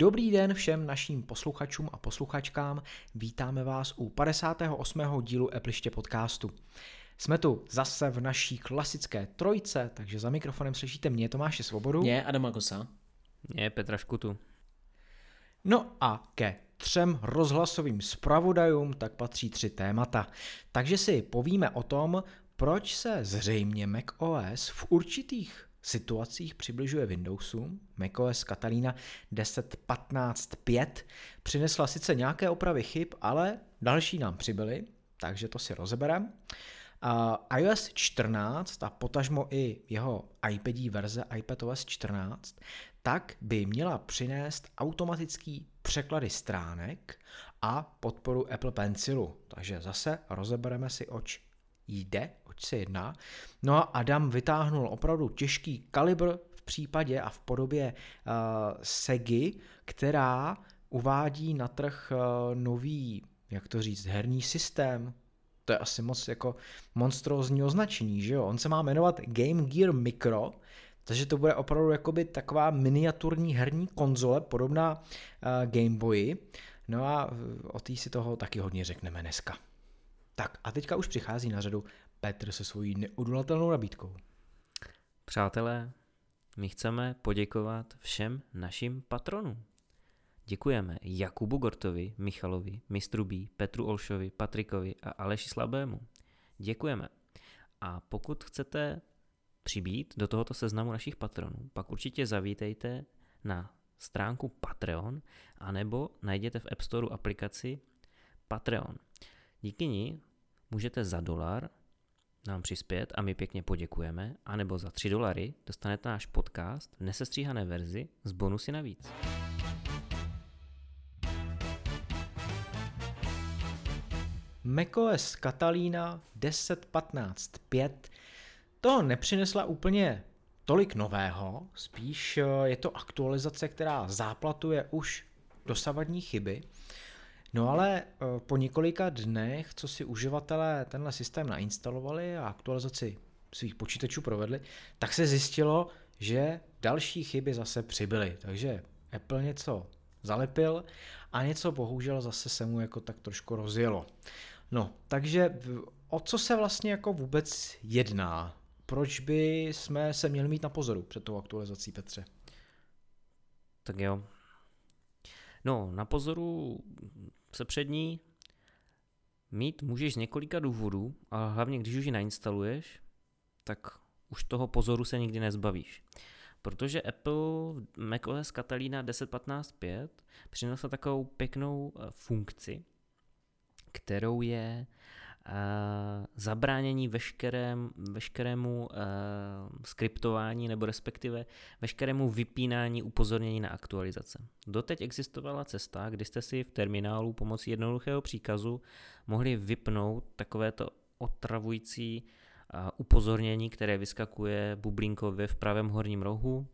Dobrý 0.00 0.30
den 0.30 0.54
všem 0.54 0.86
našim 0.86 1.22
posluchačům 1.22 1.90
a 1.92 1.96
posluchačkám. 1.96 2.82
Vítáme 3.14 3.64
vás 3.64 3.94
u 3.96 4.08
58. 4.08 5.00
dílu 5.22 5.54
Epliště 5.54 5.90
podcastu. 5.90 6.50
Jsme 7.18 7.38
tu 7.38 7.64
zase 7.70 8.10
v 8.10 8.20
naší 8.20 8.58
klasické 8.58 9.26
trojce, 9.36 9.90
takže 9.94 10.18
za 10.18 10.30
mikrofonem 10.30 10.74
slyšíte 10.74 11.10
mě, 11.10 11.28
Tomáše 11.28 11.62
Svobodu. 11.62 12.00
Mě, 12.00 12.24
Adama 12.24 12.52
Kosa. 12.52 12.86
Mě, 13.48 13.70
Petra 13.70 13.96
Škutu. 13.96 14.38
No 15.64 15.96
a 16.00 16.32
ke 16.34 16.56
třem 16.76 17.18
rozhlasovým 17.22 18.00
zpravodajům 18.00 18.92
tak 18.92 19.12
patří 19.12 19.50
tři 19.50 19.70
témata. 19.70 20.26
Takže 20.72 20.98
si 20.98 21.22
povíme 21.22 21.70
o 21.70 21.82
tom, 21.82 22.24
proč 22.56 22.96
se 22.96 23.24
zřejmě 23.24 23.86
macOS 23.86 24.68
v 24.68 24.86
určitých 24.88 25.69
situacích 25.82 26.54
přibližuje 26.54 27.06
Windowsu. 27.06 27.78
macOS 27.96 28.44
Catalina 28.44 28.94
10.15.5 29.32 30.86
přinesla 31.42 31.86
sice 31.86 32.14
nějaké 32.14 32.50
opravy 32.50 32.82
chyb, 32.82 33.08
ale 33.20 33.58
další 33.82 34.18
nám 34.18 34.36
přibyly, 34.36 34.84
takže 35.20 35.48
to 35.48 35.58
si 35.58 35.74
rozebereme. 35.74 36.32
Uh, 37.04 37.58
iOS 37.58 37.90
14 37.94 38.82
a 38.82 38.90
potažmo 38.90 39.46
i 39.50 39.80
jeho 39.88 40.28
iPadí 40.50 40.90
verze 40.90 41.24
iPadOS 41.36 41.84
14 41.84 42.54
tak 43.02 43.36
by 43.40 43.66
měla 43.66 43.98
přinést 43.98 44.68
automatický 44.78 45.66
překlady 45.82 46.30
stránek 46.30 47.18
a 47.62 47.96
podporu 48.00 48.52
Apple 48.52 48.72
Pencilu. 48.72 49.36
Takže 49.48 49.80
zase 49.80 50.18
rozebereme 50.30 50.90
si, 50.90 51.06
oč 51.06 51.42
jde, 51.88 52.30
se 52.66 52.76
jedná. 52.76 53.12
No 53.62 53.76
a 53.76 53.80
Adam 53.80 54.30
vytáhnul 54.30 54.88
opravdu 54.88 55.28
těžký 55.28 55.86
kalibr 55.90 56.36
v 56.54 56.62
případě 56.62 57.20
a 57.20 57.30
v 57.30 57.40
podobě 57.40 57.94
uh, 57.94 58.32
Segy, 58.82 59.52
která 59.84 60.56
uvádí 60.90 61.54
na 61.54 61.68
trh 61.68 62.12
uh, 62.12 62.54
nový, 62.54 63.22
jak 63.50 63.68
to 63.68 63.82
říct, 63.82 64.06
herní 64.06 64.42
systém, 64.42 65.14
to 65.64 65.72
je 65.72 65.78
asi 65.78 66.02
moc 66.02 66.28
jako 66.28 66.56
monstrózní 66.94 67.62
označení, 67.62 68.22
že 68.22 68.34
jo? 68.34 68.44
On 68.44 68.58
se 68.58 68.68
má 68.68 68.82
jmenovat 68.82 69.20
Game 69.20 69.62
Gear 69.62 69.92
Micro, 69.92 70.52
takže 71.04 71.26
to 71.26 71.38
bude 71.38 71.54
opravdu 71.54 71.90
jakoby 71.90 72.24
taková 72.24 72.70
miniaturní 72.70 73.56
herní 73.56 73.86
konzole, 73.86 74.40
podobná 74.40 74.92
uh, 74.92 75.70
Game 75.70 75.96
Boyi. 75.98 76.36
No 76.88 77.06
a 77.06 77.30
o 77.62 77.80
té 77.80 77.96
si 77.96 78.10
toho 78.10 78.36
taky 78.36 78.58
hodně 78.58 78.84
řekneme 78.84 79.20
dneska. 79.20 79.58
Tak 80.34 80.58
a 80.64 80.72
teďka 80.72 80.96
už 80.96 81.06
přichází 81.06 81.48
na 81.48 81.60
řadu 81.60 81.84
Petr 82.20 82.52
se 82.52 82.64
svojí 82.64 82.94
neodolatelnou 82.94 83.70
nabídkou. 83.70 84.16
Přátelé, 85.24 85.92
my 86.56 86.68
chceme 86.68 87.14
poděkovat 87.22 87.94
všem 87.98 88.42
našim 88.54 89.02
patronům. 89.02 89.64
Děkujeme 90.44 90.96
Jakubu 91.02 91.56
Gortovi, 91.56 92.14
Michalovi, 92.18 92.80
Mistru 92.88 93.24
B, 93.24 93.36
Petru 93.56 93.86
Olšovi, 93.86 94.30
Patrikovi 94.30 94.94
a 95.02 95.10
Aleši 95.10 95.48
Slabému. 95.48 96.00
Děkujeme. 96.58 97.08
A 97.80 98.00
pokud 98.00 98.44
chcete 98.44 99.00
přibít 99.62 100.14
do 100.16 100.28
tohoto 100.28 100.54
seznamu 100.54 100.92
našich 100.92 101.16
patronů, 101.16 101.70
pak 101.72 101.92
určitě 101.92 102.26
zavítejte 102.26 103.04
na 103.44 103.74
stránku 103.98 104.48
Patreon, 104.48 105.22
anebo 105.58 106.10
najděte 106.22 106.58
v 106.58 106.66
App 106.72 106.80
Store 106.80 107.06
aplikaci 107.10 107.80
Patreon. 108.48 108.96
Díky 109.60 109.88
ní 109.88 110.22
můžete 110.70 111.04
za 111.04 111.20
dolar 111.20 111.70
nám 112.46 112.62
přispět 112.62 113.12
a 113.14 113.22
my 113.22 113.34
pěkně 113.34 113.62
poděkujeme, 113.62 114.36
anebo 114.46 114.78
za 114.78 114.90
3 114.90 115.10
dolary 115.10 115.54
dostanete 115.66 116.08
náš 116.08 116.26
podcast 116.26 116.96
v 116.96 117.00
nesestříhané 117.00 117.64
verzi 117.64 118.08
s 118.24 118.32
bonusy 118.32 118.72
navíc. 118.72 119.12
macOS 124.64 125.36
Catalina 125.36 126.20
10.15.5 126.38 127.90
to 128.80 129.02
nepřinesla 129.02 129.64
úplně 129.64 130.24
tolik 130.64 130.94
nového, 130.94 131.66
spíš 131.74 132.38
eh, 132.38 132.44
je 132.64 132.76
to 132.76 132.96
aktualizace, 132.96 133.68
která 133.68 134.08
záplatuje 134.08 134.88
už 134.90 135.24
dosavadní 135.66 136.20
chyby. 136.20 136.62
No 137.52 137.68
ale 137.68 138.02
eh, 138.02 138.40
po 138.40 138.56
několika 138.56 139.10
dnech, 139.10 139.74
co 139.74 139.88
si 139.88 140.04
uživatelé 140.04 140.84
tenhle 140.88 141.12
systém 141.12 141.46
nainstalovali 141.46 142.36
a 142.36 142.48
aktualizaci 142.48 143.16
svých 143.54 143.74
počítačů 143.74 144.22
provedli, 144.22 144.60
tak 144.98 145.12
se 145.12 145.26
zjistilo, 145.26 145.88
že 146.18 146.60
další 146.82 147.24
chyby 147.24 147.54
zase 147.54 147.82
přibyly. 147.82 148.36
Takže 148.40 148.82
Apple 149.12 149.42
něco 149.42 149.86
zalepil 150.22 150.84
a 151.32 151.44
něco 151.44 151.72
bohužel 151.72 152.20
zase 152.20 152.48
se 152.48 152.66
mu 152.66 152.80
jako 152.80 153.00
tak 153.00 153.20
trošku 153.20 153.56
rozjelo. 153.56 154.06
No, 154.70 154.92
takže 155.08 155.58
o 156.08 156.20
co 156.20 156.38
se 156.38 156.56
vlastně 156.56 156.90
jako 156.90 157.12
vůbec 157.12 157.76
jedná? 157.82 158.56
Proč 158.86 159.20
by 159.20 159.62
jsme 159.64 160.14
se 160.14 160.28
měli 160.28 160.48
mít 160.48 160.62
na 160.62 160.68
pozoru 160.68 161.02
před 161.02 161.24
tou 161.24 161.38
aktualizací, 161.38 161.92
Petře? 161.92 162.24
Tak 163.82 163.98
jo. 163.98 164.24
No, 165.64 165.90
na 165.92 166.04
pozoru 166.04 166.78
se 167.52 167.64
před 167.64 167.88
ní 167.88 168.20
mít 169.50 169.82
můžeš 169.82 170.14
z 170.14 170.16
několika 170.16 170.58
důvodů, 170.58 171.14
ale 171.30 171.52
hlavně 171.52 171.78
když 171.78 171.94
už 171.94 172.04
ji 172.04 172.10
nainstaluješ, 172.10 173.00
tak 173.64 173.78
už 174.28 174.44
toho 174.44 174.66
pozoru 174.66 175.04
se 175.04 175.18
nikdy 175.18 175.40
nezbavíš. 175.40 176.02
Protože 176.62 177.02
Apple 177.02 177.34
macOS 177.96 178.52
Catalina 178.52 179.02
10.15.5 179.02 180.08
přinesla 180.50 180.88
takovou 180.88 181.24
pěknou 181.24 181.92
eh, 181.96 182.06
funkci, 182.10 182.84
kterou 183.92 184.42
je 184.42 184.86
zabránění 186.36 187.08
veškerém, 187.08 187.90
veškerému 187.96 188.88
uh, 188.90 188.98
skriptování 189.84 190.68
nebo 190.68 190.86
respektive 190.86 191.46
veškerému 191.80 192.30
vypínání 192.30 193.02
upozornění 193.02 193.60
na 193.60 193.68
aktualizace. 193.68 194.38
Doteď 194.66 195.00
existovala 195.00 195.64
cesta, 195.64 196.10
kdy 196.10 196.24
jste 196.24 196.42
si 196.42 196.64
v 196.64 196.70
terminálu 196.70 197.32
pomocí 197.32 197.70
jednoduchého 197.70 198.20
příkazu 198.20 198.80
mohli 199.26 199.56
vypnout 199.56 200.24
takovéto 200.36 200.88
otravující 201.18 202.24
uh, 202.74 202.80
upozornění, 202.96 203.70
které 203.70 203.98
vyskakuje 203.98 204.76
bublinkově 204.80 205.46
v 205.46 205.56
pravém 205.56 205.88
horním 205.88 206.22
rohu, 206.22 206.66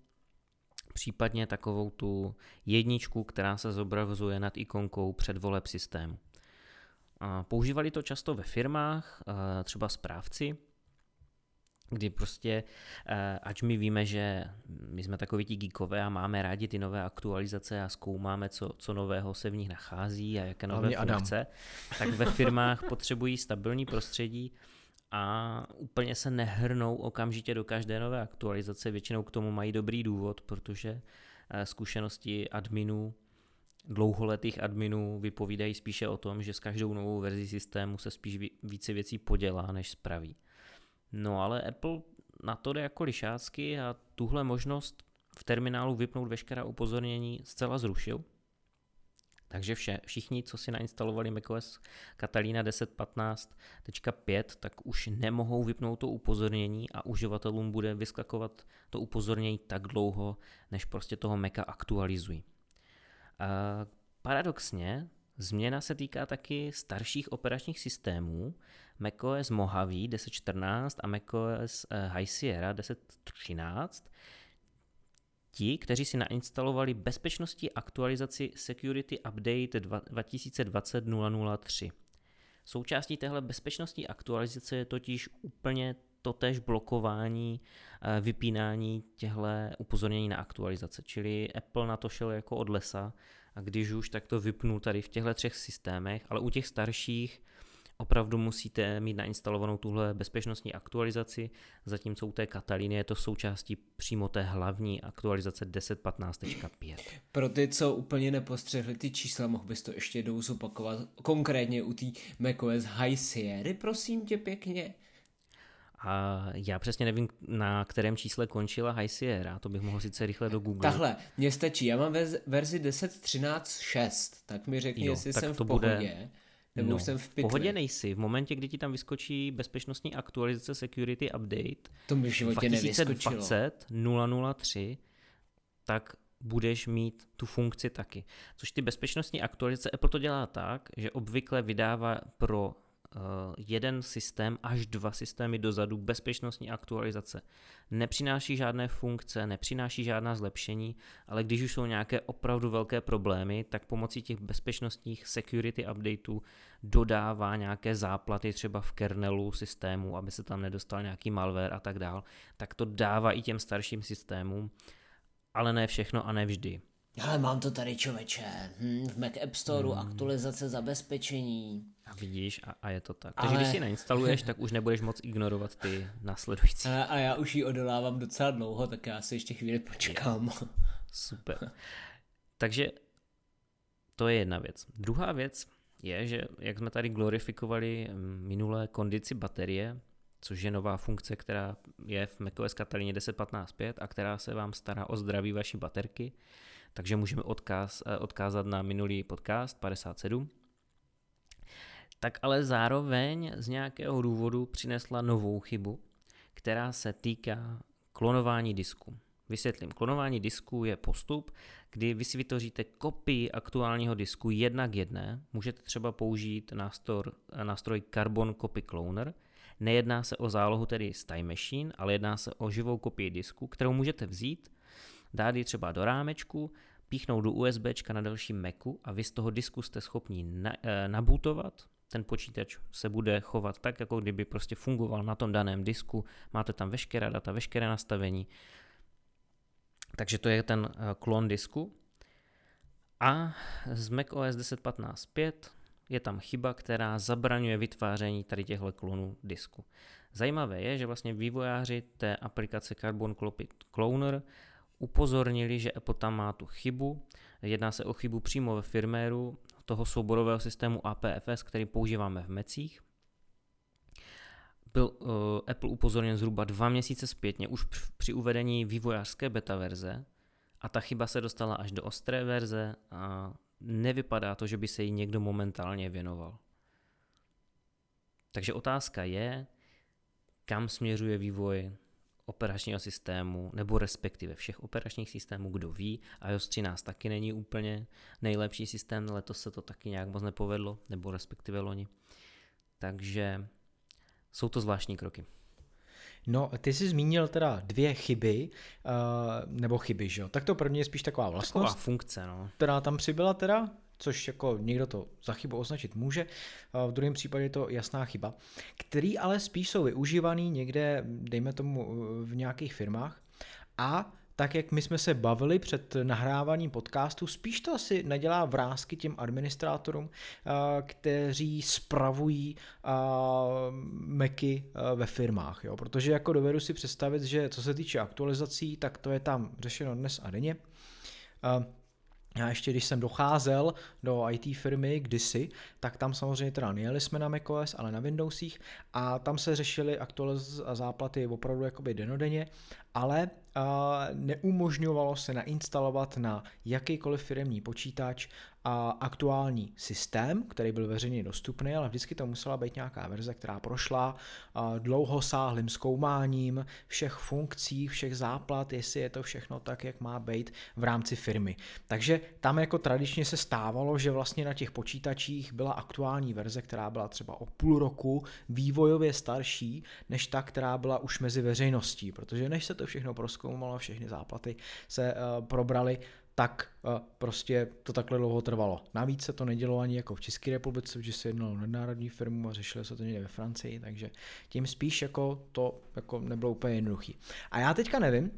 případně 0.93 1.47
takovou 1.47 1.91
tu 1.91 2.35
jedničku, 2.67 3.25
která 3.25 3.57
se 3.57 3.73
zobrazuje 3.73 4.41
nad 4.41 4.57
ikonkou 4.57 5.13
předvoleb 5.13 5.67
systému. 5.67 6.19
Používali 7.43 7.91
to 7.91 8.03
často 8.03 8.35
ve 8.35 8.43
firmách, 8.43 9.23
třeba 9.65 9.89
správci, 9.89 10.57
kdy 11.91 12.11
prostě, 12.11 12.65
ať 13.43 13.63
my 13.63 13.77
víme, 13.77 14.07
že 14.07 14.45
my 14.69 15.05
jsme 15.05 15.19
takoví 15.19 15.45
ti 15.45 15.57
geekové 15.57 16.03
a 16.03 16.09
máme 16.09 16.43
rádi 16.43 16.69
ty 16.69 16.79
nové 16.79 17.03
aktualizace 17.03 17.83
a 17.83 17.89
zkoumáme, 17.89 18.49
co, 18.49 18.71
co 18.79 18.95
nového 18.95 19.35
se 19.35 19.51
v 19.51 19.57
nich 19.57 19.69
nachází 19.69 20.41
a 20.41 20.45
jaké 20.45 20.67
nové 20.67 20.97
funkce, 20.97 21.41
Adam. 21.41 21.47
tak 21.99 22.09
ve 22.09 22.25
firmách 22.25 22.83
potřebují 22.89 23.37
stabilní 23.37 23.87
prostředí 23.87 24.53
a 25.11 25.67
úplně 25.75 26.15
se 26.15 26.31
nehrnou 26.31 26.97
okamžitě 26.97 27.55
do 27.55 27.65
každé 27.65 28.01
nové 28.01 28.21
aktualizace. 28.21 28.91
Většinou 28.91 29.23
k 29.23 29.31
tomu 29.31 29.51
mají 29.51 29.73
dobrý 29.73 30.03
důvod, 30.03 30.41
protože 30.41 31.01
zkušenosti 31.65 32.51
adminů 32.51 33.15
dlouholetých 33.87 34.63
adminů 34.63 35.21
vypovídají 35.21 35.75
spíše 35.75 36.09
o 36.09 36.17
tom, 36.17 36.43
že 36.43 36.53
s 36.53 36.61
každou 36.61 36.95
novou 36.95 37.21
verzi 37.21 37.49
systému 37.49 37.99
se 37.99 38.11
spíš 38.11 38.39
více 38.63 38.93
věcí 38.93 39.19
podělá, 39.19 39.73
než 39.73 39.91
spraví. 39.91 40.37
No 41.13 41.43
ale 41.43 41.63
Apple 41.63 42.01
na 42.45 42.57
to 42.57 42.73
jde 42.73 42.81
jako 42.81 43.05
lišácky 43.05 43.81
a 43.81 43.97
tuhle 44.15 44.45
možnost 44.45 45.03
v 45.39 45.45
terminálu 45.45 45.95
vypnout 45.95 46.29
veškerá 46.29 46.65
upozornění 46.65 47.41
zcela 47.45 47.79
zrušil. 47.79 48.25
Takže 49.49 49.75
vše, 49.75 50.01
všichni, 50.07 50.43
co 50.43 50.57
si 50.59 50.71
nainstalovali 50.71 51.31
macOS 51.31 51.81
Catalina 52.17 52.63
10.15.5, 52.63 54.45
tak 54.61 54.87
už 54.87 55.07
nemohou 55.07 55.65
vypnout 55.65 55.99
to 55.99 56.09
upozornění 56.09 56.91
a 56.91 57.07
uživatelům 57.07 57.73
bude 57.73 57.95
vyskakovat 57.95 58.67
to 58.91 59.01
upozornění 59.01 59.59
tak 59.59 59.83
dlouho, 59.83 60.37
než 60.71 60.85
prostě 60.85 61.17
toho 61.17 61.37
Maca 61.37 61.63
aktualizují. 61.63 62.45
Paradoxně, 64.23 65.09
změna 65.39 65.81
se 65.81 65.95
týká 65.95 66.27
taky 66.27 66.73
starších 66.73 67.33
operačních 67.33 67.81
systémů, 67.81 68.55
macOS 68.99 69.51
Mojave 69.51 69.93
10.14 69.93 71.01
a 71.03 71.07
macOS 71.07 71.87
eh, 71.91 72.07
High 72.07 72.27
Sierra 72.27 72.75
10.13. 72.75 74.05
Ti, 75.51 75.79
kteří 75.79 76.05
si 76.05 76.17
nainstalovali 76.17 76.95
bezpečnostní 76.95 77.71
aktualizaci 77.71 78.51
Security 78.57 79.19
Update 79.19 79.81
2020.003. 79.81 81.93
Součástí 82.65 83.17
téhle 83.17 83.41
bezpečnostní 83.41 84.09
aktualizace 84.09 84.77
je 84.77 84.85
totiž 84.85 85.29
úplně 85.43 85.95
totež 86.27 86.59
blokování, 86.59 87.61
eh, 88.03 88.21
vypínání 88.21 89.05
těchto 89.17 89.43
upozornění 89.79 90.29
na 90.29 90.37
aktualizace. 90.37 91.03
Čili 91.03 91.53
Apple 91.53 91.87
na 91.87 91.97
to 91.97 92.09
šel 92.09 92.31
jako 92.31 92.57
od 92.57 92.69
lesa 92.69 93.13
a 93.55 93.61
když 93.61 93.91
už, 93.91 94.11
tak 94.11 94.27
to 94.27 94.41
vypnul 94.41 94.81
tady 94.81 95.03
v 95.03 95.09
těchto 95.09 95.35
třech 95.35 95.57
systémech, 95.57 96.27
ale 96.29 96.41
u 96.41 96.51
těch 96.51 96.67
starších 96.67 97.43
opravdu 97.99 98.39
musíte 98.39 99.01
mít 99.01 99.15
nainstalovanou 99.15 99.77
tuhle 99.77 100.15
bezpečnostní 100.15 100.73
aktualizaci, 100.73 101.51
zatímco 101.85 102.27
u 102.27 102.33
té 102.33 102.47
Katalíny 102.47 102.95
je 102.95 103.05
to 103.05 103.15
součástí 103.15 103.77
přímo 103.77 104.29
té 104.29 104.43
hlavní 104.43 105.03
aktualizace 105.03 105.65
10.15.5. 105.65 106.97
Pro 107.33 107.49
ty, 107.49 107.69
co 107.69 107.95
úplně 107.95 108.31
nepostřehli 108.31 108.95
ty 108.95 109.11
čísla, 109.11 109.47
mohl 109.47 109.65
bys 109.65 109.83
to 109.83 109.93
ještě 109.93 110.19
jednou 110.19 110.43
zopakovat, 110.43 111.09
konkrétně 111.23 111.83
u 111.83 111.93
té 111.93 112.07
macOS 112.39 112.85
High 112.85 113.17
Sierra, 113.17 113.75
prosím 113.81 114.27
tě 114.27 114.39
pěkně. 114.39 114.95
A 115.99 116.47
já 116.55 116.79
přesně 116.79 117.07
nevím, 117.07 117.29
na 117.49 117.85
kterém 117.85 118.17
čísle 118.17 118.47
končila 118.47 118.93
High 118.93 119.09
Sierra, 119.09 119.59
to 119.59 119.69
bych 119.69 119.81
mohl 119.81 120.01
sice 120.01 120.27
rychle 120.27 120.51
do 120.51 120.61
Google. 120.61 120.91
Tahle, 120.91 121.17
mně 121.37 121.53
stačí, 121.53 121.87
já 121.87 121.97
mám 121.97 122.13
verzi 122.47 122.79
10.13.6, 122.79 124.37
tak 124.47 124.67
mi 124.67 124.81
řekni, 124.81 125.07
jo, 125.07 125.13
jestli 125.13 125.33
jsem 125.33 125.55
v 125.55 125.57
pohodě. 125.57 125.97
Bude 125.97 126.31
nebo 126.77 126.91
no, 126.91 126.97
už 126.97 127.03
jsem 127.03 127.19
v 127.19 127.29
pytli. 127.29 127.43
pohodě 127.43 127.73
nejsi. 127.73 128.15
V 128.15 128.19
momentě, 128.19 128.55
kdy 128.55 128.69
ti 128.69 128.79
tam 128.79 128.93
vyskočí 128.93 129.51
bezpečnostní 129.51 130.15
aktualizace 130.15 130.75
Security 130.75 131.33
Update 131.33 131.91
to 132.07 132.17
mi 132.17 132.31
v 132.31 132.33
životě 132.33 132.69
2020 132.69 133.87
003, 134.57 134.99
tak 135.85 136.13
budeš 136.41 136.87
mít 136.87 137.29
tu 137.37 137.47
funkci 137.47 137.91
taky. 137.91 138.25
Což 138.57 138.73
ty 138.73 138.83
bezpečnostní 138.83 139.43
aktualizace, 139.43 139.91
Apple 139.91 140.09
to 140.09 140.19
dělá 140.19 140.47
tak, 140.47 140.89
že 140.97 141.11
obvykle 141.11 141.63
vydává 141.63 142.21
pro 142.39 142.75
jeden 143.59 144.03
systém 144.03 144.59
až 144.63 144.87
dva 144.87 145.13
systémy 145.13 145.59
dozadu 145.59 145.97
bezpečnostní 145.97 146.71
aktualizace. 146.71 147.43
Nepřináší 147.91 148.57
žádné 148.57 148.89
funkce, 148.89 149.47
nepřináší 149.47 150.05
žádná 150.05 150.35
zlepšení, 150.35 150.97
ale 151.29 151.45
když 151.45 151.63
už 151.63 151.73
jsou 151.73 151.87
nějaké 151.87 152.21
opravdu 152.21 152.71
velké 152.71 153.01
problémy, 153.01 153.65
tak 153.65 153.85
pomocí 153.87 154.23
těch 154.23 154.41
bezpečnostních 154.41 155.27
security 155.27 155.87
updateů 155.87 156.43
dodává 156.83 157.57
nějaké 157.57 157.95
záplaty 157.95 158.53
třeba 158.53 158.81
v 158.81 158.93
kernelu 158.93 159.53
systému, 159.53 160.17
aby 160.17 160.31
se 160.31 160.43
tam 160.43 160.63
nedostal 160.63 161.03
nějaký 161.03 161.31
malware 161.31 161.75
a 161.75 161.81
tak 161.81 161.99
dál, 161.99 162.25
tak 162.57 162.75
to 162.75 162.85
dává 162.85 163.33
i 163.33 163.43
těm 163.43 163.59
starším 163.59 164.03
systémům, 164.03 164.71
ale 165.55 165.73
ne 165.73 165.87
všechno 165.87 166.27
a 166.27 166.33
ne 166.33 166.47
vždy. 166.47 166.81
Ale 167.23 167.39
mám 167.39 167.61
to 167.61 167.71
tady 167.71 167.97
člověče, 167.97 168.71
hm, 168.81 169.09
v 169.09 169.17
Mac 169.17 169.33
App 169.43 169.55
Store 169.55 169.89
hmm. 169.89 169.99
aktualizace 169.99 170.69
zabezpečení. 170.69 171.96
A 172.07 172.15
vidíš, 172.15 172.61
a, 172.65 172.75
a 172.83 172.91
je 172.91 173.01
to 173.01 173.15
tak. 173.15 173.35
Takže 173.35 173.57
Ale... 173.57 173.57
když 173.57 173.69
si 173.69 173.81
nainstaluješ, 173.81 174.43
tak 174.43 174.59
už 174.59 174.73
nebudeš 174.73 175.01
moc 175.01 175.21
ignorovat 175.23 175.77
ty 175.77 176.07
následující. 176.23 176.89
A, 176.89 177.03
a 177.03 177.17
já 177.17 177.35
už 177.35 177.55
ji 177.55 177.65
odolávám 177.65 178.19
docela 178.19 178.51
dlouho, 178.51 178.87
tak 178.87 179.07
já 179.07 179.21
si 179.21 179.35
ještě 179.35 179.55
chvíli 179.55 179.79
počkám. 179.79 180.51
Super. 181.13 181.71
Takže 182.59 182.89
to 184.17 184.29
je 184.29 184.37
jedna 184.37 184.59
věc. 184.59 184.87
Druhá 184.95 185.33
věc 185.33 185.67
je, 186.03 186.27
že 186.27 186.43
jak 186.59 186.79
jsme 186.79 186.91
tady 186.91 187.09
glorifikovali 187.09 188.09
minulé 188.41 188.89
kondici 188.89 189.35
baterie, 189.35 190.01
což 190.41 190.63
je 190.63 190.71
nová 190.71 190.97
funkce, 190.97 191.37
která 191.37 191.77
je 192.05 192.27
v 192.27 192.41
macOS 192.41 192.75
Katalině 192.75 193.13
10.15.5 193.13 193.95
a 193.99 194.07
která 194.07 194.39
se 194.39 194.55
vám 194.55 194.73
stará 194.73 195.09
o 195.09 195.17
zdraví 195.17 195.53
vaší 195.53 195.77
baterky, 195.77 196.33
takže 196.93 197.17
můžeme 197.17 197.43
odkaz, 197.43 198.03
eh, 198.07 198.19
odkázat 198.19 198.67
na 198.67 198.83
minulý 198.83 199.25
podcast 199.25 199.81
57. 199.81 200.51
Tak 202.21 202.39
ale 202.43 202.65
zároveň 202.65 203.53
z 203.57 203.69
nějakého 203.69 204.23
důvodu 204.23 204.67
přinesla 204.67 205.23
novou 205.23 205.61
chybu, 205.61 206.01
která 206.55 206.93
se 206.93 207.13
týká 207.13 207.83
klonování 208.13 208.75
disku. 208.75 209.17
Vysvětlím, 209.49 209.91
klonování 209.91 210.41
disku 210.41 210.85
je 210.85 210.97
postup, 210.97 211.51
kdy 211.91 212.15
vy 212.15 212.25
si 212.25 212.39
vytvoříte 212.39 212.85
kopii 212.85 213.51
aktuálního 213.51 214.15
disku 214.15 214.51
jedna 214.51 214.89
k 214.89 214.95
jedné. 214.95 215.43
Můžete 215.53 215.83
třeba 215.83 216.13
použít 216.13 216.73
nástroj, 216.73 217.23
nástroj 217.63 218.03
Carbon 218.15 218.55
Copy 218.61 218.83
Cloner. 218.83 219.35
Nejedná 219.81 220.23
se 220.23 220.37
o 220.37 220.51
zálohu 220.51 220.87
tedy 220.87 221.15
z 221.15 221.25
Time 221.25 221.49
Machine, 221.49 221.93
ale 221.99 222.13
jedná 222.13 222.37
se 222.37 222.55
o 222.55 222.71
živou 222.71 222.99
kopii 222.99 223.31
disku, 223.31 223.67
kterou 223.67 223.93
můžete 223.93 224.27
vzít 224.27 224.69
dát 225.37 225.57
ji 225.57 225.65
třeba 225.65 225.93
do 225.93 226.05
rámečku, 226.05 226.73
píchnout 227.09 227.45
do 227.45 227.53
USB 227.53 227.87
na 228.13 228.21
dalším 228.21 228.63
Macu 228.63 229.01
a 229.05 229.13
vy 229.13 229.25
z 229.25 229.31
toho 229.31 229.51
disku 229.51 229.83
jste 229.83 230.01
schopni 230.01 230.45
na, 230.45 230.73
e, 230.83 231.09
nabootovat, 231.09 231.83
ten 232.13 232.25
počítač 232.25 232.77
se 232.93 233.09
bude 233.09 233.41
chovat 233.41 233.79
tak, 233.79 234.01
jako 234.01 234.21
kdyby 234.21 234.45
prostě 234.45 234.75
fungoval 234.75 235.23
na 235.23 235.35
tom 235.35 235.53
daném 235.53 235.85
disku, 235.85 236.25
máte 236.53 236.73
tam 236.73 236.91
veškerá 236.91 237.31
data, 237.31 237.53
veškeré 237.53 237.87
nastavení, 237.87 238.47
takže 240.17 240.39
to 240.39 240.49
je 240.49 240.63
ten 240.63 240.89
eh, 240.91 241.15
klon 241.19 241.49
disku. 241.49 241.93
A 243.21 243.55
z 243.93 244.09
macOS 244.09 244.57
10.15.5 244.57 245.53
je 246.09 246.21
tam 246.21 246.41
chyba, 246.41 246.75
která 246.75 247.19
zabraňuje 247.19 247.77
vytváření 247.77 248.45
tady 248.45 248.65
těchto 248.65 248.93
klonů 248.93 249.37
disku. 249.45 249.85
Zajímavé 250.33 250.83
je, 250.83 250.99
že 250.99 251.07
vlastně 251.07 251.35
vývojáři 251.35 252.03
té 252.17 252.37
aplikace 252.37 252.95
Carbon 252.95 253.37
Cloner 253.95 254.43
upozornili, 254.99 255.79
že 255.79 255.93
Apple 255.93 256.15
tam 256.15 256.37
má 256.37 256.53
tu 256.53 256.67
chybu. 256.67 257.23
Jedná 257.63 257.93
se 257.93 258.05
o 258.05 258.13
chybu 258.13 258.41
přímo 258.41 258.77
ve 258.77 258.83
firméru 258.83 259.59
toho 259.87 260.05
souborového 260.05 260.61
systému 260.61 261.07
APFS, 261.07 261.63
který 261.63 261.87
používáme 261.87 262.43
v 262.43 262.49
mecích. 262.49 263.01
Byl 264.93 265.11
uh, 265.19 265.29
Apple 265.67 265.91
upozorněn 265.91 266.37
zhruba 266.37 266.65
dva 266.65 266.89
měsíce 266.89 267.27
zpětně 267.27 267.69
už 267.69 267.85
při 268.17 268.33
uvedení 268.33 268.85
vývojářské 268.85 269.51
beta 269.51 269.77
verze 269.77 270.25
a 270.81 270.89
ta 270.89 271.01
chyba 271.01 271.27
se 271.27 271.41
dostala 271.41 271.75
až 271.75 271.93
do 271.93 272.03
ostré 272.03 272.45
verze 272.45 272.97
a 273.11 273.55
nevypadá 273.81 274.55
to, 274.55 274.67
že 274.67 274.77
by 274.77 274.89
se 274.89 275.03
jí 275.03 275.11
někdo 275.11 275.41
momentálně 275.41 276.11
věnoval. 276.11 276.59
Takže 278.53 278.73
otázka 278.73 279.25
je, 279.25 279.67
kam 280.65 280.89
směřuje 280.89 281.39
vývoj 281.39 281.97
operačního 282.47 282.99
systému, 282.99 283.71
nebo 283.75 283.99
respektive 283.99 284.55
všech 284.55 284.81
operačních 284.81 285.31
systémů, 285.31 285.71
kdo 285.71 285.93
ví. 285.93 286.21
iOS 286.51 286.69
13 286.69 287.03
taky 287.03 287.29
není 287.29 287.53
úplně 287.53 288.07
nejlepší 288.43 288.87
systém, 288.87 289.27
letos 289.31 289.61
se 289.61 289.71
to 289.71 289.83
taky 289.83 290.11
nějak 290.11 290.29
moc 290.29 290.43
nepovedlo, 290.43 290.99
nebo 291.09 291.31
respektive 291.31 291.81
loni. 291.81 292.07
Takže 292.99 293.69
jsou 294.53 294.69
to 294.69 294.81
zvláštní 294.81 295.17
kroky. 295.17 295.45
No, 296.47 296.71
ty 296.81 296.93
jsi 296.93 297.09
zmínil 297.09 297.49
teda 297.49 297.83
dvě 297.85 298.15
chyby, 298.15 298.71
uh, 299.05 299.73
nebo 299.73 299.99
chyby, 299.99 300.29
že 300.29 300.43
jo? 300.43 300.49
Tak 300.49 300.65
to 300.65 300.75
první 300.75 300.99
je 300.99 301.05
spíš 301.05 301.23
taková 301.23 301.51
vlastnost. 301.51 301.87
Taková 301.87 302.03
funkce, 302.03 302.47
no. 302.47 302.71
Která 302.77 303.01
tam 303.01 303.17
přibyla 303.17 303.55
teda, 303.55 303.91
což 304.19 304.47
jako 304.47 304.79
někdo 304.81 305.07
to 305.07 305.27
za 305.45 305.53
chybu 305.53 305.77
označit 305.77 306.15
může, 306.15 306.47
v 307.09 307.13
druhém 307.13 307.33
případě 307.33 307.65
je 307.65 307.71
to 307.71 307.89
jasná 307.89 308.25
chyba, 308.25 308.55
který 308.99 309.39
ale 309.39 309.61
spíš 309.61 309.91
jsou 309.91 310.03
využívaný 310.05 310.71
někde, 310.71 311.25
dejme 311.27 311.73
tomu, 311.73 312.15
v 312.45 312.57
nějakých 312.57 312.95
firmách 312.95 313.41
a 313.99 314.33
tak 314.59 314.75
jak 314.75 314.93
my 314.93 315.03
jsme 315.03 315.19
se 315.19 315.35
bavili 315.35 315.79
před 315.79 316.17
nahráváním 316.23 316.91
podcastu, 316.91 317.47
spíš 317.47 317.81
to 317.81 317.93
asi 317.93 318.23
nedělá 318.23 318.65
vrázky 318.65 319.17
těm 319.17 319.35
administrátorům, 319.39 320.31
kteří 321.07 321.83
spravují 321.83 322.77
Macy 324.11 324.85
ve 325.15 325.27
firmách, 325.27 325.85
jo? 325.85 325.97
protože 325.97 326.33
jako 326.33 326.53
dovedu 326.53 326.81
si 326.81 326.95
představit, 326.95 327.43
že 327.43 327.69
co 327.69 327.83
se 327.83 327.95
týče 327.95 328.19
aktualizací, 328.19 328.97
tak 328.97 329.19
to 329.19 329.31
je 329.31 329.41
tam 329.41 329.71
řešeno 329.79 330.15
dnes 330.15 330.41
a 330.43 330.51
denně. 330.51 330.77
Já 332.57 332.69
ještě, 332.69 332.91
když 332.91 333.05
jsem 333.05 333.21
docházel 333.21 333.95
do 334.23 334.47
IT 334.51 334.77
firmy 334.77 335.21
kdysi, 335.21 335.69
tak 336.01 336.17
tam 336.17 336.35
samozřejmě 336.35 336.71
teda 336.71 336.93
nejeli 336.93 337.21
jsme 337.21 337.39
na 337.39 337.49
macOS, 337.49 337.95
ale 337.99 338.13
na 338.13 338.21
Windowsích. 338.21 338.81
A 339.13 339.39
tam 339.39 339.59
se 339.59 339.77
řešily 339.77 340.19
aktualizace 340.19 340.85
a 340.85 340.95
záplaty 340.95 341.47
opravdu 341.47 341.85
jakoby 341.85 342.15
denodenně, 342.15 342.67
ale 343.17 343.51
uh, 343.77 343.83
neumožňovalo 344.33 345.37
se 345.37 345.55
nainstalovat 345.55 346.37
na 346.37 346.65
jakýkoliv 346.85 347.43
firmní 347.43 347.81
počítač 347.81 348.49
a 348.89 349.11
aktuální 349.11 349.93
systém, 349.97 350.63
který 350.63 350.93
byl 350.93 351.07
veřejně 351.07 351.43
dostupný, 351.43 351.95
ale 351.95 352.09
vždycky 352.09 352.35
to 352.35 352.47
musela 352.47 352.77
být 352.77 352.95
nějaká 352.97 353.29
verze, 353.29 353.55
která 353.55 353.81
prošla 353.81 354.37
dlouhosáhlým 354.99 355.89
zkoumáním 355.89 356.87
všech 357.07 357.33
funkcí, 357.33 358.07
všech 358.07 358.37
záplat, 358.37 358.93
jestli 358.93 359.21
je 359.21 359.31
to 359.31 359.43
všechno 359.43 359.81
tak, 359.81 360.05
jak 360.05 360.21
má 360.21 360.39
být 360.39 360.73
v 360.97 361.05
rámci 361.05 361.37
firmy. 361.37 361.77
Takže 362.07 362.41
tam 362.61 362.79
jako 362.79 362.99
tradičně 362.99 363.45
se 363.45 363.57
stávalo, 363.57 364.19
že 364.19 364.31
vlastně 364.31 364.65
na 364.65 364.75
těch 364.75 364.91
počítačích 364.91 365.73
byla 365.73 365.93
aktuální 365.93 366.55
verze, 366.55 366.83
která 366.83 367.11
byla 367.11 367.29
třeba 367.29 367.61
o 367.61 367.67
půl 367.67 367.99
roku 367.99 368.45
vývojově 368.69 369.33
starší, 369.33 370.05
než 370.29 370.47
ta, 370.47 370.63
která 370.63 370.99
byla 370.99 371.19
už 371.19 371.39
mezi 371.39 371.63
veřejností, 371.63 372.33
protože 372.33 372.69
než 372.69 372.85
se 372.85 372.95
to 372.95 373.06
všechno 373.07 373.35
proskoumalo, 373.35 373.99
všechny 373.99 374.29
záplaty 374.29 374.77
se 375.09 375.35
uh, 375.35 375.65
probrali, 375.65 376.19
tak 376.55 376.89
uh, 377.03 377.13
prostě 377.39 377.89
to 378.03 378.13
takhle 378.13 378.39
dlouho 378.39 378.63
trvalo. 378.63 379.05
Navíc 379.15 379.43
se 379.43 379.53
to 379.53 379.65
nedělo 379.65 379.99
ani 379.99 380.17
jako 380.17 380.35
v 380.35 380.41
České 380.41 380.71
republice, 380.71 381.19
protože 381.19 381.33
se 381.33 381.49
jednalo 381.49 381.73
o 381.73 381.77
nadnárodní 381.77 382.29
firmu 382.29 382.69
a 382.69 382.73
řešilo 382.73 383.05
se 383.05 383.17
to 383.17 383.23
někde 383.23 383.41
ve 383.41 383.49
Francii, 383.49 384.01
takže 384.01 384.31
tím 384.69 384.87
spíš 384.87 385.23
jako 385.23 385.67
to 385.73 386.01
jako 386.17 386.41
nebylo 386.41 386.73
úplně 386.73 386.95
jednoduchý. 386.95 387.39
A 387.71 387.79
já 387.79 387.95
teďka 387.95 388.19
nevím, 388.19 388.51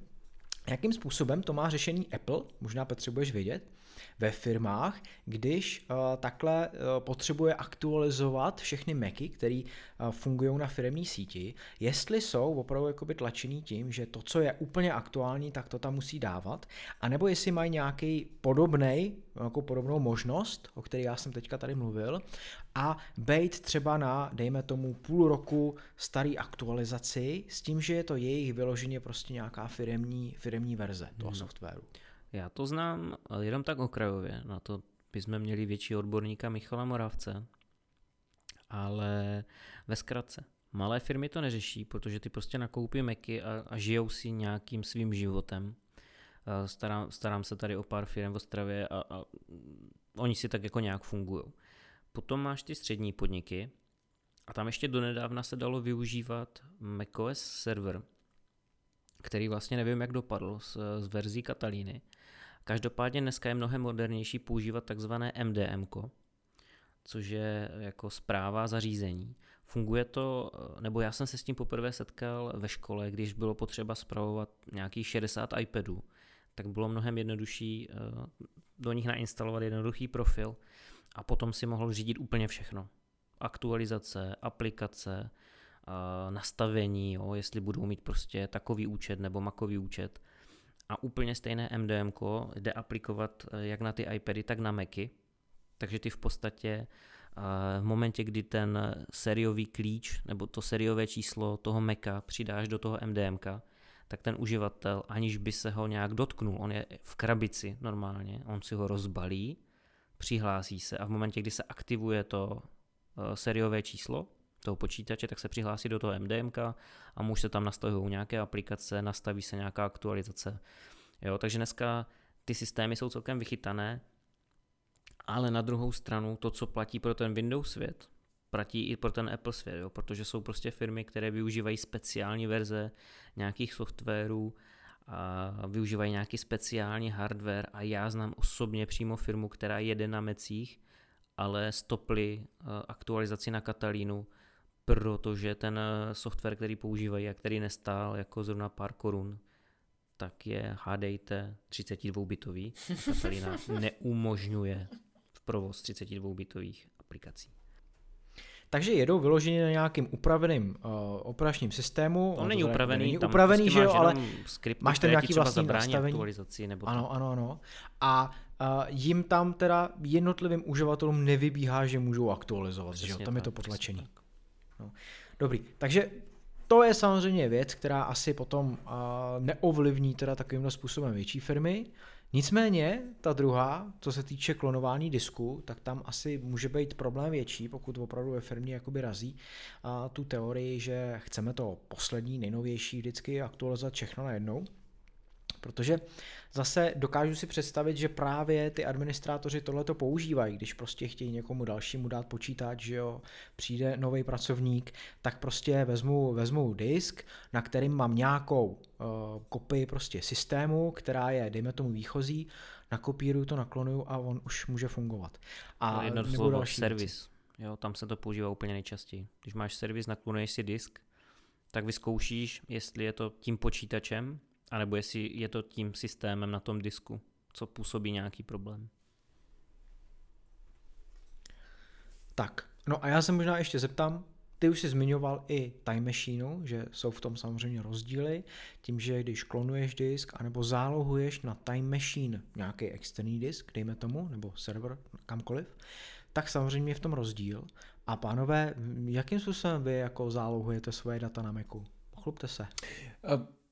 jakým 0.68 0.92
způsobem 0.92 1.42
to 1.42 1.52
má 1.52 1.68
řešení 1.70 2.06
Apple, 2.12 2.40
možná 2.60 2.84
Petře 2.84 3.10
budeš 3.10 3.32
vědět, 3.32 3.77
ve 4.20 4.30
firmách, 4.30 5.00
když 5.24 5.86
uh, 5.90 5.96
takhle 6.16 6.68
uh, 6.68 6.74
potřebuje 6.98 7.54
aktualizovat 7.54 8.60
všechny 8.60 8.94
Macy, 8.94 9.28
které 9.28 9.62
uh, 9.62 10.10
fungují 10.10 10.58
na 10.58 10.66
firmní 10.66 11.06
síti, 11.06 11.54
jestli 11.80 12.20
jsou 12.20 12.54
opravdu 12.54 12.86
jakoby 12.86 13.14
tlačený 13.14 13.62
tím, 13.62 13.92
že 13.92 14.06
to, 14.06 14.22
co 14.22 14.40
je 14.40 14.52
úplně 14.52 14.92
aktuální, 14.92 15.52
tak 15.52 15.68
to 15.68 15.78
tam 15.78 15.94
musí 15.94 16.18
dávat, 16.18 16.66
anebo 17.00 17.28
jestli 17.28 17.52
mají 17.52 17.70
nějaký 17.70 18.28
podobný, 18.40 19.16
jako 19.44 19.62
podobnou 19.62 19.98
možnost, 19.98 20.68
o 20.74 20.82
které 20.82 21.02
já 21.02 21.16
jsem 21.16 21.32
teďka 21.32 21.58
tady 21.58 21.74
mluvil, 21.74 22.22
a 22.74 22.96
být 23.16 23.60
třeba 23.60 23.98
na, 23.98 24.30
dejme 24.32 24.62
tomu, 24.62 24.94
půl 24.94 25.28
roku 25.28 25.76
starý 25.96 26.38
aktualizaci 26.38 27.44
s 27.48 27.62
tím, 27.62 27.80
že 27.80 27.94
je 27.94 28.04
to 28.04 28.16
jejich 28.16 28.52
vyloženě 28.52 29.00
prostě 29.00 29.32
nějaká 29.32 29.66
firemní, 29.66 30.34
firemní 30.38 30.76
verze 30.76 31.08
toho 31.16 31.30
hmm. 31.30 31.38
softwaru. 31.38 31.82
Já 32.32 32.48
to 32.48 32.66
znám 32.66 33.16
jenom 33.40 33.62
tak 33.62 33.78
okrajově, 33.78 34.42
na 34.44 34.60
to 34.60 34.82
bychom 35.12 35.38
měli 35.38 35.66
větší 35.66 35.96
odborníka 35.96 36.48
Michala 36.48 36.84
Moravce, 36.84 37.46
ale 38.70 39.44
ve 39.88 39.96
zkratce. 39.96 40.44
Malé 40.72 41.00
firmy 41.00 41.28
to 41.28 41.40
neřeší, 41.40 41.84
protože 41.84 42.20
ty 42.20 42.30
prostě 42.30 42.58
nakoupí 42.58 43.02
meky 43.02 43.42
a, 43.42 43.64
a 43.66 43.78
žijou 43.78 44.08
si 44.08 44.30
nějakým 44.30 44.84
svým 44.84 45.14
životem. 45.14 45.74
Starám, 46.66 47.10
starám 47.10 47.44
se 47.44 47.56
tady 47.56 47.76
o 47.76 47.82
pár 47.82 48.06
firm 48.06 48.32
v 48.32 48.36
Ostravě 48.36 48.88
a, 48.88 49.04
a 49.10 49.24
oni 50.16 50.34
si 50.34 50.48
tak 50.48 50.64
jako 50.64 50.80
nějak 50.80 51.02
fungují. 51.02 51.44
Potom 52.12 52.40
máš 52.40 52.62
ty 52.62 52.74
střední 52.74 53.12
podniky 53.12 53.70
a 54.46 54.52
tam 54.52 54.66
ještě 54.66 54.88
donedávna 54.88 55.42
se 55.42 55.56
dalo 55.56 55.80
využívat 55.80 56.64
macOS 56.80 57.40
server, 57.40 58.02
který 59.22 59.48
vlastně 59.48 59.76
nevím, 59.76 60.00
jak 60.00 60.12
dopadl 60.12 60.58
z, 60.58 60.76
z 60.98 61.06
verzí 61.06 61.42
Katalíny, 61.42 62.02
Každopádně 62.68 63.20
dneska 63.20 63.48
je 63.48 63.54
mnohem 63.54 63.82
modernější 63.82 64.38
používat 64.38 64.84
takzvané 64.84 65.32
MDM, 65.44 65.86
což 67.04 67.26
je 67.26 67.70
jako 67.78 68.10
zpráva 68.10 68.66
zařízení. 68.66 69.36
Funguje 69.66 70.04
to, 70.04 70.50
nebo 70.80 71.00
já 71.00 71.12
jsem 71.12 71.26
se 71.26 71.38
s 71.38 71.42
tím 71.42 71.54
poprvé 71.54 71.92
setkal 71.92 72.52
ve 72.56 72.68
škole, 72.68 73.10
když 73.10 73.32
bylo 73.32 73.54
potřeba 73.54 73.94
zpravovat 73.94 74.48
nějakých 74.72 75.06
60 75.06 75.50
iPadů, 75.60 76.02
tak 76.54 76.66
bylo 76.66 76.88
mnohem 76.88 77.18
jednodušší 77.18 77.88
eh, 77.90 77.94
do 78.78 78.92
nich 78.92 79.06
nainstalovat 79.06 79.62
jednoduchý 79.62 80.08
profil 80.08 80.56
a 81.14 81.22
potom 81.22 81.52
si 81.52 81.66
mohl 81.66 81.92
řídit 81.92 82.18
úplně 82.18 82.48
všechno. 82.48 82.88
Aktualizace, 83.38 84.36
aplikace, 84.42 85.30
eh, 85.30 86.30
nastavení, 86.30 87.12
jo, 87.12 87.34
jestli 87.34 87.60
budou 87.60 87.86
mít 87.86 88.00
prostě 88.00 88.48
takový 88.48 88.86
účet 88.86 89.20
nebo 89.20 89.40
makový 89.40 89.78
účet 89.78 90.20
a 90.88 91.02
úplně 91.02 91.34
stejné 91.34 91.68
MDM 91.76 92.12
jde 92.56 92.72
aplikovat 92.72 93.46
eh, 93.52 93.66
jak 93.66 93.80
na 93.80 93.92
ty 93.92 94.06
iPady, 94.14 94.42
tak 94.42 94.58
na 94.58 94.72
Macy. 94.72 95.10
Takže 95.78 95.98
ty 95.98 96.10
v 96.10 96.16
podstatě 96.16 96.68
eh, 96.68 97.40
v 97.80 97.84
momentě, 97.84 98.24
kdy 98.24 98.42
ten 98.42 98.94
sériový 99.12 99.66
klíč 99.66 100.22
nebo 100.24 100.46
to 100.46 100.62
sériové 100.62 101.06
číslo 101.06 101.56
toho 101.56 101.80
Maca 101.80 102.20
přidáš 102.20 102.68
do 102.68 102.78
toho 102.78 102.98
MDM, 103.06 103.38
tak 104.08 104.22
ten 104.22 104.36
uživatel, 104.38 105.02
aniž 105.08 105.36
by 105.36 105.52
se 105.52 105.70
ho 105.70 105.86
nějak 105.86 106.14
dotknul, 106.14 106.56
on 106.60 106.72
je 106.72 106.86
v 107.02 107.14
krabici 107.14 107.78
normálně, 107.80 108.42
on 108.46 108.62
si 108.62 108.74
ho 108.74 108.88
rozbalí, 108.88 109.56
přihlásí 110.18 110.80
se 110.80 110.98
a 110.98 111.04
v 111.04 111.10
momentě, 111.10 111.40
kdy 111.40 111.50
se 111.50 111.62
aktivuje 111.62 112.24
to 112.24 112.62
eh, 112.62 113.36
sériové 113.36 113.82
číslo, 113.82 114.28
toho 114.64 114.76
počítače, 114.76 115.28
tak 115.28 115.38
se 115.38 115.48
přihlásí 115.48 115.88
do 115.88 115.98
toho 115.98 116.18
MDMK 116.18 116.58
a 117.16 117.22
může 117.22 117.40
se 117.40 117.48
tam 117.48 117.64
nastavují 117.64 118.10
nějaké 118.10 118.38
aplikace, 118.38 119.02
nastaví 119.02 119.42
se 119.42 119.56
nějaká 119.56 119.84
aktualizace. 119.84 120.60
Jo, 121.22 121.38
takže 121.38 121.58
dneska 121.58 122.06
ty 122.44 122.54
systémy 122.54 122.96
jsou 122.96 123.10
celkem 123.10 123.38
vychytané, 123.38 124.00
ale 125.26 125.50
na 125.50 125.62
druhou 125.62 125.92
stranu 125.92 126.36
to, 126.36 126.50
co 126.50 126.66
platí 126.66 127.00
pro 127.00 127.14
ten 127.14 127.34
Windows 127.34 127.70
svět, 127.70 128.08
platí 128.50 128.88
i 128.88 128.96
pro 128.96 129.12
ten 129.12 129.30
Apple 129.30 129.52
svět, 129.52 129.78
jo, 129.78 129.90
protože 129.90 130.24
jsou 130.24 130.40
prostě 130.40 130.70
firmy, 130.70 131.04
které 131.04 131.30
využívají 131.30 131.76
speciální 131.76 132.46
verze 132.46 132.90
nějakých 133.36 133.74
softwarů, 133.74 134.54
a 135.08 135.66
využívají 135.66 136.12
nějaký 136.12 136.38
speciální 136.38 137.10
hardware 137.10 137.66
a 137.72 137.82
já 137.82 138.10
znám 138.10 138.34
osobně 138.36 138.86
přímo 138.86 139.16
firmu, 139.16 139.48
která 139.48 139.78
jede 139.78 140.08
na 140.08 140.20
mecích, 140.20 140.80
ale 141.36 141.72
stopli 141.72 142.42
eh, 142.42 142.64
aktualizaci 142.88 143.50
na 143.50 143.60
Katalínu, 143.60 144.26
protože 144.94 145.54
ten 145.54 145.78
eh, 145.78 146.14
software, 146.14 146.56
který 146.56 146.76
používají 146.76 147.28
a 147.28 147.34
který 147.34 147.60
nestál 147.60 148.16
jako 148.16 148.44
zrovna 148.44 148.68
pár 148.68 148.92
korun, 148.92 149.38
tak 150.16 150.46
je 150.46 150.76
hádejte 150.82 151.56
32-bitový. 151.70 152.72
Katalina 153.04 153.56
neumožňuje 153.80 154.88
v 155.32 155.40
provoz 155.40 155.82
32-bitových 155.82 156.86
aplikací. 157.00 157.50
Takže 158.70 158.92
jedou 158.92 159.18
vyloženě 159.18 159.62
na 159.62 159.70
nějakým 159.70 160.08
upraveným 160.10 160.68
uh, 160.70 160.90
operačním 161.22 161.70
systému. 161.70 162.34
To 162.38 162.44
není 162.44 162.64
upravený, 162.64 163.04
není 163.04 163.18
tam 163.18 163.30
upravený, 163.30 163.64
prostě 163.64 163.78
že 163.78 163.84
jo, 163.84 163.92
ale 163.92 164.14
skripty, 164.46 164.84
máš 164.84 164.98
tam 164.98 165.10
nějaký 165.10 165.32
vlastní 165.32 165.66
nastavení. 165.66 166.12
aktualizaci 166.12 166.66
nebo 166.66 166.88
ano, 166.88 167.12
ano, 167.12 167.30
ano. 167.30 167.60
A 168.00 168.30
uh, 168.60 168.84
jim 168.88 169.22
tam 169.22 169.52
teda 169.52 169.90
jednotlivým 170.02 170.62
uživatelům 170.66 171.24
nevybíhá, 171.24 171.86
že 171.86 171.98
můžou 171.98 172.30
aktualizovat, 172.30 172.96
že 172.96 173.12
jo, 173.12 173.18
tam 173.18 173.24
tak, 173.24 173.34
je 173.34 173.40
to 173.42 173.52
potlačení. 173.52 174.06
No. 174.80 174.92
Dobrý, 175.38 175.60
takže 175.78 176.10
to 176.66 176.82
je 176.82 176.94
samozřejmě 176.94 177.48
věc, 177.48 177.74
která 177.74 178.02
asi 178.02 178.34
potom 178.34 178.70
uh, 178.70 178.78
neovlivní 179.38 180.14
teda 180.14 180.34
takovýmhle 180.34 180.70
způsobem 180.70 181.14
větší 181.14 181.40
firmy. 181.40 181.86
Nicméně 182.32 183.02
ta 183.20 183.32
druhá, 183.32 183.92
co 184.00 184.12
se 184.12 184.22
týče 184.22 184.54
klonování 184.54 185.10
disku, 185.10 185.62
tak 185.64 185.80
tam 185.80 186.02
asi 186.04 186.40
může 186.42 186.68
být 186.68 186.94
problém 186.94 187.30
větší, 187.30 187.68
pokud 187.68 187.98
opravdu 187.98 188.30
ve 188.30 188.40
firmě 188.40 188.74
jakoby 188.74 189.00
razí 189.00 189.36
a 189.82 190.08
tu 190.08 190.24
teorii, 190.24 190.80
že 190.80 191.14
chceme 191.24 191.52
to 191.52 191.78
poslední, 191.88 192.38
nejnovější 192.38 192.98
vždycky 192.98 193.42
aktualizovat 193.42 193.94
všechno 193.94 194.24
najednou. 194.24 194.64
Protože 195.68 195.98
zase 196.52 196.92
dokážu 196.96 197.34
si 197.34 197.46
představit, 197.46 197.96
že 197.96 198.08
právě 198.08 198.70
ty 198.70 198.84
administrátoři 198.84 199.60
tohleto 199.60 199.94
používají, 199.94 200.56
když 200.56 200.72
prostě 200.72 201.08
chtějí 201.08 201.30
někomu 201.30 201.64
dalšímu 201.64 202.08
dát 202.08 202.26
počítač, 202.26 202.82
že 202.82 202.94
jo, 202.94 203.22
přijde 203.56 203.96
nový 203.96 204.24
pracovník, 204.24 204.92
tak 205.22 205.38
prostě 205.38 205.84
vezmu, 205.84 206.32
vezmu 206.32 206.74
disk, 206.74 207.22
na 207.52 207.62
kterým 207.62 207.92
mám 207.92 208.14
nějakou 208.14 208.66
uh, 208.66 208.76
kopii 209.48 209.86
prostě 209.86 210.22
systému, 210.22 210.90
která 210.90 211.30
je, 211.30 211.50
dejme 211.50 211.72
tomu, 211.72 211.92
výchozí, 211.92 212.48
nakopíruju 212.92 213.44
to, 213.44 213.56
naklonuju 213.56 214.04
a 214.08 214.18
on 214.18 214.40
už 214.46 214.66
může 214.66 214.88
fungovat. 214.88 215.38
A 215.80 215.96
no, 215.96 216.02
jedno 216.02 216.24
slovo, 216.24 216.66
servis. 216.66 217.28
Jo, 217.58 217.76
tam 217.76 217.94
se 217.94 218.06
to 218.06 218.16
používá 218.16 218.48
úplně 218.48 218.72
nejčastěji. 218.72 219.26
Když 219.42 219.54
máš 219.54 219.74
servis, 219.74 220.06
naklonuješ 220.06 220.50
si 220.50 220.62
disk, 220.62 220.98
tak 221.70 221.84
vyzkoušíš, 221.84 222.62
jestli 222.68 223.04
je 223.04 223.12
to 223.12 223.32
tím 223.40 223.58
počítačem, 223.58 224.40
anebo 224.70 224.96
jestli 224.96 225.30
je 225.34 225.48
to 225.48 225.62
tím 225.62 225.94
systémem 225.94 226.50
na 226.50 226.60
tom 226.60 226.78
disku, 226.78 227.20
co 227.52 227.66
působí 227.66 228.12
nějaký 228.12 228.42
problém. 228.42 228.88
Tak, 232.34 232.70
no 232.88 233.04
a 233.04 233.08
já 233.08 233.22
se 233.22 233.32
možná 233.32 233.58
ještě 233.58 233.78
zeptám, 233.78 234.24
ty 234.58 234.68
už 234.68 234.80
jsi 234.80 234.88
zmiňoval 234.88 235.44
i 235.48 235.72
Time 235.84 236.04
Machine, 236.04 236.60
že 236.64 236.86
jsou 236.92 237.10
v 237.10 237.20
tom 237.20 237.36
samozřejmě 237.36 237.82
rozdíly, 237.82 238.44
tím, 238.80 239.00
že 239.00 239.22
když 239.22 239.42
klonuješ 239.42 239.94
disk, 239.94 240.32
anebo 240.36 240.62
zálohuješ 240.62 241.42
na 241.42 241.54
Time 241.54 241.90
Machine 241.90 242.42
nějaký 242.56 242.86
externí 242.86 243.40
disk, 243.40 243.72
dejme 243.74 243.94
tomu, 243.94 244.28
nebo 244.28 244.52
server, 244.56 244.98
kamkoliv, 245.26 245.76
tak 246.32 246.48
samozřejmě 246.48 246.90
je 246.90 246.94
v 246.94 247.00
tom 247.00 247.12
rozdíl. 247.12 247.64
A 248.06 248.16
pánové, 248.16 248.74
jakým 249.04 249.40
způsobem 249.40 249.82
vy 249.82 249.92
jako 249.92 250.30
zálohujete 250.30 250.92
svoje 250.92 251.20
data 251.20 251.42
na 251.42 251.52
Macu? 251.52 251.84
Pochlupte 252.10 252.48
se. 252.48 252.66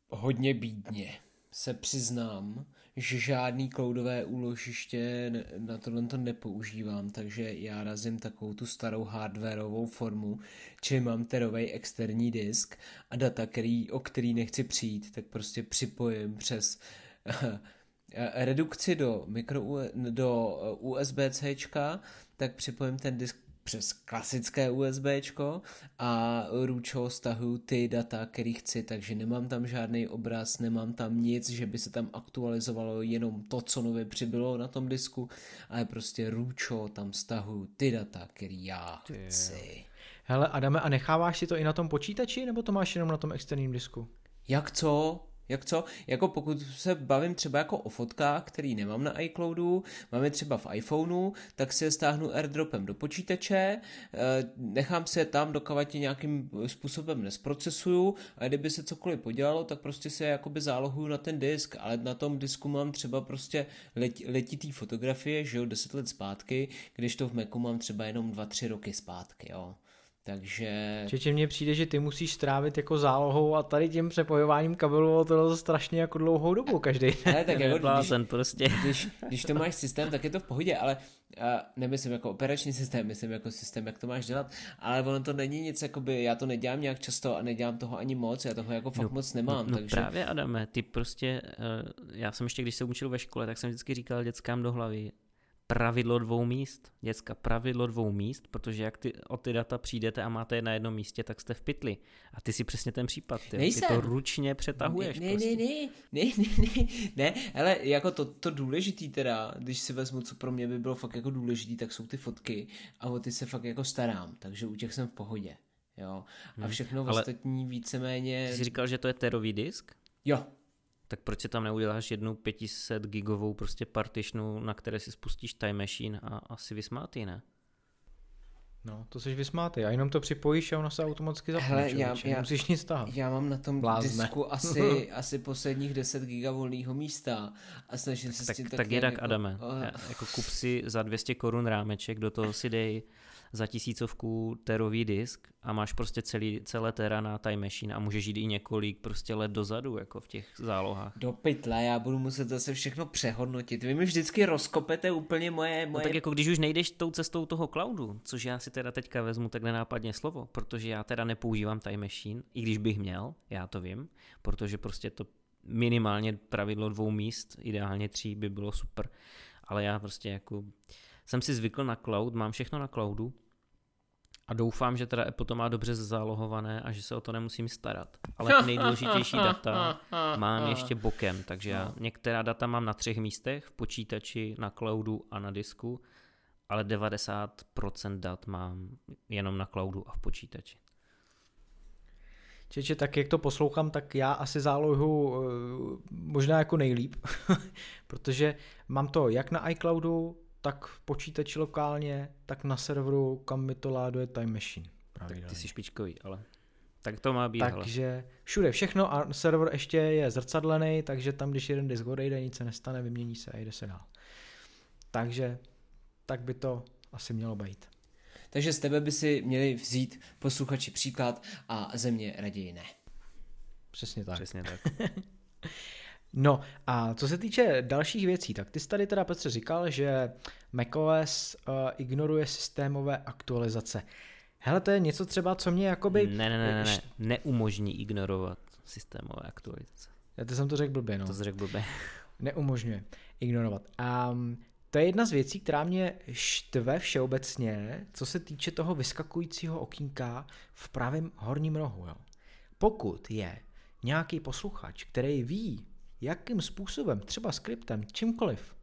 Hodně 0.09 0.55
bídně 0.55 1.19
se 1.53 1.75
přiznám, 1.75 2.67
že 2.97 3.19
žádný 3.19 3.71
cloudové 3.71 4.25
úložiště 4.25 5.33
na 5.59 5.79
tohle 5.79 6.03
to 6.03 6.17
nepoužívám, 6.17 7.11
takže 7.11 7.53
já 7.55 7.85
razím 7.85 8.19
takovou 8.19 8.55
tu 8.55 8.67
starou 8.67 9.05
hardwareovou 9.05 9.87
formu, 9.87 10.39
čili 10.81 11.01
mám 11.01 11.25
terový 11.25 11.73
externí 11.73 12.31
disk 12.31 12.77
a 13.11 13.17
data, 13.17 13.47
který, 13.47 13.91
o 13.91 14.01
který 14.01 14.35
nechci 14.35 14.65
přijít, 14.65 15.13
tak 15.15 15.25
prostě 15.25 15.63
připojím 15.63 16.37
přes 16.37 16.81
redukci 18.35 18.95
do, 18.95 19.25
mikro, 19.29 19.65
do 19.95 20.59
USB-C, 20.81 21.57
tak 22.37 22.55
připojím 22.55 22.99
ten 22.99 23.19
disk 23.19 23.46
přes 23.67 23.93
klasické 23.93 24.71
USB 24.71 25.07
a 25.99 26.43
ručo 26.67 27.11
stahuju 27.11 27.59
ty 27.59 27.89
data, 27.89 28.27
který 28.27 28.55
chci, 28.55 28.83
takže 28.83 29.15
nemám 29.15 29.49
tam 29.49 29.67
žádný 29.67 30.09
obraz, 30.09 30.59
nemám 30.59 30.93
tam 30.93 31.23
nic, 31.23 31.51
že 31.51 31.67
by 31.67 31.79
se 31.79 31.91
tam 31.91 32.11
aktualizovalo 32.13 33.03
jenom 33.03 33.43
to, 33.43 33.61
co 33.61 33.83
nově 33.83 34.05
přibylo 34.05 34.57
na 34.57 34.69
tom 34.69 34.89
disku, 34.89 35.29
ale 35.69 35.85
prostě 35.85 36.31
ručo 36.31 36.89
tam 36.89 37.13
stahuju 37.13 37.69
ty 37.77 37.91
data, 37.91 38.29
který 38.33 38.65
já 38.65 39.03
chci. 39.27 39.85
Hele, 40.25 40.49
Adame, 40.49 40.81
a 40.81 40.89
necháváš 40.89 41.39
si 41.39 41.47
to 41.47 41.57
i 41.57 41.65
na 41.65 41.73
tom 41.73 41.89
počítači, 41.89 42.47
nebo 42.47 42.63
to 42.63 42.73
máš 42.73 42.97
jenom 42.97 43.09
na 43.09 43.17
tom 43.17 43.33
externím 43.33 43.73
disku? 43.73 44.09
Jak 44.49 44.71
co? 44.71 45.26
Jak 45.49 45.65
co? 45.65 45.85
Jako 46.07 46.29
pokud 46.29 46.63
se 46.63 46.95
bavím 46.95 47.35
třeba 47.35 47.59
jako 47.59 47.79
o 47.79 47.89
fotkách, 47.89 48.45
který 48.45 48.75
nemám 48.75 49.05
na 49.05 49.21
iCloudu, 49.21 49.85
mám 50.13 50.25
je 50.25 50.31
třeba 50.31 50.57
v 50.57 50.67
iPhoneu, 50.73 51.33
tak 51.55 51.73
si 51.73 51.85
je 51.85 51.91
stáhnu 51.91 52.35
airdropem 52.35 52.87
do 52.87 52.95
počítače, 52.95 53.57
eh, 53.57 53.81
nechám 54.57 55.07
si 55.07 55.19
je 55.19 55.25
tam, 55.25 55.53
dokud 55.53 55.95
je 55.95 56.01
nějakým 56.01 56.51
způsobem 56.67 57.23
nesprocesuju 57.23 58.15
a 58.39 58.49
kdyby 58.49 58.71
se 58.71 58.83
cokoliv 58.83 59.21
podělalo, 59.21 59.65
tak 59.65 59.81
prostě 59.81 60.11
se 60.11 60.25
jakoby 60.25 60.61
zálohuju 60.61 61.09
na 61.09 61.19
ten 61.19 61.39
disk, 61.39 61.77
ale 61.81 61.97
na 61.97 62.15
tom 62.15 62.39
disku 62.39 62.69
mám 62.69 62.93
třeba 62.93 63.21
prostě 63.21 63.67
let, 63.97 64.21
letitý 64.29 64.73
fotografie, 64.73 65.45
že 65.45 65.59
jo, 65.59 65.65
10 65.65 65.95
let 65.95 66.09
zpátky, 66.09 66.69
když 66.97 67.17
to 67.17 67.29
v 67.29 67.35
Macu 67.35 67.59
mám 67.59 67.79
třeba 67.79 68.05
jenom 68.05 68.33
2-3 68.33 68.69
roky 68.69 68.93
zpátky, 68.93 69.53
jo. 69.53 69.75
Takže... 70.27 71.05
Čiže 71.09 71.33
mně 71.33 71.47
přijde, 71.47 71.75
že 71.75 71.87
ty 71.87 71.99
musíš 71.99 72.33
strávit 72.33 72.77
jako 72.77 72.99
zálohou 72.99 73.55
a 73.55 73.63
tady 73.63 73.89
tím 73.89 74.09
přepojováním 74.09 74.75
kabelů 74.75 75.25
to 75.25 75.57
strašně 75.57 76.01
jako 76.01 76.19
dlouhou 76.19 76.55
dobu 76.55 76.79
každý 76.79 77.07
Ne, 77.27 77.45
tak 77.45 77.61
jako, 77.61 77.89
když, 77.99 78.13
prostě. 78.29 78.69
Když, 78.83 79.09
když, 79.29 79.43
to 79.43 79.55
máš 79.55 79.75
systém, 79.75 80.11
tak 80.11 80.25
je 80.25 80.31
to 80.31 80.41
v 80.41 80.43
pohodě, 80.43 80.77
ale 80.77 80.97
a 81.41 81.73
nemyslím 81.77 82.13
jako 82.13 82.31
operační 82.31 82.73
systém, 82.73 83.07
myslím 83.07 83.31
jako 83.31 83.51
systém, 83.51 83.87
jak 83.87 83.99
to 83.99 84.07
máš 84.07 84.27
dělat, 84.27 84.51
ale 84.79 85.03
ono 85.03 85.23
to 85.23 85.33
není 85.33 85.61
nic, 85.61 85.83
jakoby, 85.83 86.23
já 86.23 86.35
to 86.35 86.47
nedělám 86.47 86.81
nějak 86.81 87.01
často 87.01 87.37
a 87.37 87.43
nedělám 87.43 87.79
toho 87.79 87.99
ani 87.99 88.15
moc, 88.15 88.45
já 88.45 88.55
toho 88.55 88.73
jako 88.73 88.91
fakt 88.91 89.03
no, 89.03 89.11
moc 89.15 89.35
nemám. 89.35 89.67
No, 89.67 89.71
no 89.71 89.79
takže... 89.79 89.97
právě 89.97 90.27
Adame, 90.27 90.67
ty 90.67 90.83
prostě, 90.83 91.43
uh, 91.59 91.91
já 92.13 92.33
jsem 92.33 92.45
ještě, 92.47 92.63
když 92.63 92.75
se 92.75 92.85
učil 92.85 93.09
ve 93.09 93.19
škole, 93.19 93.47
tak 93.47 93.59
jsem 93.59 93.71
vždycky 93.71 93.95
říkal 93.95 94.25
dětskám 94.25 94.63
do 94.63 94.73
hlavy, 94.73 95.13
pravidlo 95.67 96.19
dvou 96.19 96.45
míst. 96.45 96.93
Děcka, 97.01 97.35
pravidlo 97.35 97.87
dvou 97.87 98.13
míst, 98.13 98.49
protože 98.51 98.83
jak 98.83 98.99
ty, 98.99 99.13
o 99.29 99.37
ty 99.37 99.53
data 99.53 99.79
přijdete 99.79 100.23
a 100.23 100.29
máte 100.29 100.57
je 100.57 100.63
na 100.63 100.73
jednom 100.73 100.95
místě, 100.95 101.25
tak 101.25 101.41
jste 101.41 101.55
v 101.55 101.61
pytli. 101.61 101.97
A 102.35 102.41
ty 102.41 102.53
si 102.53 102.65
přesně 102.65 102.93
ten 102.93 103.07
případ, 103.07 103.41
ty, 103.51 103.59
ty 103.59 103.81
to 103.81 104.01
ručně 104.01 104.55
přetahuješ. 104.55 105.21
Ne, 105.21 105.31
prostě. 105.31 105.57
ne, 105.57 105.65
ne, 106.13 106.23
ne, 106.39 106.45
ne, 106.59 106.67
ne, 106.77 106.87
ne, 107.17 107.35
ale 107.55 107.77
jako 107.83 108.11
to, 108.11 108.25
to 108.25 108.51
důležitý 108.51 109.09
teda, 109.09 109.55
když 109.59 109.79
si 109.79 109.93
vezmu, 109.93 110.21
co 110.21 110.35
pro 110.35 110.53
mě 110.53 110.69
by 110.69 110.79
bylo 110.79 110.95
fakt 110.95 111.17
jako 111.17 111.31
důležitý, 111.31 111.77
tak 111.77 111.93
jsou 111.93 112.07
ty 112.07 112.17
fotky 112.17 112.67
a 113.01 113.07
o 113.07 113.19
ty 113.19 113.33
se 113.33 113.47
fakt 113.47 113.65
jako 113.65 113.85
starám, 113.85 114.37
takže 114.39 114.67
u 114.67 114.75
těch 114.75 114.95
jsem 114.95 115.09
v 115.09 115.13
pohodě. 115.13 115.57
Jo. 115.97 116.25
A 116.59 116.61
hmm. 116.61 116.71
všechno 116.71 117.03
hmm, 117.03 117.11
ostatní 117.11 117.67
víceméně... 117.67 118.49
Ty 118.51 118.57
jsi 118.57 118.65
říkal, 118.65 118.87
že 118.87 118.99
to 118.99 119.09
je 119.09 119.15
terový 119.15 119.53
disk? 119.53 119.93
Jo, 120.25 120.47
tak 121.09 121.21
proč 121.21 121.41
si 121.41 121.49
tam 121.49 121.65
neuděláš 121.65 122.11
jednu 122.11 122.35
500 122.35 123.07
gigovou 123.07 123.55
prostě 123.55 123.87
partitionu, 123.87 124.61
na 124.61 124.75
které 124.75 125.01
si 125.01 125.13
spustíš 125.13 125.55
Time 125.55 125.79
Machine 125.79 126.21
a 126.23 126.37
asi 126.37 126.75
vysmátý, 126.75 127.27
ne? 127.27 127.43
No, 128.87 129.07
to 129.09 129.21
jsi 129.21 129.35
vysmátý 129.35 129.85
a 129.85 129.91
jenom 129.91 130.11
to 130.11 130.21
připojíš 130.21 130.73
a 130.73 130.79
ono 130.79 130.91
se 130.91 131.05
automaticky 131.05 131.53
zapne, 131.53 131.69
Hele, 131.69 131.91
já, 131.91 132.15
já, 132.25 132.41
musíš 132.41 132.67
nic 132.67 132.85
tahat. 132.85 133.09
Já 133.15 133.31
mám 133.31 133.49
na 133.49 133.59
tom 133.59 133.81
Blázne. 133.81 134.25
disku 134.25 134.53
asi, 134.53 135.13
asi 135.13 135.39
posledních 135.39 135.95
10 135.95 136.23
giga 136.23 136.51
volného 136.51 136.95
místa 136.95 137.53
a 137.89 137.97
snažím 137.97 138.33
se 138.33 138.47
tak, 138.47 138.55
s 138.55 138.57
tím 138.57 138.67
tak, 138.67 138.77
tak 138.77 138.91
je 138.91 139.01
tak, 139.01 139.13
jako, 139.13 139.25
Adame, 139.25 139.59
oh. 139.61 139.83
jako 140.09 140.27
kup 140.35 140.45
si 140.45 140.83
za 140.87 141.03
200 141.03 141.35
korun 141.35 141.67
rámeček, 141.67 142.19
do 142.19 142.31
toho 142.31 142.53
si 142.53 142.71
dej 142.71 143.03
za 143.57 143.67
tisícovku 143.67 144.59
terový 144.65 145.05
disk 145.05 145.49
a 145.63 145.73
máš 145.73 145.93
prostě 145.93 146.23
celý, 146.23 146.61
celé 146.65 146.93
tera 146.93 147.21
na 147.21 147.39
Time 147.39 147.61
Machine 147.61 147.95
a 147.95 147.99
můžeš 147.99 148.27
jít 148.27 148.37
i 148.37 148.47
několik 148.47 148.99
prostě 148.99 149.35
let 149.35 149.51
dozadu 149.51 149.99
jako 149.99 150.21
v 150.21 150.29
těch 150.29 150.55
zálohách. 150.59 151.13
Do 151.17 151.33
pytle, 151.33 151.85
já 151.85 151.99
budu 151.99 152.19
muset 152.19 152.49
zase 152.49 152.75
všechno 152.75 153.07
přehodnotit. 153.07 153.83
Vy 153.83 153.95
mi 153.95 154.05
vždycky 154.05 154.47
rozkopete 154.47 155.11
úplně 155.11 155.51
moje... 155.51 155.87
moje... 155.87 156.03
No 156.03 156.09
tak 156.09 156.15
jako 156.15 156.31
když 156.31 156.49
už 156.49 156.59
nejdeš 156.59 156.91
tou 156.91 157.11
cestou 157.11 157.47
toho 157.47 157.67
cloudu, 157.67 158.21
což 158.25 158.45
já 158.45 158.59
si 158.59 158.71
teda 158.71 158.93
teďka 158.93 159.23
vezmu 159.23 159.49
tak 159.49 159.63
nenápadně 159.63 160.13
slovo, 160.13 160.49
protože 160.53 160.89
já 160.89 161.05
teda 161.05 161.25
nepoužívám 161.25 161.81
Time 161.81 162.01
Machine, 162.01 162.43
i 162.55 162.63
když 162.63 162.79
bych 162.79 162.99
měl, 162.99 163.35
já 163.51 163.67
to 163.67 163.81
vím, 163.81 164.09
protože 164.43 164.79
prostě 164.79 165.11
to 165.11 165.27
minimálně 165.65 166.33
pravidlo 166.33 166.89
dvou 166.89 167.11
míst, 167.11 167.57
ideálně 167.59 168.09
tří 168.09 168.35
by 168.35 168.49
bylo 168.49 168.73
super, 168.73 169.09
ale 169.65 169.85
já 169.85 169.99
prostě 169.99 170.29
jako 170.29 170.65
jsem 171.27 171.43
si 171.43 171.55
zvykl 171.55 171.85
na 171.85 171.97
cloud, 171.97 172.35
mám 172.35 172.53
všechno 172.53 172.79
na 172.79 172.89
cloudu 172.89 173.33
a 174.49 174.55
doufám, 174.55 174.97
že 174.97 175.07
teda 175.07 175.25
Apple 175.25 175.47
to 175.47 175.55
má 175.55 175.69
dobře 175.69 175.95
zálohované 175.95 176.81
a 176.81 176.93
že 176.93 177.03
se 177.03 177.17
o 177.17 177.21
to 177.21 177.33
nemusím 177.33 177.69
starat. 177.69 178.17
Ale 178.39 178.55
ty 178.61 178.67
nejdůležitější 178.67 179.37
data 179.37 180.01
mám 180.37 180.69
ještě 180.69 180.95
bokem, 180.95 181.43
takže 181.43 181.71
já 181.71 181.93
některá 182.01 182.43
data 182.43 182.67
mám 182.67 182.85
na 182.85 182.95
třech 182.95 183.19
místech, 183.19 183.65
v 183.65 183.73
počítači, 183.73 184.55
na 184.59 184.71
cloudu 184.71 185.25
a 185.31 185.39
na 185.39 185.51
disku, 185.51 186.01
ale 186.69 186.85
90% 186.85 188.21
dat 188.21 188.47
mám 188.47 188.89
jenom 189.29 189.59
na 189.59 189.67
cloudu 189.67 190.09
a 190.09 190.13
v 190.13 190.19
počítači. 190.19 190.79
Čeče, 192.69 192.95
tak 192.95 193.17
jak 193.17 193.29
to 193.29 193.39
poslouchám, 193.39 193.91
tak 193.91 194.15
já 194.15 194.33
asi 194.33 194.61
zálohu 194.61 195.43
eh, 195.45 196.11
možná 196.11 196.59
jako 196.59 196.77
nejlíp, 196.77 197.17
protože 198.07 198.57
mám 198.89 199.09
to 199.09 199.29
jak 199.29 199.51
na 199.51 199.71
iCloudu, 199.71 200.37
tak 200.67 200.87
v 200.87 201.01
počítači 201.01 201.59
lokálně, 201.59 202.29
tak 202.47 202.65
na 202.65 202.77
serveru, 202.77 203.37
kam 203.37 203.65
mi 203.65 203.75
to 203.75 203.91
láduje 203.91 204.27
Time 204.27 204.53
Machine. 204.53 204.87
Tak 205.13 205.29
ty 205.49 205.55
jsi 205.55 205.69
špičkový, 205.69 206.23
ale 206.23 206.43
tak 207.03 207.21
to 207.21 207.33
má 207.33 207.49
být. 207.49 207.61
Takže 207.61 208.13
ale. 208.13 208.25
všude 208.45 208.73
všechno 208.73 209.15
a 209.15 209.33
server 209.33 209.69
ještě 209.73 209.97
je 209.97 210.31
zrcadlený, 210.31 211.03
takže 211.03 211.33
tam, 211.33 211.51
když 211.51 211.69
jeden 211.69 211.89
disk 211.89 212.07
odejde, 212.07 212.41
nic 212.41 212.57
se 212.57 212.65
nestane, 212.65 213.03
vymění 213.03 213.37
se 213.37 213.51
a 213.51 213.59
jde 213.59 213.73
se 213.73 213.87
dál. 213.87 214.01
Takže 215.11 215.59
tak 216.27 216.41
by 216.41 216.55
to 216.55 216.85
asi 217.13 217.33
mělo 217.33 217.57
být. 217.57 217.87
Takže 218.51 218.73
z 218.73 218.79
tebe 218.79 219.01
by 219.01 219.13
si 219.13 219.43
měli 219.43 219.75
vzít 219.75 220.21
posluchači 220.39 220.91
příklad 220.91 221.43
a 221.69 221.91
země 221.95 222.35
raději 222.39 222.73
ne. 222.73 222.85
Přesně 223.91 224.25
tak. 224.25 224.35
Přesně 224.35 224.63
tak. 224.63 224.81
No 226.37 226.61
a 226.87 227.15
co 227.15 227.29
se 227.29 227.39
týče 227.39 227.83
dalších 227.83 228.27
věcí, 228.27 228.55
tak 228.55 228.71
ty 228.71 228.81
jsi 228.81 228.89
tady 228.89 229.07
teda 229.07 229.25
Petře 229.25 229.51
říkal, 229.51 229.91
že 229.91 230.33
macOS 230.73 231.57
uh, 231.69 231.75
ignoruje 231.99 232.47
systémové 232.47 233.19
aktualizace. 233.19 234.03
Hele, 234.59 234.81
to 234.81 234.91
je 234.91 235.01
něco 235.01 235.27
třeba, 235.27 235.55
co 235.55 235.71
mě 235.71 235.89
jakoby... 235.89 236.27
Ne, 236.27 236.49
ne, 236.49 236.59
ne, 236.59 236.73
ne, 236.73 236.85
ne. 236.85 237.01
neumožní 237.19 238.01
ignorovat 238.01 238.59
systémové 238.85 239.43
aktualizace. 239.45 240.09
Já 240.37 240.45
to 240.45 240.55
jsem 240.55 240.69
to 240.69 240.77
řekl 240.77 240.93
blbě, 240.93 241.19
no. 241.19 241.27
To 241.27 241.35
jsi 241.35 241.45
řekl 241.45 241.59
blbě. 241.59 241.85
Neumožňuje 242.41 243.05
ignorovat. 243.41 243.83
Um, 244.31 244.59
to 244.91 244.99
je 244.99 245.07
jedna 245.07 245.27
z 245.27 245.33
věcí, 245.33 245.61
která 245.61 245.85
mě 245.85 246.15
štve 246.33 246.99
všeobecně, 246.99 248.07
co 248.13 248.27
se 248.27 248.41
týče 248.41 248.71
toho 248.71 248.95
vyskakujícího 248.95 249.81
okýnka 249.81 250.47
v 250.75 250.89
pravém 250.89 251.33
horním 251.37 251.77
rohu. 251.77 252.07
Jo. 252.07 252.15
Pokud 252.79 253.31
je 253.31 253.59
nějaký 254.05 254.41
posluchač, 254.41 255.05
který 255.05 255.43
ví, 255.43 255.87
jakým 256.21 256.61
způsobem, 256.61 257.21
třeba 257.21 257.53
skriptem, 257.53 258.05
čímkoliv, 258.13 258.77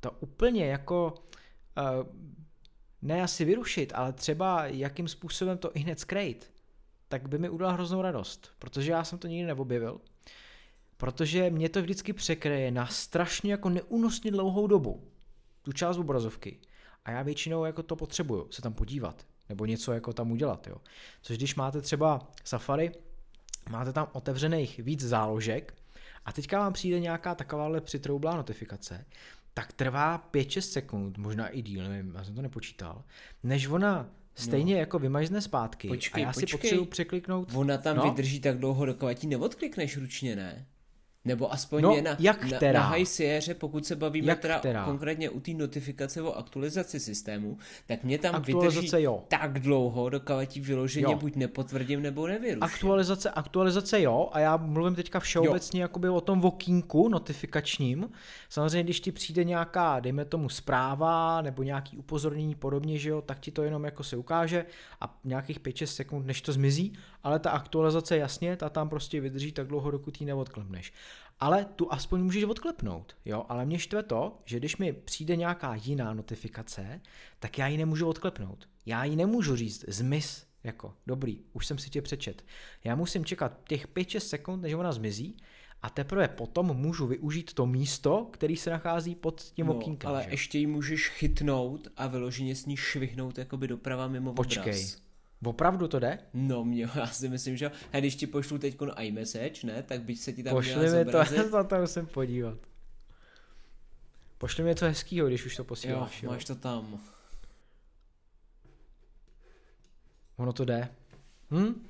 to 0.00 0.10
úplně 0.10 0.66
jako 0.66 1.14
uh, 1.78 2.06
ne 3.02 3.22
asi 3.22 3.44
vyrušit, 3.44 3.92
ale 3.94 4.12
třeba 4.12 4.66
jakým 4.66 5.08
způsobem 5.08 5.58
to 5.58 5.76
i 5.76 5.80
hned 5.80 6.00
skrejt, 6.00 6.52
tak 7.08 7.28
by 7.28 7.38
mi 7.38 7.48
udělal 7.48 7.72
hroznou 7.72 8.02
radost, 8.02 8.52
protože 8.58 8.92
já 8.92 9.04
jsem 9.04 9.18
to 9.18 9.26
nikdy 9.26 9.46
neobjevil, 9.46 10.00
protože 10.96 11.50
mě 11.50 11.68
to 11.68 11.82
vždycky 11.82 12.12
překreje 12.12 12.70
na 12.70 12.86
strašně 12.86 13.52
jako 13.52 13.68
neúnosně 13.68 14.30
dlouhou 14.30 14.66
dobu, 14.66 15.08
tu 15.62 15.72
část 15.72 15.96
obrazovky. 15.96 16.60
A 17.04 17.10
já 17.10 17.22
většinou 17.22 17.64
jako 17.64 17.82
to 17.82 17.96
potřebuju, 17.96 18.48
se 18.50 18.62
tam 18.62 18.72
podívat, 18.72 19.26
nebo 19.48 19.66
něco 19.66 19.92
jako 19.92 20.12
tam 20.12 20.32
udělat, 20.32 20.66
jo. 20.66 20.76
Což 21.22 21.36
když 21.36 21.54
máte 21.54 21.80
třeba 21.80 22.30
Safari, 22.44 22.92
máte 23.70 23.92
tam 23.92 24.08
otevřených 24.12 24.78
víc 24.78 25.00
záložek, 25.00 25.74
a 26.24 26.32
teďka 26.32 26.58
vám 26.58 26.72
přijde 26.72 27.00
nějaká 27.00 27.34
takováhle 27.34 27.80
přitroublá 27.80 28.36
notifikace, 28.36 29.06
tak 29.54 29.72
trvá 29.72 30.28
5-6 30.32 30.60
sekund, 30.60 31.18
možná 31.18 31.48
i 31.48 31.62
díl, 31.62 31.88
nevím, 31.88 32.14
já 32.14 32.24
jsem 32.24 32.34
to 32.34 32.42
nepočítal, 32.42 33.04
než 33.42 33.66
ona 33.66 34.10
stejně 34.34 34.74
no. 34.74 34.80
jako 34.80 34.98
vymažne 34.98 35.40
zpátky 35.40 35.88
počkej, 35.88 36.24
a 36.24 36.26
já 36.26 36.32
počkej. 36.32 36.48
si 36.48 36.56
potřebuji 36.56 36.84
překliknout. 36.84 37.52
Ona 37.54 37.78
tam 37.78 37.96
no? 37.96 38.02
vydrží 38.02 38.40
tak 38.40 38.58
dlouho, 38.58 38.86
dokud 38.86 39.14
ti 39.14 39.26
neodklikneš 39.26 39.96
ručně, 39.96 40.36
ne? 40.36 40.66
Nebo 41.24 41.52
aspoň 41.52 41.82
No, 41.82 41.94
je 41.94 42.02
na, 42.02 42.16
jak 42.18 42.44
na, 42.44 42.56
která? 42.56 42.80
na 42.80 42.86
High 42.88 43.04
Sierra, 43.04 43.54
pokud 43.58 43.86
se 43.86 43.96
bavíme 43.96 44.28
Jak 44.28 44.40
teda 44.40 44.58
která? 44.58 44.84
konkrétně 44.84 45.30
u 45.30 45.40
té 45.40 45.50
notifikace 45.50 46.22
o 46.22 46.32
aktualizaci 46.32 47.00
systému, 47.00 47.58
tak 47.86 48.04
mě 48.04 48.18
tam 48.18 48.34
Aktualizace 48.34 48.80
vydrží 48.80 49.04
jo. 49.04 49.24
tak 49.28 49.60
dlouho, 49.60 50.08
dokud 50.08 50.34
ti 50.46 50.60
vyloženě 50.60 51.12
Jo. 51.12 51.18
buď 51.18 51.36
nepotvrdím, 51.36 52.02
nebo 52.02 52.26
nevyruším. 52.26 52.62
Aktualizace, 52.62 53.30
aktualizace 53.30 54.02
jo, 54.02 54.28
a 54.32 54.40
já 54.40 54.56
mluvím 54.56 54.94
teďka 54.94 55.20
všeobecně 55.20 55.82
jakoby 55.82 56.08
o 56.08 56.20
tom 56.20 56.44
okýnku 56.44 57.08
notifikačním. 57.08 58.10
Samozřejmě, 58.48 58.82
když 58.82 59.00
ti 59.00 59.12
přijde 59.12 59.44
nějaká, 59.44 60.00
dejme 60.00 60.24
tomu, 60.24 60.48
zpráva 60.48 61.42
nebo 61.42 61.62
nějaký 61.62 61.96
upozornění 61.96 62.54
podobně, 62.54 62.98
že 62.98 63.10
jo, 63.10 63.22
tak 63.22 63.40
ti 63.40 63.50
to 63.50 63.62
jenom 63.62 63.84
jako 63.84 64.04
se 64.04 64.16
ukáže 64.16 64.66
a 65.00 65.18
nějakých 65.24 65.60
5-6 65.60 65.84
sekund, 65.86 66.26
než 66.26 66.40
to 66.42 66.52
zmizí, 66.52 66.92
ale 67.22 67.38
ta 67.38 67.50
aktualizace 67.50 68.16
jasně, 68.16 68.56
ta 68.56 68.68
tam 68.68 68.88
prostě 68.88 69.20
vydrží 69.20 69.52
tak 69.52 69.66
dlouho, 69.66 69.90
dokud 69.90 70.20
ji 70.20 70.26
neodklepneš. 70.26 70.92
Ale 71.40 71.64
tu 71.64 71.92
aspoň 71.92 72.22
můžeš 72.22 72.44
odklepnout, 72.44 73.16
jo, 73.24 73.46
ale 73.48 73.66
mě 73.66 73.78
štve 73.78 74.02
to, 74.02 74.38
že 74.44 74.58
když 74.58 74.76
mi 74.76 74.92
přijde 74.92 75.36
nějaká 75.36 75.74
jiná 75.74 76.14
notifikace, 76.14 77.00
tak 77.38 77.58
já 77.58 77.66
ji 77.66 77.78
nemůžu 77.78 78.08
odklepnout. 78.08 78.68
Já 78.86 79.04
ji 79.04 79.16
nemůžu 79.16 79.56
říct, 79.56 79.84
zmiz, 79.88 80.46
jako, 80.64 80.94
dobrý, 81.06 81.40
už 81.52 81.66
jsem 81.66 81.78
si 81.78 81.90
tě 81.90 82.02
přečet. 82.02 82.44
Já 82.84 82.94
musím 82.94 83.24
čekat 83.24 83.60
těch 83.68 83.88
5-6 83.88 84.18
sekund, 84.18 84.60
než 84.62 84.74
ona 84.74 84.92
zmizí 84.92 85.36
a 85.82 85.90
teprve 85.90 86.28
potom 86.28 86.66
můžu 86.76 87.06
využít 87.06 87.54
to 87.54 87.66
místo, 87.66 88.28
který 88.32 88.56
se 88.56 88.70
nachází 88.70 89.14
pod 89.14 89.40
tím 89.40 89.66
no, 89.66 89.74
okýnkem. 89.74 90.10
ale 90.10 90.22
že? 90.24 90.30
ještě 90.30 90.58
ji 90.58 90.66
můžeš 90.66 91.08
chytnout 91.08 91.88
a 91.96 92.06
vyloženě 92.06 92.54
s 92.54 92.66
ní 92.66 92.76
švihnout 92.76 93.38
jakoby 93.38 93.68
doprava 93.68 94.08
mimo 94.08 94.32
Počkej, 94.32 94.62
obraz. 94.62 94.96
Opravdu 95.44 95.88
to 95.88 95.98
jde? 95.98 96.18
No, 96.34 96.64
mě, 96.64 96.82
já 96.94 97.06
si 97.06 97.28
myslím, 97.28 97.56
že 97.56 97.64
jo. 97.64 97.70
A 97.92 97.98
když 97.98 98.16
ti 98.16 98.26
pošlu 98.26 98.58
teď 98.58 98.76
iMessage, 98.98 99.66
ne, 99.66 99.82
tak 99.82 100.02
byť 100.02 100.20
se 100.20 100.32
ti 100.32 100.42
tam 100.42 100.50
Pošli 100.50 100.90
mi 100.90 101.04
to, 101.04 101.18
na 101.52 101.64
to 101.64 101.76
musím 101.80 102.06
podívat. 102.06 102.58
Pošli 104.38 104.62
mi 104.62 104.68
něco 104.68 104.84
hezkýho, 104.84 105.26
když 105.26 105.46
už 105.46 105.56
to 105.56 105.62
Jo, 105.62 105.66
posíláš. 105.66 106.22
Jo, 106.22 106.30
máš 106.30 106.44
to 106.44 106.54
tam. 106.54 107.00
Ono 110.36 110.52
to 110.52 110.64
jde. 110.64 110.88
Hm? 111.50 111.86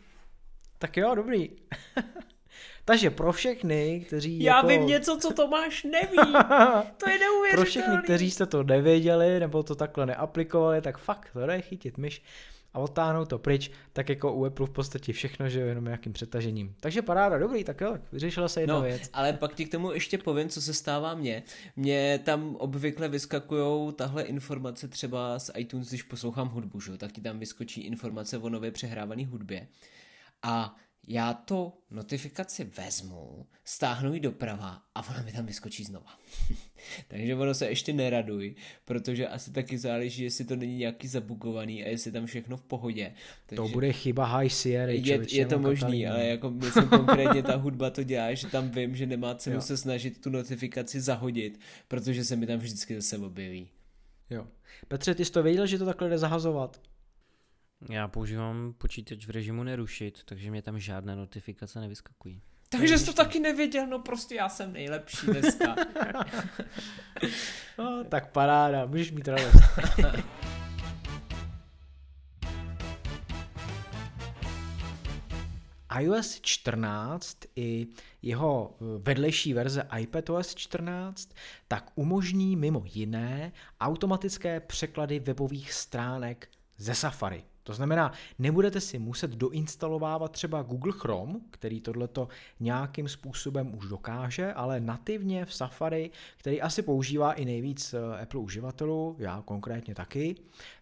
Tak 0.79 0.97
jo, 0.97 1.15
dobrý. 1.15 1.51
Takže 2.85 3.11
pro 3.11 3.33
všechny, 3.33 4.05
kteří 4.07 4.43
Já 4.43 4.57
jako... 4.57 4.69
vím 4.69 4.87
něco, 4.87 5.19
co 5.19 5.35
Tomáš 5.35 5.85
neví. 5.85 6.17
To 6.97 7.11
je 7.11 7.19
neuvěřitelný. 7.19 7.53
Pro 7.53 7.65
všechny, 7.65 7.99
kteří 8.05 8.31
jste 8.31 8.47
to 8.47 8.63
nevěděli 8.63 9.41
nebo 9.41 9.63
to 9.63 9.75
takhle 9.75 10.07
neaplikovali, 10.07 10.83
tak 10.83 10.99
fakt 10.99 11.31
to 11.33 11.47
jde 11.47 11.61
chytit 11.61 11.99
myš 11.99 12.23
a 12.75 12.79
odtáhnout 12.79 13.29
to 13.29 13.39
pryč, 13.39 13.71
tak 13.93 14.09
jako 14.09 14.33
u 14.33 14.45
Apple 14.45 14.67
v 14.67 14.71
podstatě 14.71 15.13
všechno, 15.13 15.49
že 15.49 15.61
jo, 15.61 15.67
jenom 15.67 15.85
nějakým 15.85 16.13
přetažením. 16.13 16.75
Takže 16.81 17.03
paráda, 17.03 17.39
dobrý, 17.39 17.65
tak 17.65 17.81
jo, 17.81 17.99
vyřešila 18.13 18.49
se 18.49 18.61
jedna 18.61 18.75
No, 18.75 18.83
věc. 18.83 19.11
ale 19.13 19.33
pak 19.33 19.55
ti 19.55 19.65
k 19.65 19.71
tomu 19.71 19.93
ještě 19.93 20.19
povím, 20.19 20.49
co 20.49 20.63
se 20.63 20.75
stává 20.75 21.15
mně. 21.15 21.43
Mně 21.77 22.21
tam 22.25 22.57
obvykle 22.57 23.09
vyskakují 23.09 23.93
tahle 23.93 24.23
informace 24.23 24.89
třeba 24.89 25.39
z 25.39 25.51
iTunes, 25.57 25.89
když 25.89 26.03
poslouchám 26.03 26.49
hudbu, 26.49 26.81
že? 26.81 26.91
jo, 26.93 26.99
tak 26.99 27.13
ti 27.13 27.21
tam 27.21 27.39
vyskočí 27.39 27.81
informace 27.81 28.39
o 28.39 28.49
nově 28.49 28.71
přehrávané 28.71 29.27
hudbě. 29.27 29.67
A 30.43 30.77
já 31.09 31.33
to 31.35 31.73
notifikaci 31.91 32.65
vezmu, 32.65 33.47
stáhnu 33.65 34.15
ji 34.15 34.21
doprava 34.21 34.83
a 34.95 35.09
ona 35.11 35.23
mi 35.23 35.33
tam 35.33 35.47
vyskočí 35.47 35.85
znova. 35.85 36.19
Takže 37.09 37.35
ono 37.35 37.55
se 37.55 37.69
ještě 37.69 37.93
neraduj, 37.93 38.55
protože 38.85 39.29
asi 39.29 39.53
taky 39.53 39.79
záleží, 39.79 40.23
jestli 40.23 40.45
to 40.45 40.57
není 40.57 40.77
nějaký 40.77 41.09
zabugovaný 41.09 41.85
a 41.85 41.89
jestli 41.89 42.13
tam 42.13 42.27
všechno 42.27 42.57
v 42.57 42.63
pohodě. 42.63 43.13
Takže 43.47 43.57
To 43.57 43.69
bude 43.69 43.93
chyba 43.93 44.27
High 44.27 44.49
Sierra. 44.51 44.93
je, 44.93 45.21
je 45.37 45.47
to 45.47 45.59
možný, 45.59 46.07
ale 46.07 46.27
jako 46.27 46.51
myslím 46.51 46.89
konkrétně 46.89 47.43
ta 47.43 47.57
hudba 47.57 47.91
to 47.91 48.03
dělá, 48.03 48.35
že 48.35 48.47
tam 48.47 48.71
vím, 48.71 48.97
že 48.97 49.07
nemá 49.07 49.35
cenu 49.35 49.57
Jo. 49.57 49.63
se 49.63 49.77
snažit 49.77 50.21
tu 50.21 50.31
notifikaci 50.31 51.01
zahodit, 51.01 51.61
protože 51.89 52.25
se 52.25 52.37
mi 52.37 52.47
tam 52.47 52.59
vždycky 52.59 52.95
zase 52.95 53.19
objeví. 53.19 53.69
Jo. 54.31 54.47
Petře, 54.89 55.15
ty 55.15 55.25
jsi 55.25 55.33
to 55.33 55.43
věděl, 55.43 55.67
že 55.67 55.79
to 55.79 55.85
takhle 55.87 56.09
jde 56.09 56.19
zahazovat? 56.19 56.81
Já 57.89 58.09
používám 58.09 58.75
počítač 58.79 59.27
v 59.27 59.31
režimu 59.31 59.63
nerušit, 59.63 60.21
takže 60.25 60.51
mě 60.51 60.63
tam 60.63 60.79
žádné 60.79 61.17
notifikace 61.17 61.81
nevyskakují. 61.81 62.43
Takže 62.69 62.99
jsi 62.99 63.07
to 63.07 63.13
taky 63.13 63.41
nevěděl, 63.41 63.87
no 63.87 63.99
prostě 63.99 64.35
já 64.35 64.49
jsem 64.49 64.73
nejlepší 64.73 65.27
dneska. 65.27 65.77
No, 67.79 68.05
tak 68.05 68.33
paráda, 68.33 68.87
můžeš 68.87 69.11
mít 69.11 69.29
radost. 69.29 69.57
iOS 75.99 76.41
14 76.41 77.39
i 77.57 77.87
jeho 78.23 78.77
eh, 78.81 78.85
vedlejší 78.99 79.55
verze 79.55 79.89
iPadOS 79.99 80.55
14 80.55 81.35
tak 81.69 81.91
umožní 81.95 82.57
mimo 82.57 82.83
jiné 82.85 83.53
automatické 83.81 84.61
překlady 84.61 85.19
webových 85.19 85.73
stránek 85.73 86.49
ze 86.77 86.95
Safari. 86.95 87.45
To 87.63 87.73
znamená, 87.75 88.13
nebudete 88.39 88.81
si 88.81 88.99
muset 88.99 89.31
doinstalovávat 89.31 90.33
třeba 90.33 90.63
Google 90.63 90.93
Chrome, 90.97 91.35
který 91.51 91.81
tohleto 91.81 92.29
nějakým 92.61 93.09
způsobem 93.09 93.75
už 93.75 93.89
dokáže, 93.89 94.53
ale 94.53 94.81
nativně 94.81 95.45
v 95.45 95.55
Safari, 95.55 96.11
který 96.37 96.63
asi 96.63 96.83
používá 96.83 97.33
i 97.33 97.45
nejvíc 97.45 97.95
eh, 97.95 98.23
Apple 98.23 98.41
uživatelů, 98.41 99.17
já 99.19 99.43
konkrétně 99.45 99.95
taky, 99.95 100.35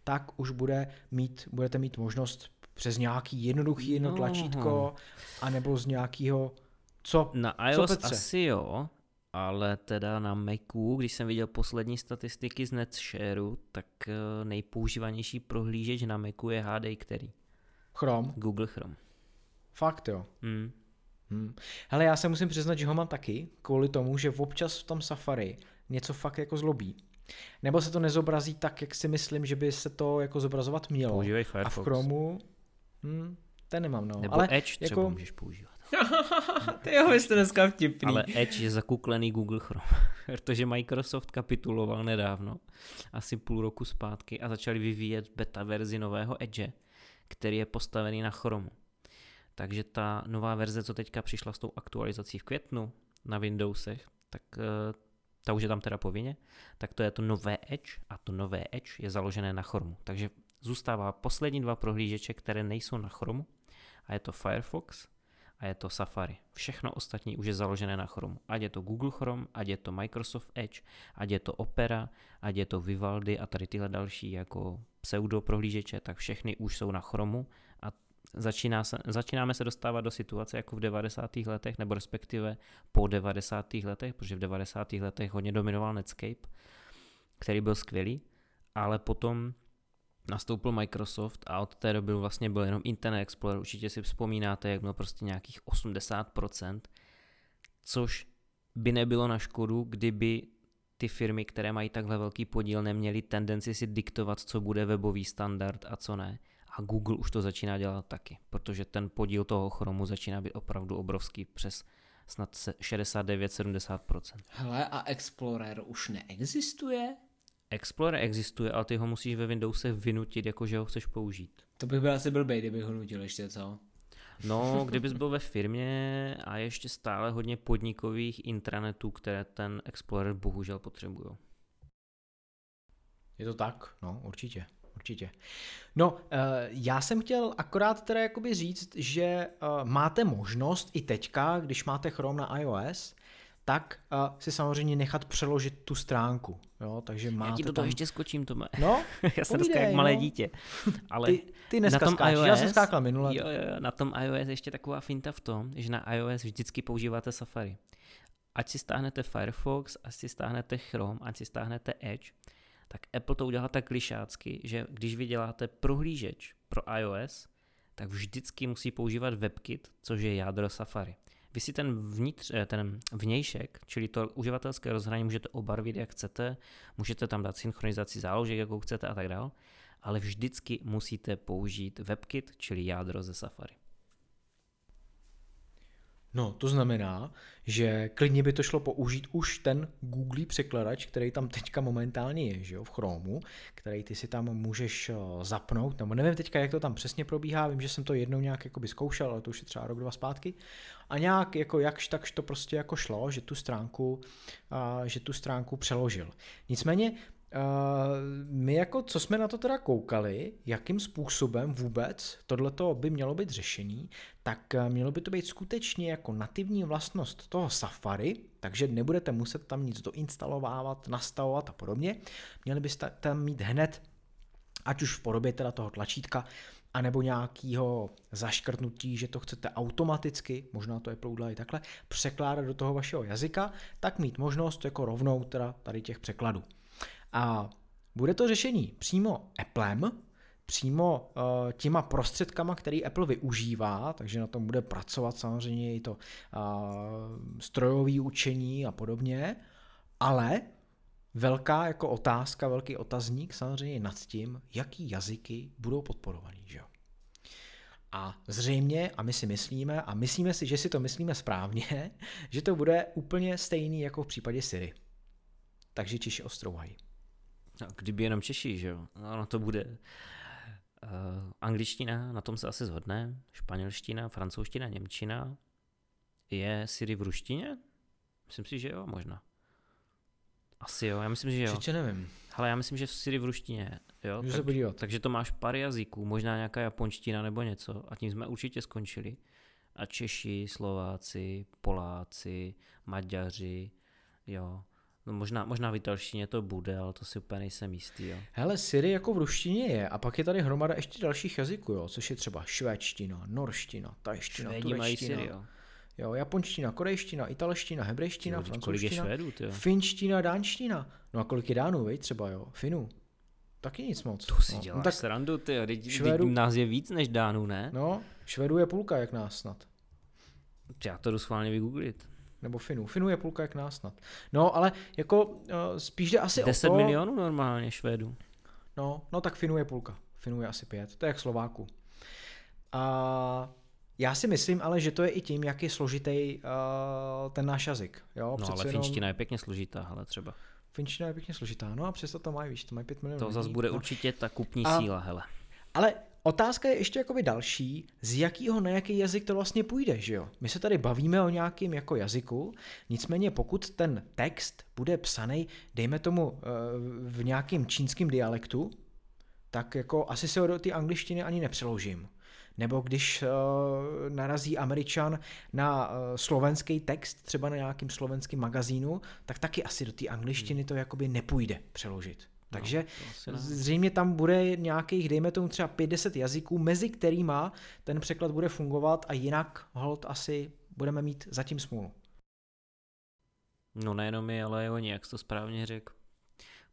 tak 0.04 0.30
už 0.36 0.50
bude 0.50 0.88
mít, 1.10 1.48
budete 1.52 1.78
mít 1.78 1.98
možnost 1.98 2.50
přes 2.74 2.98
nějaký 2.98 3.44
jednoduchý 3.44 3.90
jedno 3.90 4.10
No. 4.10 4.16
tlačítko, 4.16 4.94
anebo 5.42 5.76
z 5.76 5.86
nějakého, 5.86 6.52
co? 7.02 7.30
Na 7.34 7.54
Co, 7.74 7.80
iOS 7.80 7.90
Petře? 7.90 8.06
asi 8.14 8.38
jo, 8.40 8.88
ale 9.32 9.76
teda 9.76 10.18
na 10.18 10.34
Macu, 10.34 10.96
když 10.96 11.12
jsem 11.12 11.26
viděl 11.26 11.46
poslední 11.46 11.98
statistiky 11.98 12.66
z 12.66 12.72
NetShareu, 12.72 13.56
tak 13.72 13.86
eh, 14.08 14.44
nejpoužívanější 14.44 15.40
prohlížeč 15.40 16.02
na 16.02 16.16
Macu 16.16 16.50
je 16.50 16.62
HD, 16.62 16.86
který? 16.98 17.30
Chrome? 17.94 18.32
Google 18.36 18.66
Chrome. 18.66 18.96
Fakt 19.72 20.08
jo. 20.08 20.26
Hmm. 20.42 20.72
Hmm. 21.30 21.54
Hele, 21.88 22.04
já 22.04 22.16
se 22.16 22.28
musím 22.28 22.48
přiznat, 22.48 22.78
že 22.78 22.86
ho 22.86 22.94
mám 22.94 23.06
taky, 23.08 23.48
kvůli 23.62 23.88
tomu, 23.88 24.18
že 24.18 24.30
občas 24.30 24.78
v 24.78 24.84
tom 24.84 25.00
Safari 25.00 25.56
něco 25.88 26.12
fakt 26.12 26.38
jako 26.38 26.56
zlobí. 26.56 26.96
Nebo 27.62 27.80
se 27.80 27.90
to 27.90 28.00
nezobrazí 28.00 28.54
tak, 28.54 28.80
jak 28.80 28.94
si 28.94 29.08
myslím, 29.08 29.46
že 29.46 29.56
by 29.56 29.72
se 29.72 29.90
to 29.90 30.20
jako 30.20 30.40
zobrazovat 30.40 30.90
mělo. 30.90 31.12
Používej 31.12 31.40
A 31.42 31.44
v 31.44 31.48
Firefox. 31.48 31.84
Chromu, 31.84 32.38
hm, 33.02 33.36
ten 33.68 33.82
nemám, 33.82 34.08
no. 34.08 34.20
Nebo 34.20 34.34
Ale 34.34 34.48
Edge 34.50 34.76
třeba 34.78 35.02
jako- 35.02 35.10
můžeš 35.10 35.30
používat. 35.30 35.77
Ty 36.82 36.94
jo, 36.94 37.12
jste 37.12 37.34
dneska 37.34 37.70
vtipný. 37.70 38.08
Ale 38.08 38.24
Edge 38.34 38.60
je 38.60 38.70
zakuklený 38.70 39.32
Google 39.32 39.60
Chrome, 39.60 39.86
protože 40.26 40.66
Microsoft 40.66 41.30
kapituloval 41.30 42.04
nedávno, 42.04 42.56
asi 43.12 43.36
půl 43.36 43.62
roku 43.62 43.84
zpátky 43.84 44.40
a 44.40 44.48
začali 44.48 44.78
vyvíjet 44.78 45.30
beta 45.36 45.64
verzi 45.64 45.98
nového 45.98 46.42
Edge, 46.42 46.72
který 47.28 47.56
je 47.56 47.66
postavený 47.66 48.22
na 48.22 48.30
Chromu. 48.30 48.70
Takže 49.54 49.84
ta 49.84 50.24
nová 50.26 50.54
verze, 50.54 50.82
co 50.82 50.94
teďka 50.94 51.22
přišla 51.22 51.52
s 51.52 51.58
tou 51.58 51.72
aktualizací 51.76 52.38
v 52.38 52.42
květnu 52.42 52.92
na 53.24 53.38
Windowsech, 53.38 54.06
tak 54.30 54.42
eh, 54.58 54.92
ta 55.44 55.52
už 55.52 55.62
je 55.62 55.68
tam 55.68 55.80
teda 55.80 55.98
povinně, 55.98 56.36
tak 56.78 56.94
to 56.94 57.02
je 57.02 57.10
to 57.10 57.22
nové 57.22 57.58
Edge 57.68 57.98
a 58.10 58.18
to 58.18 58.32
nové 58.32 58.64
Edge 58.72 58.90
je 58.98 59.10
založené 59.10 59.52
na 59.52 59.62
Chromu. 59.62 59.96
Takže 60.04 60.30
zůstává 60.60 61.12
poslední 61.12 61.60
dva 61.60 61.76
prohlížeče, 61.76 62.34
které 62.34 62.62
nejsou 62.62 62.96
na 62.96 63.08
Chromu 63.08 63.46
a 64.06 64.14
je 64.14 64.20
to 64.20 64.32
Firefox 64.32 65.08
a 65.60 65.66
je 65.66 65.74
to 65.74 65.90
Safari. 65.90 66.36
Všechno 66.52 66.92
ostatní 66.92 67.36
už 67.36 67.46
je 67.46 67.54
založené 67.54 67.96
na 67.96 68.06
Chromu. 68.06 68.40
Ať 68.48 68.62
je 68.62 68.68
to 68.68 68.80
Google 68.80 69.10
Chrome, 69.10 69.46
ať 69.54 69.68
je 69.68 69.76
to 69.76 69.92
Microsoft 69.92 70.52
Edge, 70.54 70.82
ať 71.14 71.30
je 71.30 71.38
to 71.38 71.52
Opera, 71.52 72.08
ať 72.42 72.56
je 72.56 72.66
to 72.66 72.80
Vivaldi 72.80 73.38
a 73.38 73.46
tady 73.46 73.66
tyhle 73.66 73.88
další 73.88 74.32
jako 74.32 74.80
pseudo 75.00 75.40
prohlížeče, 75.40 76.00
tak 76.00 76.16
všechny 76.16 76.56
už 76.56 76.76
jsou 76.76 76.90
na 76.90 77.00
Chromu 77.00 77.46
a 77.82 77.92
začíná 78.34 78.84
se, 78.84 78.98
začínáme 79.06 79.54
se 79.54 79.64
dostávat 79.64 80.00
do 80.00 80.10
situace 80.10 80.56
jako 80.56 80.76
v 80.76 80.80
90. 80.80 81.36
letech, 81.36 81.78
nebo 81.78 81.94
respektive 81.94 82.56
po 82.92 83.06
90. 83.06 83.74
letech, 83.74 84.14
protože 84.14 84.36
v 84.36 84.38
90. 84.38 84.92
letech 84.92 85.32
hodně 85.32 85.52
dominoval 85.52 85.94
Netscape, 85.94 86.48
který 87.38 87.60
byl 87.60 87.74
skvělý, 87.74 88.20
ale 88.74 88.98
potom 88.98 89.54
nastoupil 90.30 90.72
Microsoft 90.72 91.44
a 91.46 91.60
od 91.60 91.74
té 91.74 91.92
doby 91.92 92.14
vlastně 92.14 92.50
byl 92.50 92.62
jenom 92.62 92.82
Internet 92.84 93.20
Explorer. 93.20 93.58
Určitě 93.58 93.90
si 93.90 94.02
vzpomínáte, 94.02 94.68
jak 94.68 94.80
měl 94.80 94.92
prostě 94.92 95.24
nějakých 95.24 95.62
80%, 95.62 96.80
což 97.82 98.26
by 98.74 98.92
nebylo 98.92 99.28
na 99.28 99.38
škodu, 99.38 99.84
kdyby 99.88 100.42
ty 100.96 101.08
firmy, 101.08 101.44
které 101.44 101.72
mají 101.72 101.90
takhle 101.90 102.18
velký 102.18 102.44
podíl, 102.44 102.82
neměly 102.82 103.22
tendenci 103.22 103.74
si 103.74 103.86
diktovat, 103.86 104.40
co 104.40 104.60
bude 104.60 104.86
webový 104.86 105.24
standard 105.24 105.84
a 105.88 105.96
co 105.96 106.16
ne. 106.16 106.38
A 106.78 106.82
Google 106.82 107.16
už 107.16 107.30
to 107.30 107.42
začíná 107.42 107.78
dělat 107.78 108.06
taky, 108.06 108.38
protože 108.50 108.84
ten 108.84 109.10
podíl 109.10 109.44
toho 109.44 109.70
Chromu 109.70 110.06
začíná 110.06 110.40
být 110.40 110.52
opravdu 110.52 110.96
obrovský, 110.96 111.44
přes 111.44 111.84
snad 112.26 112.54
se- 112.54 112.74
69-70%. 112.80 114.42
Hele, 114.48 114.86
a 114.86 115.02
Explorer 115.06 115.82
už 115.86 116.08
neexistuje? 116.08 117.16
Explorer 117.70 118.20
existuje, 118.24 118.72
ale 118.72 118.84
ty 118.84 118.96
ho 118.96 119.06
musíš 119.06 119.36
ve 119.36 119.46
Windowsech 119.46 119.94
vynutit, 119.94 120.46
jakože 120.46 120.78
ho 120.78 120.84
chceš 120.84 121.06
použít. 121.06 121.62
To 121.76 121.86
bych 121.86 122.00
byl 122.00 122.12
asi 122.12 122.30
blbej, 122.30 122.58
kdybych 122.58 122.84
ho 122.84 122.92
nutil 122.92 123.22
ještě, 123.22 123.48
co? 123.48 123.78
No, 124.44 124.84
kdybys 124.88 125.12
byl 125.12 125.28
ve 125.28 125.38
firmě 125.38 126.36
a 126.44 126.56
ještě 126.56 126.88
stále 126.88 127.30
hodně 127.30 127.56
podnikových 127.56 128.46
intranetů, 128.46 129.10
které 129.10 129.44
ten 129.44 129.82
Explorer 129.84 130.34
bohužel 130.34 130.78
potřebují. 130.78 131.36
Je 133.38 133.46
to 133.46 133.54
tak? 133.54 133.94
No, 134.02 134.20
určitě. 134.24 134.66
Určitě. 134.96 135.30
No, 135.96 136.16
eh, 136.30 136.68
já 136.70 137.00
jsem 137.00 137.20
chtěl 137.22 137.54
akorát 137.58 138.04
teda 138.04 138.20
jakoby 138.20 138.54
říct, 138.54 138.96
že 138.96 139.22
eh, 139.22 139.48
máte 139.84 140.24
možnost 140.24 140.90
i 140.92 141.02
teďka, 141.02 141.60
když 141.60 141.84
máte 141.84 142.10
Chrome 142.10 142.40
na 142.40 142.58
iOS, 142.58 143.14
tak 143.68 144.00
uh, 144.12 144.38
si 144.38 144.52
samozřejmě 144.52 144.96
nechat 144.96 145.24
přeložit 145.24 145.78
tu 145.84 145.94
stránku. 145.94 146.60
Jo, 146.80 147.02
takže 147.06 147.30
máte 147.30 147.50
Já 147.50 147.56
ti 147.56 147.62
do 147.62 147.72
toho 147.72 147.82
tam... 147.82 147.86
ještě 147.86 148.06
skočím, 148.06 148.44
Tome. 148.44 148.66
No, 148.78 149.02
Já 149.36 149.44
jsem 149.44 149.56
dneska 149.56 149.80
jak 149.80 149.94
malé 149.94 150.14
no. 150.14 150.20
dítě. 150.20 150.50
Ale 151.10 151.28
ty, 151.28 151.42
ty 151.70 151.80
dneska 151.80 151.98
na 151.98 152.06
tom 152.06 152.14
skáčeš, 152.14 152.38
iOS, 152.38 152.46
já 152.46 152.56
jsem 152.56 152.68
skákal 152.68 153.00
minule. 153.00 153.36
Jo, 153.36 153.44
jo, 153.48 153.80
na 153.80 153.90
tom 153.90 154.12
iOS 154.24 154.48
ještě 154.48 154.70
taková 154.70 155.00
finta 155.00 155.32
v 155.32 155.40
tom, 155.40 155.72
že 155.76 155.90
na 155.90 156.14
iOS 156.14 156.44
vždycky 156.44 156.82
používáte 156.82 157.32
Safari. 157.32 157.78
Ať 158.54 158.68
si 158.68 158.78
stáhnete 158.78 159.22
Firefox, 159.22 159.96
ať 160.04 160.14
si 160.14 160.28
stáhnete 160.28 160.78
Chrome, 160.78 161.18
ať 161.22 161.36
si 161.36 161.44
stáhnete 161.44 161.94
Edge, 162.00 162.32
tak 162.88 163.00
Apple 163.12 163.34
to 163.34 163.46
udělá 163.46 163.68
tak 163.68 163.86
klišácky, 163.86 164.60
že 164.64 164.86
když 164.90 165.16
vy 165.16 165.26
děláte 165.26 165.68
prohlížeč 165.68 166.54
pro 166.68 166.82
iOS, 166.98 167.48
tak 167.94 168.08
vždycky 168.08 168.66
musí 168.66 168.90
používat 168.90 169.34
WebKit, 169.34 169.92
což 170.02 170.20
je 170.20 170.34
jádro 170.34 170.68
Safari. 170.68 171.16
Vy 171.54 171.60
si 171.60 171.72
ten, 171.72 172.10
vnitř, 172.10 172.50
eh, 172.54 172.66
ten 172.66 173.00
vnějšek, 173.12 173.78
čili 173.86 174.08
to 174.08 174.28
uživatelské 174.28 174.92
rozhraní 174.92 175.24
můžete 175.24 175.48
obarvit, 175.48 175.96
jak 175.96 176.10
chcete, 176.10 176.56
můžete 176.98 177.26
tam 177.26 177.42
dát 177.42 177.56
synchronizaci 177.56 178.20
záložek, 178.20 178.58
jakou 178.58 178.80
chcete 178.80 179.08
a 179.08 179.14
tak 179.14 179.28
dále, 179.28 179.50
ale 180.02 180.20
vždycky 180.20 180.80
musíte 180.82 181.36
použít 181.36 181.98
WebKit, 181.98 182.52
čili 182.56 182.86
jádro 182.86 183.22
ze 183.22 183.34
Safari. 183.34 183.74
No, 186.34 186.52
to 186.52 186.68
znamená, 186.68 187.32
že 187.66 188.08
klidně 188.08 188.42
by 188.42 188.52
to 188.52 188.62
šlo 188.62 188.80
použít 188.80 189.26
už 189.32 189.58
ten 189.58 189.88
Google 190.00 190.46
překladač, 190.46 191.06
který 191.06 191.30
tam 191.30 191.48
teďka 191.48 191.80
momentálně 191.80 192.46
je, 192.46 192.64
že 192.64 192.74
jo, 192.74 192.84
v 192.84 192.90
Chromu, 192.90 193.40
který 193.74 194.04
ty 194.04 194.14
si 194.14 194.28
tam 194.28 194.44
můžeš 194.44 195.08
eh, 195.08 195.14
zapnout, 195.42 195.98
nebo 195.98 196.14
nevím 196.14 196.34
teďka, 196.34 196.58
jak 196.58 196.70
to 196.70 196.80
tam 196.80 196.94
přesně 196.94 197.24
probíhá, 197.24 197.68
vím, 197.68 197.80
že 197.80 197.88
jsem 197.88 198.04
to 198.04 198.14
jednou 198.14 198.40
nějak 198.40 198.64
jakoby 198.64 198.88
zkoušel, 198.88 199.30
ale 199.30 199.40
to 199.40 199.50
už 199.50 199.60
je 199.60 199.64
třeba 199.64 199.86
rok, 199.86 199.98
dva 199.98 200.10
zpátky, 200.10 200.54
a 201.10 201.18
nějak 201.18 201.56
jako 201.56 201.80
jakž 201.80 202.08
takž 202.08 202.30
to 202.30 202.42
prostě 202.42 202.76
jako 202.76 202.96
šlo, 202.96 203.30
že 203.30 203.40
tu 203.40 203.54
stránku, 203.54 204.20
že 205.04 205.20
tu 205.20 205.32
stránku 205.32 205.76
přeložil. 205.76 206.30
Nicméně 206.68 207.12
my 208.44 208.74
jako, 208.74 209.02
co 209.02 209.20
jsme 209.20 209.38
na 209.38 209.48
to 209.48 209.58
teda 209.58 209.78
koukali, 209.78 210.52
jakým 210.66 211.00
způsobem 211.00 211.72
vůbec 211.72 212.38
tohleto 212.46 212.94
by 212.94 213.10
mělo 213.10 213.34
být 213.34 213.50
řešení, 213.50 214.10
tak 214.42 214.74
mělo 214.88 215.12
by 215.12 215.20
to 215.20 215.30
být 215.30 215.46
skutečně 215.46 216.10
jako 216.10 216.32
nativní 216.32 216.84
vlastnost 216.84 217.48
toho 217.48 217.70
Safari, 217.70 218.36
takže 218.60 218.88
nebudete 218.88 219.32
muset 219.32 219.66
tam 219.66 219.86
nic 219.86 220.02
doinstalovávat, 220.02 221.08
nastavovat 221.08 221.68
a 221.68 221.72
podobně. 221.72 222.16
Měli 222.64 222.80
byste 222.80 223.12
tam 223.20 223.44
mít 223.44 223.60
hned, 223.60 224.02
ať 224.84 225.02
už 225.02 225.16
v 225.16 225.22
podobě 225.22 225.52
teda 225.52 225.72
toho 225.72 225.90
tlačítka, 225.90 226.44
anebo 226.94 227.22
nějakého 227.22 228.10
zaškrtnutí, 228.32 229.16
že 229.16 229.28
to 229.28 229.40
chcete 229.40 229.70
automaticky, 229.70 230.64
možná 230.72 231.00
to 231.00 231.10
je 231.10 231.16
ploudla 231.16 231.50
i 231.50 231.54
takhle, 231.54 231.80
překládat 232.08 232.64
do 232.64 232.74
toho 232.74 232.94
vašeho 232.94 233.24
jazyka, 233.24 233.72
tak 234.00 234.18
mít 234.18 234.38
možnost 234.38 234.84
jako 234.84 235.04
rovnou 235.04 235.44
teda 235.44 235.74
tady 235.82 236.02
těch 236.02 236.18
překladů. 236.18 236.62
A 237.32 237.70
bude 238.14 238.34
to 238.34 238.48
řešení 238.48 238.94
přímo 238.98 239.50
Applem, 239.58 240.12
přímo 240.66 241.30
uh, 241.36 241.72
těma 241.72 242.02
prostředkama, 242.02 242.74
který 242.74 243.04
Apple 243.04 243.26
využívá, 243.26 244.12
takže 244.12 244.40
na 244.40 244.46
tom 244.46 244.66
bude 244.66 244.82
pracovat 244.82 245.38
samozřejmě 245.38 245.94
i 245.94 246.00
to 246.00 246.12
uh, 246.12 246.18
strojové 247.58 248.20
učení 248.20 248.86
a 248.86 248.92
podobně, 248.92 249.56
ale 250.20 250.60
velká 251.34 251.86
jako 251.86 252.08
otázka, 252.08 252.68
velký 252.68 252.96
otazník 252.96 253.54
samozřejmě 253.54 254.00
nad 254.00 254.18
tím, 254.18 254.62
jaký 254.74 255.10
jazyky 255.10 255.72
budou 255.78 256.02
podporovaný. 256.02 256.62
Že? 256.64 256.80
A 258.12 258.36
zřejmě, 258.46 259.10
a 259.10 259.22
my 259.22 259.32
si 259.32 259.46
myslíme, 259.46 260.02
a 260.02 260.14
myslíme 260.14 260.54
si, 260.54 260.66
že 260.66 260.78
si 260.78 260.88
to 260.88 261.00
myslíme 261.00 261.34
správně, 261.34 262.10
že 262.50 262.62
to 262.62 262.76
bude 262.76 263.06
úplně 263.14 263.58
stejný 263.58 264.00
jako 264.00 264.22
v 264.22 264.26
případě 264.26 264.62
Siri. 264.62 264.92
Takže 265.94 266.18
Češi 266.18 266.42
ostrouhají. 266.42 266.96
No, 267.80 267.86
kdyby 267.96 268.22
jenom 268.22 268.42
Češi, 268.42 268.78
že 268.78 268.88
jo? 268.88 269.06
No, 269.20 269.36
no 269.36 269.46
to 269.46 269.58
bude. 269.58 269.98
Uh, 271.02 271.10
angličtina, 271.60 272.32
na 272.32 272.40
tom 272.40 272.56
se 272.56 272.68
asi 272.68 272.86
zhodne. 272.86 273.42
Španělština, 273.52 274.28
francouzština, 274.28 274.88
němčina. 274.88 275.56
Je 276.50 276.82
Siri 276.86 277.14
v 277.14 277.22
ruštině? 277.22 277.78
Myslím 278.46 278.64
si, 278.64 278.78
že 278.78 278.88
jo, 278.88 279.06
možná. 279.06 279.42
Asi 280.80 281.06
jo, 281.06 281.20
já 281.20 281.28
myslím, 281.28 281.50
že 281.50 281.62
jo. 281.62 281.72
Přeče 281.72 281.92
nevím. 281.92 282.28
Ale 282.54 282.68
já 282.68 282.76
myslím, 282.76 282.98
že 282.98 283.06
v 283.06 283.12
Siri 283.12 283.38
v 283.38 283.44
ruštině, 283.44 284.00
jo. 284.24 284.42
tak, 284.42 284.52
se 284.52 284.62
podívat. 284.62 284.96
Takže 284.96 285.20
to 285.20 285.28
máš 285.28 285.50
pár 285.50 285.76
jazyků, 285.76 286.24
možná 286.24 286.56
nějaká 286.56 286.80
japonština 286.80 287.42
nebo 287.42 287.62
něco 287.62 288.12
a 288.12 288.16
tím 288.16 288.30
jsme 288.30 288.46
určitě 288.46 288.82
skončili. 288.82 289.36
A 289.96 290.06
Češi, 290.06 290.66
Slováci, 290.68 291.66
Poláci, 291.80 292.74
Maďaři, 293.06 293.90
jo. 294.46 294.84
No 295.28 295.34
možná, 295.34 295.64
možná 295.64 295.90
v 295.90 295.96
italštině 295.96 296.46
to 296.46 296.62
bude, 296.62 296.98
ale 296.98 297.12
to 297.12 297.24
si 297.24 297.38
úplně 297.38 297.58
nejsem 297.58 297.94
jistý. 297.94 298.28
Jo. 298.28 298.36
Hele, 298.52 298.78
Siri 298.78 299.10
jako 299.10 299.34
v 299.34 299.38
ruštině 299.38 299.86
je 299.86 300.08
a 300.08 300.18
pak 300.18 300.38
je 300.38 300.44
tady 300.44 300.62
hromada 300.62 300.94
ještě 300.94 301.22
dalších 301.22 301.58
jazyků, 301.58 301.92
jo, 301.92 302.08
což 302.08 302.30
je 302.30 302.36
třeba 302.36 302.62
švédština, 302.66 303.44
norština, 303.46 304.16
tajština, 304.22 304.70
Švédi 304.70 304.94
mají 304.94 305.16
Siri, 305.16 305.46
jo. 305.46 305.64
Jo, 306.18 306.34
japonština, 306.34 306.92
korejština, 306.92 307.46
italština, 307.46 308.04
hebrejština, 308.04 308.58
jo, 308.58 308.64
francouzština, 308.64 309.24
Švédů, 309.24 309.52
finština, 309.70 310.40
dánština. 310.40 311.10
No 311.34 311.40
a 311.40 311.44
kolik 311.44 311.68
je 311.68 311.74
Dánů, 311.74 312.04
vej, 312.04 312.18
třeba 312.18 312.50
jo, 312.50 312.68
Finů. 312.72 313.08
Taky 313.80 314.02
nic 314.02 314.22
moc. 314.22 314.46
To 314.46 314.62
si 314.62 314.74
no. 314.74 314.80
děláš 314.80 314.96
no, 314.96 315.02
tak 315.02 315.14
srandu, 315.14 315.58
ty, 315.58 315.86
teď, 315.86 316.10
švédu... 316.10 316.44
teď 316.44 316.54
nás 316.54 316.74
je 316.74 316.86
víc 316.86 317.10
než 317.10 317.28
Dánů, 317.28 317.66
ne? 317.66 317.90
No, 317.94 318.22
Švédů 318.44 318.78
je 318.78 318.86
půlka 318.86 319.16
jak 319.16 319.32
nás 319.32 319.58
snad. 319.58 319.84
Já 321.04 321.18
to 321.18 321.30
jdu 321.30 321.38
schválně 321.38 321.70
vygooglit. 321.70 322.28
Nebo 322.62 322.78
Finů. 322.78 323.06
Finů 323.06 323.28
je 323.28 323.36
půlka 323.36 323.62
jak 323.62 323.74
nás 323.74 323.96
snad. 323.96 324.12
No, 324.52 324.76
ale 324.76 324.92
jako 325.16 325.44
uh, 325.44 325.56
spíš 325.98 326.30
jde 326.30 326.38
asi 326.38 326.62
10 326.64 326.88
o 326.88 326.90
to... 326.90 326.96
milionů 326.96 327.36
normálně 327.36 327.90
Švédů. 327.90 328.36
No, 328.96 329.22
no 329.32 329.40
tak 329.40 329.54
Finů 329.54 329.76
je 329.76 329.84
půlka. 329.84 330.18
Finů 330.38 330.62
je 330.62 330.68
asi 330.68 330.86
pět. 330.86 331.16
To 331.16 331.26
je 331.26 331.28
jak 331.28 331.40
Slováku. 331.40 331.86
A 332.92 333.68
já 334.18 334.34
si 334.34 334.46
myslím 334.46 334.82
ale, 334.82 335.00
že 335.00 335.10
to 335.10 335.22
je 335.22 335.28
i 335.28 335.40
tím, 335.40 335.64
jak 335.64 335.82
je 335.82 335.90
složitý 335.90 336.58
uh, 336.58 337.52
ten 337.52 337.66
náš 337.66 337.86
jazyk. 337.86 338.22
Jo? 338.36 338.56
No 338.60 338.72
ale 338.72 338.86
jenom... 338.86 339.02
finština 339.02 339.28
je 339.28 339.34
pěkně 339.34 339.58
složitá, 339.58 340.02
ale 340.02 340.24
třeba. 340.24 340.54
Finština 340.92 341.26
je 341.26 341.34
pěkně 341.34 341.54
složitá, 341.54 341.94
no 341.94 342.04
a 342.04 342.12
přesto 342.12 342.38
to 342.38 342.52
mají, 342.52 342.70
víš, 342.70 342.84
to 342.84 342.94
mají 342.94 343.04
5 343.04 343.22
milionů. 343.22 343.46
To 343.46 343.52
zase 343.52 343.68
bude 343.68 343.88
no. 343.88 343.94
určitě 343.94 344.32
ta 344.32 344.48
kupní 344.48 344.84
a, 344.84 344.98
síla, 344.98 345.18
hele. 345.18 345.42
Ale 345.94 346.14
otázka 346.48 346.88
je 346.88 346.96
ještě 346.96 347.18
jakoby 347.18 347.42
další, 347.42 348.06
z 348.22 348.38
jakého 348.38 348.80
na 348.80 348.90
jaký 348.90 349.18
jazyk 349.18 349.44
to 349.44 349.54
vlastně 349.54 349.84
půjde, 349.84 350.20
že 350.20 350.34
jo? 350.34 350.48
My 350.60 350.68
se 350.68 350.78
tady 350.78 350.98
bavíme 350.98 351.42
o 351.42 351.48
nějakým 351.48 351.94
jako 351.94 352.16
jazyku, 352.16 352.72
nicméně 353.08 353.50
pokud 353.50 353.90
ten 353.90 354.22
text 354.34 354.84
bude 354.96 355.16
psaný, 355.16 355.68
dejme 355.94 356.18
tomu 356.18 356.50
uh, 356.50 356.58
v 357.22 357.44
nějakým 357.44 357.86
čínském 357.86 358.28
dialektu, 358.28 358.90
tak 359.70 359.94
jako 359.94 360.26
asi 360.28 360.48
se 360.48 360.60
ho 360.60 360.66
do 360.66 360.78
té 360.78 360.90
angličtiny 360.92 361.42
ani 361.42 361.60
nepřeložím. 361.60 362.28
Nebo 362.78 363.00
když 363.00 363.42
uh, 363.42 363.48
narazí 364.34 364.78
Američan 364.78 365.38
na 365.72 366.08
uh, 366.08 366.14
slovenský 366.36 367.00
text, 367.00 367.34
třeba 367.44 367.68
na 367.68 367.76
nějakým 367.76 368.10
slovenským 368.10 368.60
magazínu, 368.60 369.20
tak 369.46 369.58
taky 369.58 369.84
asi 369.84 370.04
do 370.04 370.12
té 370.12 370.26
angličtiny 370.26 370.84
to 370.84 370.94
jakoby 370.94 371.28
nepůjde 371.28 371.80
přeložit. 371.92 372.38
Takže 372.70 373.04
no, 373.46 373.58
zřejmě 373.58 374.10
tam 374.10 374.32
bude 374.32 374.76
nějakých, 374.76 375.28
dejme 375.28 375.52
tomu 375.52 375.68
třeba 375.68 375.88
50 375.88 376.36
jazyků, 376.36 376.78
mezi 376.78 377.10
kterými 377.10 377.52
ten 378.04 378.20
překlad 378.20 378.50
bude 378.50 378.68
fungovat 378.68 379.26
a 379.28 379.32
jinak 379.32 379.86
hold 379.92 380.24
asi 380.28 380.72
budeme 380.96 381.22
mít 381.22 381.48
zatím 381.50 381.78
smůlu. 381.78 382.12
No 383.94 384.14
nejenom 384.14 384.44
my, 384.44 384.62
ale 384.62 384.86
i 384.86 384.88
oni, 384.88 385.10
jak 385.10 385.24
jsi 385.24 385.30
to 385.30 385.38
správně 385.38 385.86
řekl. 385.86 386.12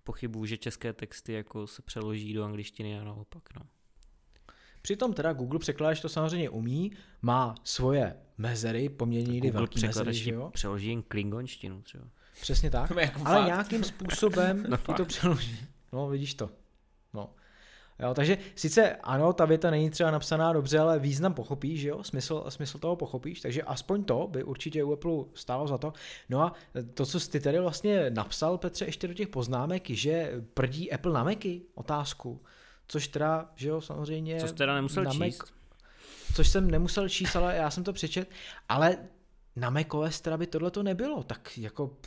Pochybuju, 0.03 0.45
že 0.45 0.57
české 0.57 0.93
texty 0.93 1.33
jako 1.33 1.67
se 1.67 1.81
přeloží 1.81 2.33
do 2.33 2.43
angličtiny 2.43 2.99
a 2.99 3.03
naopak. 3.03 3.43
No. 3.55 3.61
Přitom 4.81 5.13
teda 5.13 5.33
Google 5.33 5.59
překladač 5.59 6.01
to 6.01 6.09
samozřejmě 6.09 6.49
umí, 6.49 6.91
má 7.21 7.55
svoje 7.63 8.17
mezery, 8.37 8.89
poměrně 8.89 9.33
někdy 9.33 9.51
velký 9.51 9.81
mezery, 9.85 10.13
že 10.13 10.31
jo? 10.31 10.49
přeloží 10.53 10.87
jen 10.87 11.03
klingonštinu 11.03 11.81
třeba. 11.81 12.09
Přesně 12.41 12.71
tak, 12.71 12.91
jako 12.99 13.21
ale 13.25 13.37
fakt. 13.37 13.45
nějakým 13.45 13.83
způsobem 13.83 14.65
no, 14.69 14.77
ti 14.77 14.93
to 14.93 15.05
přeloží. 15.05 15.65
No, 15.93 16.07
vidíš 16.07 16.33
to. 16.33 16.49
No. 17.13 17.29
Jo, 17.99 18.13
takže 18.13 18.37
sice 18.55 18.95
ano, 18.95 19.33
ta 19.33 19.45
věta 19.45 19.69
není 19.69 19.89
třeba 19.89 20.11
napsaná 20.11 20.53
dobře, 20.53 20.79
ale 20.79 20.99
význam 20.99 21.33
pochopíš, 21.33 21.81
jo? 21.81 22.03
Smysl, 22.03 22.45
smysl 22.49 22.77
toho 22.77 22.95
pochopíš, 22.95 23.41
takže 23.41 23.63
aspoň 23.63 24.03
to 24.03 24.27
by 24.31 24.43
určitě 24.43 24.83
u 24.83 24.93
Apple 24.93 25.11
stálo 25.33 25.67
za 25.67 25.77
to. 25.77 25.93
No 26.29 26.41
a 26.41 26.53
to, 26.93 27.05
co 27.05 27.19
jsi 27.19 27.39
tady 27.39 27.59
vlastně 27.59 28.09
napsal, 28.09 28.57
Petře, 28.57 28.85
ještě 28.85 29.07
do 29.07 29.13
těch 29.13 29.27
poznámek, 29.27 29.89
že 29.89 30.31
prdí 30.53 30.91
Apple 30.91 31.13
na 31.13 31.23
Macy, 31.23 31.61
otázku. 31.75 32.41
Což 32.87 33.07
teda, 33.07 33.51
že 33.55 33.69
jo, 33.69 33.81
samozřejmě... 33.81 34.39
Co 34.39 34.47
jsi 34.47 34.53
teda 34.53 34.75
nemusel 34.75 35.03
na 35.03 35.11
číst? 35.11 35.19
Mac, 35.19 35.49
což 36.35 36.47
jsem 36.47 36.71
nemusel 36.71 37.09
číst, 37.09 37.35
ale 37.35 37.55
já 37.55 37.71
jsem 37.71 37.83
to 37.83 37.93
přečet, 37.93 38.29
ale 38.69 38.97
na 39.55 39.69
macOS 39.69 40.21
teda 40.21 40.37
by 40.37 40.47
tohle 40.47 40.71
to 40.71 40.83
nebylo, 40.83 41.23
tak 41.23 41.57
jako 41.57 41.97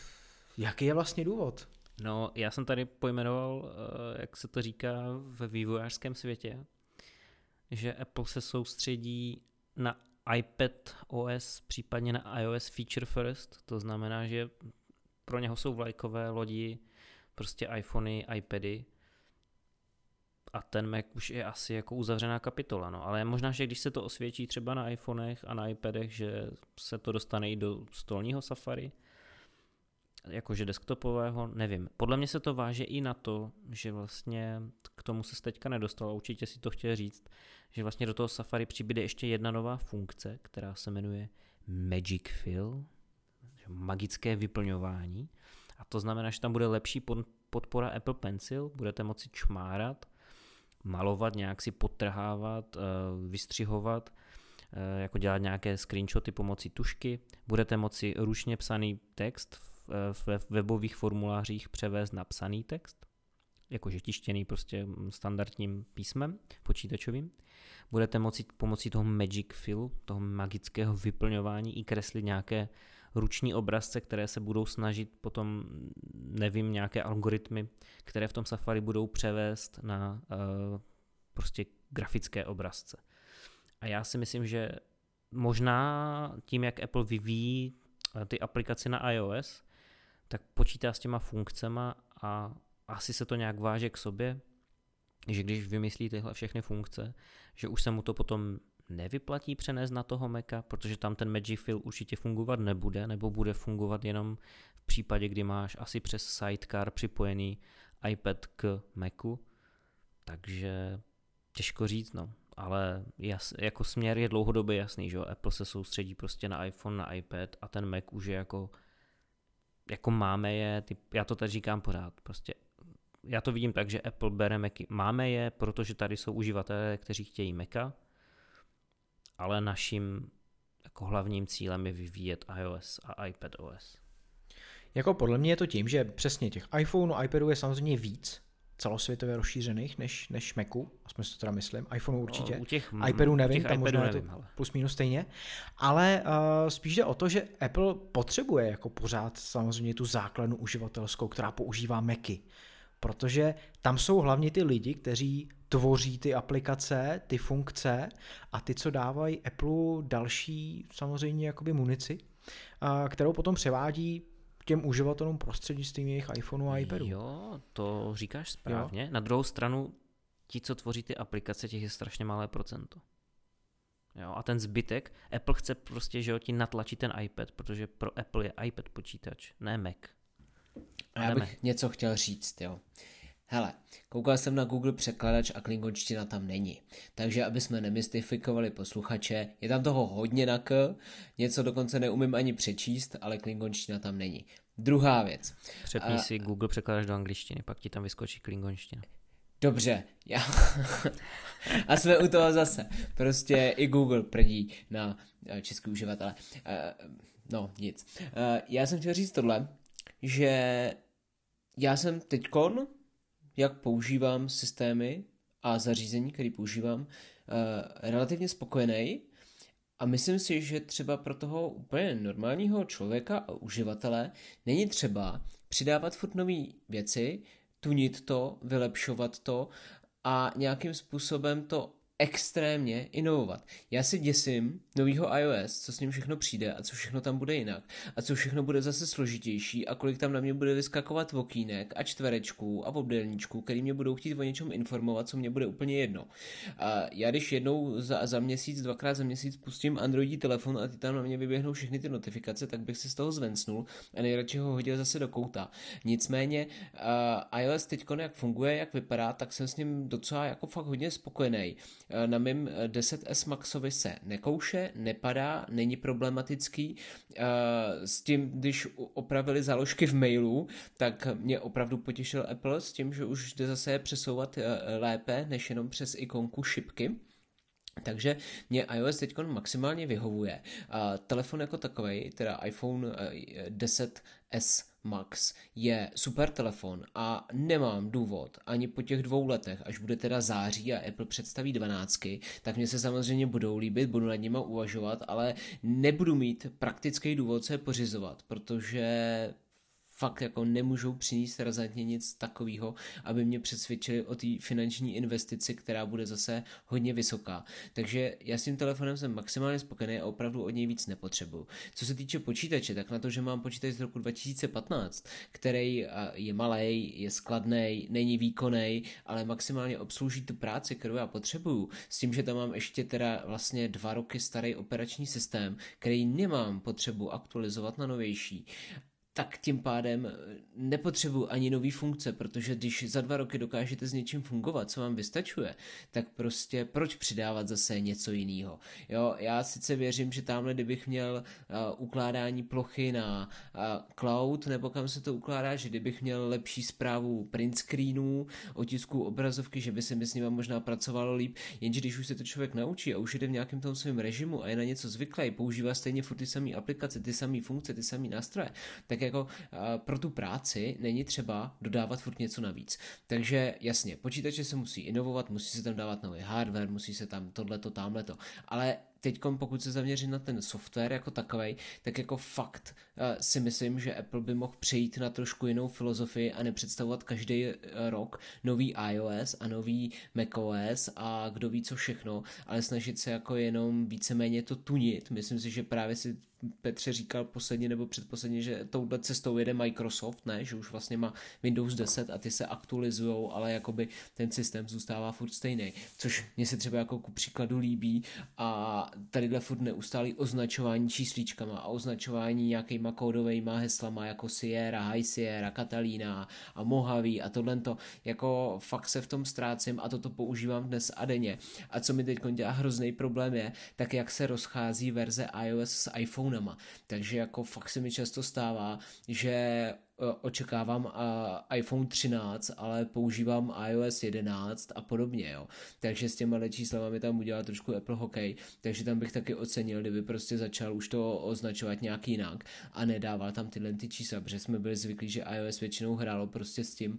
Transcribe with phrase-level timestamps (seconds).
[0.59, 1.68] jaký je vlastně důvod?
[2.03, 6.66] No, já jsem tady pojmenoval, eh, jak se to říká ve vývojářském světě,
[7.71, 9.42] že Apple se soustředí
[9.77, 10.01] na
[10.37, 14.51] iPad OS, případně na iOS feature first, to znamená, že
[15.25, 16.79] pro něho jsou vlajkové lodi,
[17.35, 18.85] prostě iPhony, iPady
[20.53, 23.07] a ten Mac už je asi jako uzavřená kapitola, no.
[23.07, 26.99] ale možná, že když se to osvědčí třeba na iPhonech a na iPadech, že se
[26.99, 28.92] to dostane i do stolního Safari,
[30.31, 31.88] jakože desktopového, nevím.
[31.97, 34.62] Podle mě se to váže i na to, že vlastně
[34.95, 37.29] k tomu se teďka nedostal, určitě si to chtěl říct,
[37.71, 41.29] že vlastně do toho Safari přibude ještě jedna nová funkce, která se jmenuje
[41.67, 42.85] Magic Fill,
[43.69, 45.29] magické vyplňování.
[45.79, 47.03] A to znamená, že tam bude lepší
[47.51, 50.07] podpora Apple Pencil, budete moci čmárat,
[50.85, 52.81] malovat, nějak si podtrhávat, eh,
[53.29, 54.12] vystřihovat,
[54.73, 57.21] eh, jako dělat nějaké screenshoty pomocí tušky.
[57.47, 59.61] Budete moci ručně psaný text
[60.27, 63.07] ve webových formulářích převést na psaný text,
[63.70, 67.31] jakože tištěný prostě standardním písmem počítačovým.
[67.90, 72.68] Budete moci pomocí toho Magic Fill, toho magického vyplňování i kreslit nějaké
[73.14, 75.64] ruční obrazce, které se budou snažit potom,
[76.14, 77.68] nevím, nějaké algoritmy,
[78.05, 80.81] které v tom Safari budou převést na uh,
[81.35, 82.96] prostě grafické obrazce.
[83.81, 84.70] A já si myslím, že
[85.31, 87.74] možná tím, jak Apple vyvíjí
[88.16, 89.62] eh, ty aplikace na iOS,
[90.29, 92.55] tak počítá s těma funkcema a
[92.88, 94.41] asi se to nějak váže k sobě,
[95.29, 97.14] že když vymyslí tyhle všechny funkce,
[97.57, 101.61] že už se mu to potom nevyplatí přenést na toho Maca, protože tam ten Magic
[101.61, 104.38] Fill určitě fungovat nebude, nebo bude fungovat jenom
[104.77, 107.59] v případě, kdy máš asi přes Sidecar připojený
[108.09, 109.45] iPad k Macu,
[110.25, 111.01] takže
[111.53, 112.33] těžko říct, no.
[112.57, 117.12] Ale jas, jako směr je dlouhodobě jasný, že Apple se soustředí prostě na iPhone, na
[117.12, 118.71] iPad a ten Mac už je jako
[119.90, 122.55] jako máme je, ty, já to tady říkám pořád, prostě
[123.22, 127.24] já to vidím tak, že Apple bere Macy, máme je, protože tady jsou uživatelé, kteří
[127.24, 127.92] chtějí Maca,
[129.38, 130.31] ale naším
[130.85, 133.98] jako hlavním cílem je vyvíjet iOS a iPadOS.
[134.94, 138.47] Jako podle mě je to tím, že přesně těch iPhoneů, iPadů je samozřejmě víc,
[138.79, 142.95] celosvětově rozšířených než, než Macu, aspoň si to teda myslím, iPhoneu určitě, no, u těch,
[143.09, 144.45] iPadu nevím, tam možná nevím, to ale.
[144.55, 145.27] plus minus stejně,
[145.79, 151.29] ale uh, spíš jde o to, že Apple potřebuje jako pořád samozřejmě tu základnu uživatelskou,
[151.29, 152.41] která používá Macy,
[153.01, 158.09] protože tam jsou hlavně ty lidi, kteří tvoří ty aplikace, ty funkce
[158.53, 164.23] a ty, co dávají Apple další samozřejmě jakoby munici, uh, kterou potom převádí
[164.68, 167.07] těm uživatelům prostřednictvím jejich iPhoneu a iPadu.
[167.07, 169.02] Jo, to říkáš správně.
[169.02, 169.09] Jo?
[169.11, 169.94] Na druhou stranu,
[170.46, 173.00] ti, co tvoří ty aplikace, těch je strašně malé procento.
[174.14, 178.18] Jo, a ten zbytek, Apple chce prostě, že jo, ti natlačit ten iPad, protože pro
[178.18, 179.96] Apple je iPad počítač, ne Mac.
[181.14, 182.81] A já bych něco chtěl říct, jo.
[183.50, 183.72] Hele,
[184.08, 186.80] koukal jsem na Google překladač a klingonština tam není.
[187.14, 190.94] Takže aby jsme nemystifikovali posluchače, je tam toho hodně na k,
[191.38, 194.44] něco dokonce neumím ani přečíst, ale klingonština tam není.
[194.78, 195.54] Druhá věc.
[195.84, 196.18] Přepni a...
[196.18, 199.02] si Google překladač do angličtiny, pak ti tam vyskočí klingonština.
[199.61, 200.40] Dobře, já...
[201.88, 202.87] a jsme u toho zase.
[203.14, 206.34] Prostě i Google prdí na eh, český uživatele.
[206.54, 207.11] Uh,
[207.52, 208.18] no, nic.
[208.20, 208.22] Uh,
[208.68, 209.68] já jsem chtěl říct tohle,
[210.22, 210.94] že
[211.76, 212.87] já jsem teďkon
[213.59, 215.25] jak používám systémy
[215.62, 219.21] a zařízení, které používám, eh, relativně spokojený.
[219.99, 224.33] A myslím si, že třeba pro toho úplně normálního člověka a uživatele
[224.66, 227.42] není třeba přidávat furt nové věci,
[227.81, 229.68] tunit to, vylepšovat to
[230.25, 233.66] a nějakým způsobem to extrémně inovovat.
[233.90, 237.54] Já si děsím novýho iOS, co s ním všechno přijde a co všechno tam bude
[237.54, 237.85] jinak
[238.16, 242.02] a co všechno bude zase složitější a kolik tam na mě bude vyskakovat vokínek a
[242.02, 246.26] čtverečků a obdelníčků, který mě budou chtít o něčem informovat, co mě bude úplně jedno.
[246.78, 250.96] A já když jednou za, za měsíc, dvakrát za měsíc pustím Androidí telefon a ty
[250.96, 254.59] tam na mě vyběhnou všechny ty notifikace, tak bych si z toho zvencnul a nejradši
[254.59, 255.70] ho hodil zase do kouta.
[256.04, 260.87] Nicméně uh, iOS teď jak funguje, jak vypadá, tak jsem s ním docela jako fakt
[260.87, 261.76] hodně spokojený
[262.27, 266.97] na mém 10S eh, Maxovi se nekouše, nepadá, není problematický.
[267.37, 267.44] Eh,
[268.07, 273.25] s tím, když opravili záložky v mailu, tak mě opravdu potěšil Apple s tím, že
[273.25, 274.59] už jde zase přesouvat
[274.99, 277.16] lépe, než jenom přes ikonku šipky
[278.02, 278.37] Takže
[278.70, 280.62] mě iOS teď maximálně vyhovuje.
[280.90, 283.08] A telefon jako takový, teda iPhone
[283.68, 284.11] 10s
[284.52, 284.61] eh,
[285.04, 290.40] Max je super telefon a nemám důvod ani po těch dvou letech, až bude teda
[290.40, 295.22] září a Apple představí dvanáctky, tak mě se samozřejmě budou líbit, budu nad nima uvažovat,
[295.28, 299.05] ale nebudu mít praktický důvod se pořizovat, protože
[300.19, 302.95] fakt jako nemůžou přinést razantně nic takového,
[303.25, 307.64] aby mě přesvědčili o té finanční investici, která bude zase hodně vysoká.
[307.93, 311.66] Takže já s tím telefonem jsem maximálně spokojený a opravdu od něj víc nepotřebuju.
[311.95, 316.55] Co se týče počítače, tak na to, že mám počítač z roku 2015, který je
[316.55, 322.35] malý, je skladný, není výkonný, ale maximálně obslouží tu práci, kterou já potřebuju, s tím,
[322.35, 327.99] že tam mám ještě teda vlastně dva roky starý operační systém, který nemám potřebu aktualizovat
[327.99, 328.66] na novější
[329.39, 334.12] tak tím pádem eh, nepotřebuji ani nový funkce, protože když za dva roky dokážete s
[334.12, 335.74] něčím fungovat, co vám vystačuje,
[336.11, 338.78] tak prostě proč přidávat zase něco jiného.
[339.09, 343.82] Jo, já sice věřím, že tamhle, kdybych měl uh, ukládání plochy na uh,
[344.20, 349.80] cloud, nebo kam se to ukládá, že kdybych měl lepší zprávu print screenů, otisků obrazovky,
[349.80, 352.74] že by se mi s nimi možná pracovalo líp, jenže když už se to člověk
[352.74, 355.95] naučí a už jde v nějakém tom svém režimu a je na něco zvyklý, používá
[355.95, 358.70] stejně furt ty samé aplikace, ty samé funkce, ty samé nástroje,
[359.07, 362.99] tak jako uh, pro tu práci není třeba dodávat furt něco navíc.
[363.26, 367.51] Takže jasně, počítače se musí inovovat, musí se tam dávat nový hardware, musí se tam
[367.51, 372.97] tohleto, tamhleto, ale teď, pokud se zaměřím na ten software jako takový, tak jako fakt
[373.16, 377.66] uh, si myslím, že Apple by mohl přejít na trošku jinou filozofii a nepředstavovat každý
[377.66, 377.73] uh,
[378.11, 383.57] rok nový iOS a nový macOS a kdo ví co všechno, ale snažit se jako
[383.57, 385.31] jenom víceméně to tunit.
[385.31, 386.37] Myslím si, že právě si
[386.81, 391.35] Petře říkal posledně nebo předposledně, že touhle cestou jede Microsoft, ne, že už vlastně má
[391.62, 396.66] Windows 10 a ty se aktualizují, ale jakoby ten systém zůstává furt stejný, což mě
[396.66, 398.25] se třeba jako ku příkladu líbí
[398.57, 405.70] a tadyhle furt neustálý označování číslíčkama a označování nějakýma kódovejma heslama jako Sierra, High Sierra,
[405.70, 410.84] Catalina a Mojave a tohle to, jako fakt se v tom ztrácím a toto používám
[410.84, 411.59] dnes a denně.
[411.90, 416.11] A co mi teď dělá hrozný problém je, tak jak se rozchází verze iOS s
[416.16, 416.76] iPhonema.
[417.06, 418.98] Takže jako fakt se mi často stává,
[419.28, 419.94] že
[420.41, 421.12] očekávám
[421.75, 425.69] iPhone 13, ale používám iOS 11 a podobně, jo.
[426.01, 430.01] Takže s těma číslama mi tam udělá trošku Apple hokej, takže tam bych taky ocenil,
[430.01, 434.59] kdyby prostě začal už to označovat nějak jinak a nedával tam tyhle ty čísla, protože
[434.59, 437.19] jsme byli zvyklí, že iOS většinou hrálo prostě s tím uh,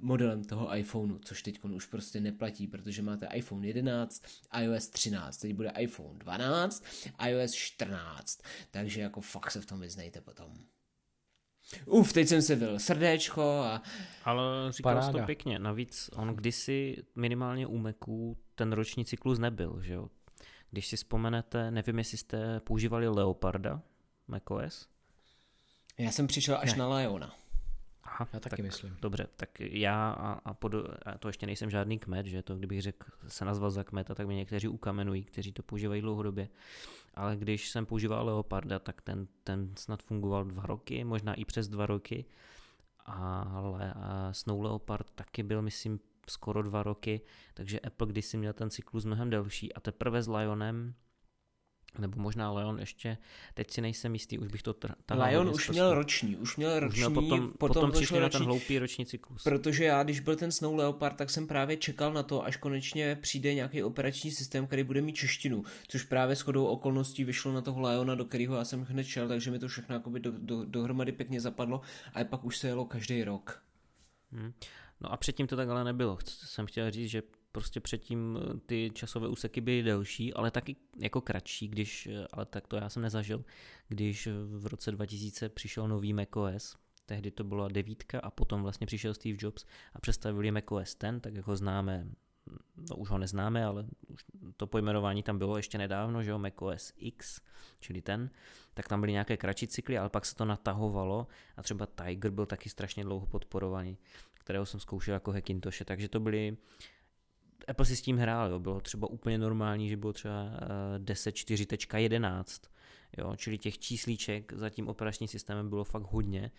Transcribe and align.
modelem 0.00 0.44
toho 0.44 0.76
iPhoneu, 0.76 1.18
což 1.18 1.42
teď 1.42 1.64
už 1.64 1.86
prostě 1.86 2.20
neplatí, 2.20 2.66
protože 2.66 3.02
máte 3.02 3.28
iPhone 3.34 3.66
11, 3.66 4.22
iOS 4.62 4.88
13, 4.88 5.38
teď 5.38 5.54
bude 5.54 5.72
iPhone 5.78 6.18
12, 6.18 6.84
iOS 7.28 7.52
14, 7.52 8.42
takže 8.70 9.00
jako 9.00 9.20
fakt 9.20 9.50
se 9.50 9.60
v 9.60 9.66
tom 9.66 9.80
vyznejte 9.80 10.20
potom. 10.20 10.54
Uf, 11.86 12.12
teď 12.12 12.28
jsem 12.28 12.42
se 12.42 12.56
byl 12.56 12.78
srdéčko 12.78 13.42
a... 13.42 13.82
Ale 14.24 14.72
říkal 14.72 15.02
jsi 15.02 15.12
to 15.12 15.18
pěkně, 15.18 15.58
navíc 15.58 16.10
on 16.16 16.28
kdysi 16.28 16.96
minimálně 17.16 17.66
u 17.66 17.78
Macu 17.78 18.36
ten 18.54 18.72
roční 18.72 19.04
cyklus 19.04 19.38
nebyl, 19.38 19.80
že 19.82 19.94
jo? 19.94 20.08
Když 20.70 20.86
si 20.86 20.96
vzpomenete, 20.96 21.70
nevím, 21.70 21.98
jestli 21.98 22.18
jste 22.18 22.60
používali 22.60 23.08
Leoparda, 23.08 23.82
macOS? 24.28 24.88
Já 25.98 26.10
jsem 26.10 26.26
přišel 26.26 26.58
až 26.60 26.72
ne. 26.72 26.78
na 26.78 26.88
Leona. 26.88 27.34
Aha, 28.10 28.28
já 28.32 28.40
taky 28.40 28.56
tak, 28.56 28.66
myslím. 28.66 28.96
Dobře, 29.02 29.26
tak 29.36 29.60
já 29.60 30.10
a, 30.10 30.32
a, 30.32 30.54
pod, 30.54 30.74
a 31.06 31.18
to 31.18 31.28
ještě 31.28 31.46
nejsem 31.46 31.70
žádný 31.70 31.98
kmet, 31.98 32.26
že 32.26 32.42
to 32.42 32.56
kdybych 32.56 32.82
řekl, 32.82 33.10
se 33.28 33.44
nazval 33.44 33.70
za 33.70 33.84
kmeta, 33.84 34.14
tak 34.14 34.26
mě 34.26 34.36
někteří 34.36 34.68
ukamenují, 34.68 35.24
kteří 35.24 35.52
to 35.52 35.62
používají 35.62 36.00
dlouhodobě. 36.00 36.48
Ale 37.14 37.36
když 37.36 37.70
jsem 37.70 37.86
používal 37.86 38.26
Leoparda, 38.26 38.78
tak 38.78 39.00
ten, 39.00 39.26
ten 39.44 39.70
snad 39.76 40.02
fungoval 40.02 40.44
dva 40.44 40.62
roky, 40.66 41.04
možná 41.04 41.34
i 41.34 41.44
přes 41.44 41.68
dva 41.68 41.86
roky. 41.86 42.24
Ale 43.04 43.94
Snow 44.32 44.62
Leopard 44.62 45.10
taky 45.14 45.42
byl, 45.42 45.62
myslím, 45.62 46.00
skoro 46.28 46.62
dva 46.62 46.82
roky, 46.82 47.20
takže 47.54 47.80
Apple 47.80 48.06
kdysi 48.06 48.36
měl 48.36 48.52
ten 48.52 48.70
cyklus 48.70 49.04
mnohem 49.04 49.30
delší 49.30 49.72
a 49.72 49.80
teprve 49.80 50.22
s 50.22 50.28
Lionem 50.28 50.94
nebo 51.98 52.22
možná 52.22 52.52
Leon 52.52 52.78
ještě, 52.78 53.18
teď 53.54 53.70
si 53.70 53.80
nejsem 53.80 54.12
jistý, 54.12 54.38
už 54.38 54.48
bych 54.48 54.62
to 54.62 54.72
tahal. 54.72 55.24
Leon 55.24 55.48
už 55.48 55.52
prostě. 55.52 55.72
měl 55.72 55.94
roční, 55.94 56.36
už 56.36 56.56
měl 56.56 56.80
roční, 56.80 57.04
už 57.04 57.08
měl 57.08 57.10
potom, 57.10 57.40
potom, 57.40 57.58
potom 57.58 57.92
přišli 57.92 58.20
na 58.20 58.28
ten 58.28 58.42
hloupý 58.42 58.78
roční 58.78 59.06
cyklus. 59.06 59.42
Protože 59.42 59.84
já, 59.84 60.02
když 60.02 60.20
byl 60.20 60.36
ten 60.36 60.52
Snow 60.52 60.74
Leopard, 60.74 61.16
tak 61.16 61.30
jsem 61.30 61.46
právě 61.46 61.76
čekal 61.76 62.12
na 62.12 62.22
to, 62.22 62.44
až 62.44 62.56
konečně 62.56 63.18
přijde 63.20 63.54
nějaký 63.54 63.82
operační 63.82 64.30
systém, 64.30 64.66
který 64.66 64.82
bude 64.82 65.00
mít 65.00 65.16
češtinu, 65.16 65.64
což 65.88 66.02
právě 66.02 66.36
s 66.36 66.40
chodou 66.40 66.66
okolností 66.66 67.24
vyšlo 67.24 67.52
na 67.52 67.60
toho 67.60 67.80
Leona, 67.80 68.14
do 68.14 68.24
kterého 68.24 68.56
já 68.56 68.64
jsem 68.64 68.82
hned 68.82 69.04
šel, 69.04 69.28
takže 69.28 69.50
mi 69.50 69.58
to 69.58 69.68
všechno 69.68 69.94
jakoby 69.94 70.20
do, 70.20 70.32
do, 70.38 70.64
dohromady 70.64 71.12
pěkně 71.12 71.40
zapadlo 71.40 71.80
a 72.14 72.24
pak 72.24 72.44
už 72.44 72.58
se 72.58 72.66
jelo 72.66 72.84
každý 72.84 73.24
rok. 73.24 73.62
Hmm. 74.32 74.52
No 75.00 75.12
a 75.12 75.16
předtím 75.16 75.46
to 75.46 75.56
tak 75.56 75.68
ale 75.68 75.84
nebylo. 75.84 76.18
Jsem 76.24 76.66
chtěl 76.66 76.90
říct, 76.90 77.10
že 77.10 77.22
prostě 77.52 77.80
předtím 77.80 78.38
eh, 78.38 78.60
ty 78.66 78.90
časové 78.94 79.28
úseky 79.28 79.60
byly 79.60 79.82
delší, 79.82 80.34
ale 80.34 80.50
taky 80.50 80.76
jako 80.98 81.20
kratší, 81.20 81.68
když, 81.68 82.06
eh, 82.06 82.26
ale 82.32 82.46
tak 82.46 82.66
to 82.66 82.76
já 82.76 82.88
jsem 82.88 83.02
nezažil, 83.02 83.44
když 83.88 84.28
v 84.58 84.66
roce 84.66 84.92
2000 84.92 85.48
přišel 85.48 85.88
nový 85.88 86.12
macOS, 86.12 86.76
tehdy 87.06 87.30
to 87.30 87.44
byla 87.44 87.68
devítka 87.68 88.20
a 88.20 88.30
potom 88.30 88.62
vlastně 88.62 88.86
přišel 88.86 89.14
Steve 89.14 89.38
Jobs 89.40 89.64
a 89.94 90.00
představili 90.00 90.50
macOS 90.50 90.94
ten, 90.94 91.20
tak 91.20 91.34
jako 91.34 91.56
známe, 91.56 92.06
no 92.90 92.96
už 92.96 93.08
ho 93.08 93.18
neznáme, 93.18 93.64
ale 93.64 93.86
už 94.08 94.24
to 94.56 94.66
pojmenování 94.66 95.22
tam 95.22 95.38
bylo 95.38 95.56
ještě 95.56 95.78
nedávno, 95.78 96.22
že 96.22 96.30
jo, 96.30 96.38
macOS 96.38 96.92
X, 96.96 97.40
čili 97.80 98.02
ten, 98.02 98.30
tak 98.74 98.88
tam 98.88 99.00
byly 99.00 99.12
nějaké 99.12 99.36
kratší 99.36 99.66
cykly, 99.66 99.98
ale 99.98 100.08
pak 100.08 100.26
se 100.26 100.34
to 100.34 100.44
natahovalo 100.44 101.26
a 101.56 101.62
třeba 101.62 101.86
Tiger 101.86 102.30
byl 102.30 102.46
taky 102.46 102.68
strašně 102.68 103.04
dlouho 103.04 103.26
podporovaný, 103.26 103.98
kterého 104.34 104.66
jsem 104.66 104.80
zkoušel 104.80 105.14
jako 105.14 105.32
Hackintosh, 105.32 105.82
takže 105.84 106.08
to 106.08 106.20
byly 106.20 106.56
Apple 107.68 107.86
si 107.86 107.96
s 107.96 108.02
tím 108.02 108.16
hrál, 108.16 108.50
jo. 108.50 108.58
bylo 108.58 108.80
třeba 108.80 109.10
úplně 109.10 109.38
normální, 109.38 109.88
že 109.88 109.96
bylo 109.96 110.12
třeba 110.12 110.50
10.4.11, 110.98 112.44
eh, 113.18 113.20
jo, 113.20 113.36
čili 113.36 113.58
těch 113.58 113.78
číslíček 113.78 114.52
za 114.52 114.70
tím 114.70 114.88
operačním 114.88 115.28
systémem 115.28 115.68
bylo 115.68 115.84
fakt 115.84 116.06
hodně 116.10 116.50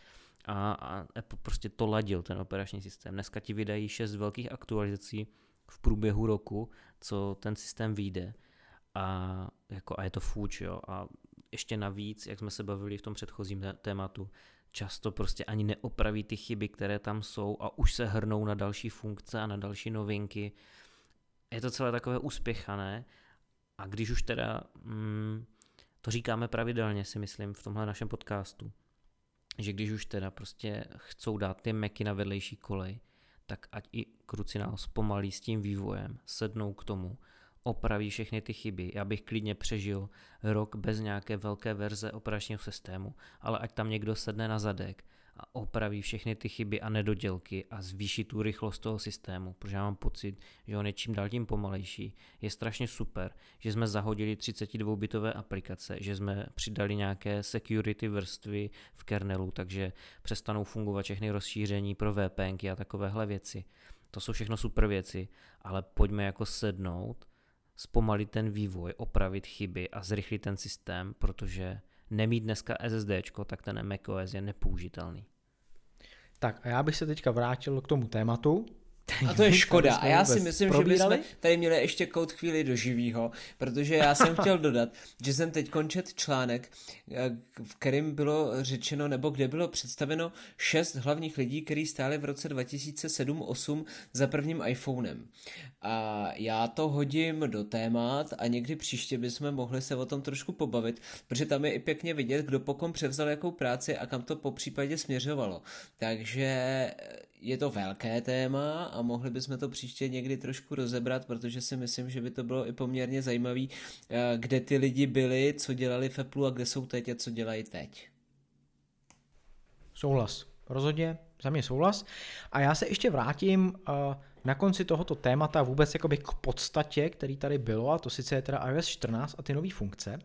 a, 0.45 0.71
a 0.71 0.99
Apple 0.99 1.39
prostě 1.41 1.69
to 1.69 1.87
ladil, 1.87 2.23
ten 2.23 2.37
operační 2.37 2.81
systém. 2.81 3.13
Dneska 3.13 3.39
ti 3.39 3.53
vydají 3.53 3.87
šest 3.87 4.15
velkých 4.15 4.51
aktualizací 4.51 5.27
v 5.71 5.79
průběhu 5.79 6.25
roku, 6.25 6.69
co 7.01 7.37
ten 7.39 7.55
systém 7.55 7.95
vyjde 7.95 8.33
a, 8.95 9.47
jako, 9.69 9.95
a 9.97 10.03
je 10.03 10.09
to 10.09 10.19
fuč, 10.19 10.61
jo, 10.61 10.81
a 10.87 11.07
ještě 11.51 11.77
navíc, 11.77 12.27
jak 12.27 12.39
jsme 12.39 12.51
se 12.51 12.63
bavili 12.63 12.97
v 12.97 13.01
tom 13.01 13.13
předchozím 13.13 13.63
tématu, 13.81 14.29
často 14.71 15.11
prostě 15.11 15.45
ani 15.45 15.63
neopraví 15.63 16.23
ty 16.23 16.37
chyby, 16.37 16.69
které 16.69 16.99
tam 16.99 17.23
jsou 17.23 17.57
a 17.59 17.77
už 17.77 17.93
se 17.93 18.05
hrnou 18.05 18.45
na 18.45 18.53
další 18.53 18.89
funkce 18.89 19.39
a 19.39 19.47
na 19.47 19.57
další 19.57 19.89
novinky 19.89 20.51
je 21.51 21.61
to 21.61 21.71
celé 21.71 21.91
takové 21.91 22.19
uspěchané. 22.19 23.05
A 23.77 23.87
když 23.87 24.09
už 24.09 24.23
teda 24.23 24.63
mm, 24.83 25.45
to 26.01 26.11
říkáme 26.11 26.47
pravidelně, 26.47 27.05
si 27.05 27.19
myslím, 27.19 27.53
v 27.53 27.63
tomhle 27.63 27.85
našem 27.85 28.07
podcastu, 28.07 28.71
že 29.57 29.73
když 29.73 29.91
už 29.91 30.05
teda 30.05 30.31
prostě 30.31 30.85
chcou 30.97 31.37
dát 31.37 31.61
ty 31.61 31.73
meky 31.73 32.03
na 32.03 32.13
vedlejší 32.13 32.55
kolej, 32.55 32.99
tak 33.45 33.67
ať 33.71 33.89
i 33.91 34.05
krucinál 34.25 34.77
zpomalí 34.77 35.31
s 35.31 35.39
tím 35.39 35.61
vývojem, 35.61 36.19
sednou 36.25 36.73
k 36.73 36.83
tomu, 36.83 37.17
opraví 37.63 38.09
všechny 38.09 38.41
ty 38.41 38.53
chyby. 38.53 38.91
Já 38.95 39.05
bych 39.05 39.21
klidně 39.21 39.55
přežil 39.55 40.09
rok 40.43 40.75
bez 40.75 40.99
nějaké 40.99 41.37
velké 41.37 41.73
verze 41.73 42.11
operačního 42.11 42.59
systému, 42.59 43.15
ale 43.41 43.59
ať 43.59 43.71
tam 43.73 43.89
někdo 43.89 44.15
sedne 44.15 44.47
na 44.47 44.59
zadek 44.59 45.03
a 45.37 45.55
opraví 45.55 46.01
všechny 46.01 46.35
ty 46.35 46.49
chyby 46.49 46.81
a 46.81 46.89
nedodělky 46.89 47.65
a 47.71 47.81
zvýší 47.81 48.23
tu 48.23 48.41
rychlost 48.43 48.79
toho 48.79 48.99
systému, 48.99 49.53
protože 49.53 49.75
já 49.75 49.83
mám 49.83 49.95
pocit, 49.95 50.39
že 50.67 50.77
on 50.77 50.85
je 50.85 50.93
čím 50.93 51.15
dál 51.15 51.29
tím 51.29 51.45
pomalejší. 51.45 52.15
Je 52.41 52.49
strašně 52.49 52.87
super, 52.87 53.33
že 53.59 53.71
jsme 53.71 53.87
zahodili 53.87 54.35
32-bitové 54.35 55.33
aplikace, 55.35 55.97
že 55.99 56.15
jsme 56.15 56.45
přidali 56.55 56.95
nějaké 56.95 57.43
security 57.43 58.07
vrstvy 58.07 58.69
v 58.93 59.03
kernelu, 59.03 59.51
takže 59.51 59.93
přestanou 60.21 60.63
fungovat 60.63 61.03
všechny 61.03 61.31
rozšíření 61.31 61.95
pro 61.95 62.13
VPNky 62.13 62.69
a 62.69 62.75
takovéhle 62.75 63.25
věci. 63.25 63.65
To 64.11 64.19
jsou 64.19 64.33
všechno 64.33 64.57
super 64.57 64.87
věci, 64.87 65.27
ale 65.61 65.81
pojďme 65.81 66.23
jako 66.23 66.45
sednout, 66.45 67.25
zpomalit 67.81 68.29
ten 68.29 68.49
vývoj, 68.49 68.93
opravit 68.97 69.47
chyby 69.47 69.89
a 69.89 70.03
zrychlit 70.03 70.39
ten 70.39 70.57
systém, 70.57 71.13
protože 71.19 71.81
nemít 72.09 72.43
dneska 72.43 72.77
SSD, 72.87 73.09
tak 73.45 73.61
ten 73.61 73.87
macOS 73.87 74.33
je 74.33 74.41
nepoužitelný. 74.41 75.25
Tak 76.39 76.65
a 76.65 76.69
já 76.69 76.83
bych 76.83 76.95
se 76.95 77.05
teďka 77.05 77.31
vrátil 77.31 77.81
k 77.81 77.87
tomu 77.87 78.07
tématu, 78.07 78.65
a 79.29 79.33
to 79.33 79.43
je 79.43 79.53
škoda. 79.53 79.95
A 79.95 80.07
já 80.07 80.25
si 80.25 80.39
myslím, 80.39 80.69
probírali? 80.69 81.15
že 81.15 81.19
bychom 81.19 81.35
tady 81.39 81.57
měli 81.57 81.75
ještě 81.75 82.05
kout 82.05 82.31
chvíli 82.31 82.63
do 82.63 82.75
živýho, 82.75 83.31
protože 83.57 83.95
já 83.95 84.15
jsem 84.15 84.35
chtěl 84.35 84.57
dodat, 84.57 84.89
že 85.25 85.33
jsem 85.33 85.51
teď 85.51 85.69
končet 85.69 86.13
článek, 86.13 86.71
v 87.63 87.75
kterém 87.75 88.15
bylo 88.15 88.63
řečeno, 88.63 89.07
nebo 89.07 89.29
kde 89.29 89.47
bylo 89.47 89.67
představeno 89.67 90.31
šest 90.57 90.95
hlavních 90.95 91.37
lidí, 91.37 91.61
kteří 91.61 91.85
stáli 91.85 92.17
v 92.17 92.25
roce 92.25 92.49
2007-8 92.49 93.85
za 94.13 94.27
prvním 94.27 94.61
iPhonem. 94.65 95.27
A 95.81 96.27
já 96.35 96.67
to 96.67 96.89
hodím 96.89 97.39
do 97.39 97.63
témat 97.63 98.33
a 98.37 98.47
někdy 98.47 98.75
příště 98.75 99.17
bychom 99.17 99.51
mohli 99.51 99.81
se 99.81 99.95
o 99.95 100.05
tom 100.05 100.21
trošku 100.21 100.51
pobavit, 100.51 101.01
protože 101.27 101.45
tam 101.45 101.65
je 101.65 101.71
i 101.71 101.79
pěkně 101.79 102.13
vidět, 102.13 102.45
kdo 102.45 102.59
pokom 102.59 102.93
převzal 102.93 103.29
jakou 103.29 103.51
práci 103.51 103.97
a 103.97 104.05
kam 104.05 104.21
to 104.21 104.35
po 104.35 104.51
případě 104.51 104.97
směřovalo. 104.97 105.61
Takže 105.99 106.91
je 107.41 107.57
to 107.57 107.69
velké 107.69 108.21
téma 108.21 108.83
a 108.83 109.01
mohli 109.01 109.29
bychom 109.29 109.57
to 109.57 109.69
příště 109.69 110.09
někdy 110.09 110.37
trošku 110.37 110.75
rozebrat, 110.75 111.25
protože 111.25 111.61
si 111.61 111.77
myslím, 111.77 112.09
že 112.09 112.21
by 112.21 112.31
to 112.31 112.43
bylo 112.43 112.67
i 112.67 112.73
poměrně 112.73 113.21
zajímavé, 113.21 113.61
eh, 114.09 114.33
kde 114.37 114.59
ty 114.59 114.77
lidi 114.77 115.07
byli, 115.07 115.53
co 115.57 115.73
dělali 115.73 116.09
v 116.09 116.19
Apple 116.19 116.47
a 116.47 116.51
kde 116.51 116.65
jsou 116.65 116.85
teď 116.85 117.09
a 117.09 117.15
co 117.15 117.31
dělají 117.31 117.63
teď. 117.63 118.09
Souhlas. 119.93 120.45
Rozhodně 120.69 121.17
za 121.43 121.49
mě 121.49 121.63
souhlas. 121.63 122.05
A 122.51 122.59
já 122.59 122.75
se 122.75 122.87
ještě 122.87 123.09
vrátím 123.09 123.73
uh, 123.89 123.95
na 124.45 124.55
konci 124.55 124.85
tohoto 124.85 125.15
témata 125.15 125.63
vůbec 125.63 125.93
jakoby 125.93 126.17
k 126.17 126.33
podstatě, 126.33 127.09
který 127.09 127.37
tady 127.37 127.57
bylo, 127.57 127.91
a 127.91 127.99
to 127.99 128.09
sice 128.09 128.35
je 128.35 128.41
teda 128.41 128.69
iOS 128.69 128.87
14 128.87 129.35
a 129.37 129.43
ty 129.43 129.53
nové 129.53 129.69
funkce. 129.69 130.19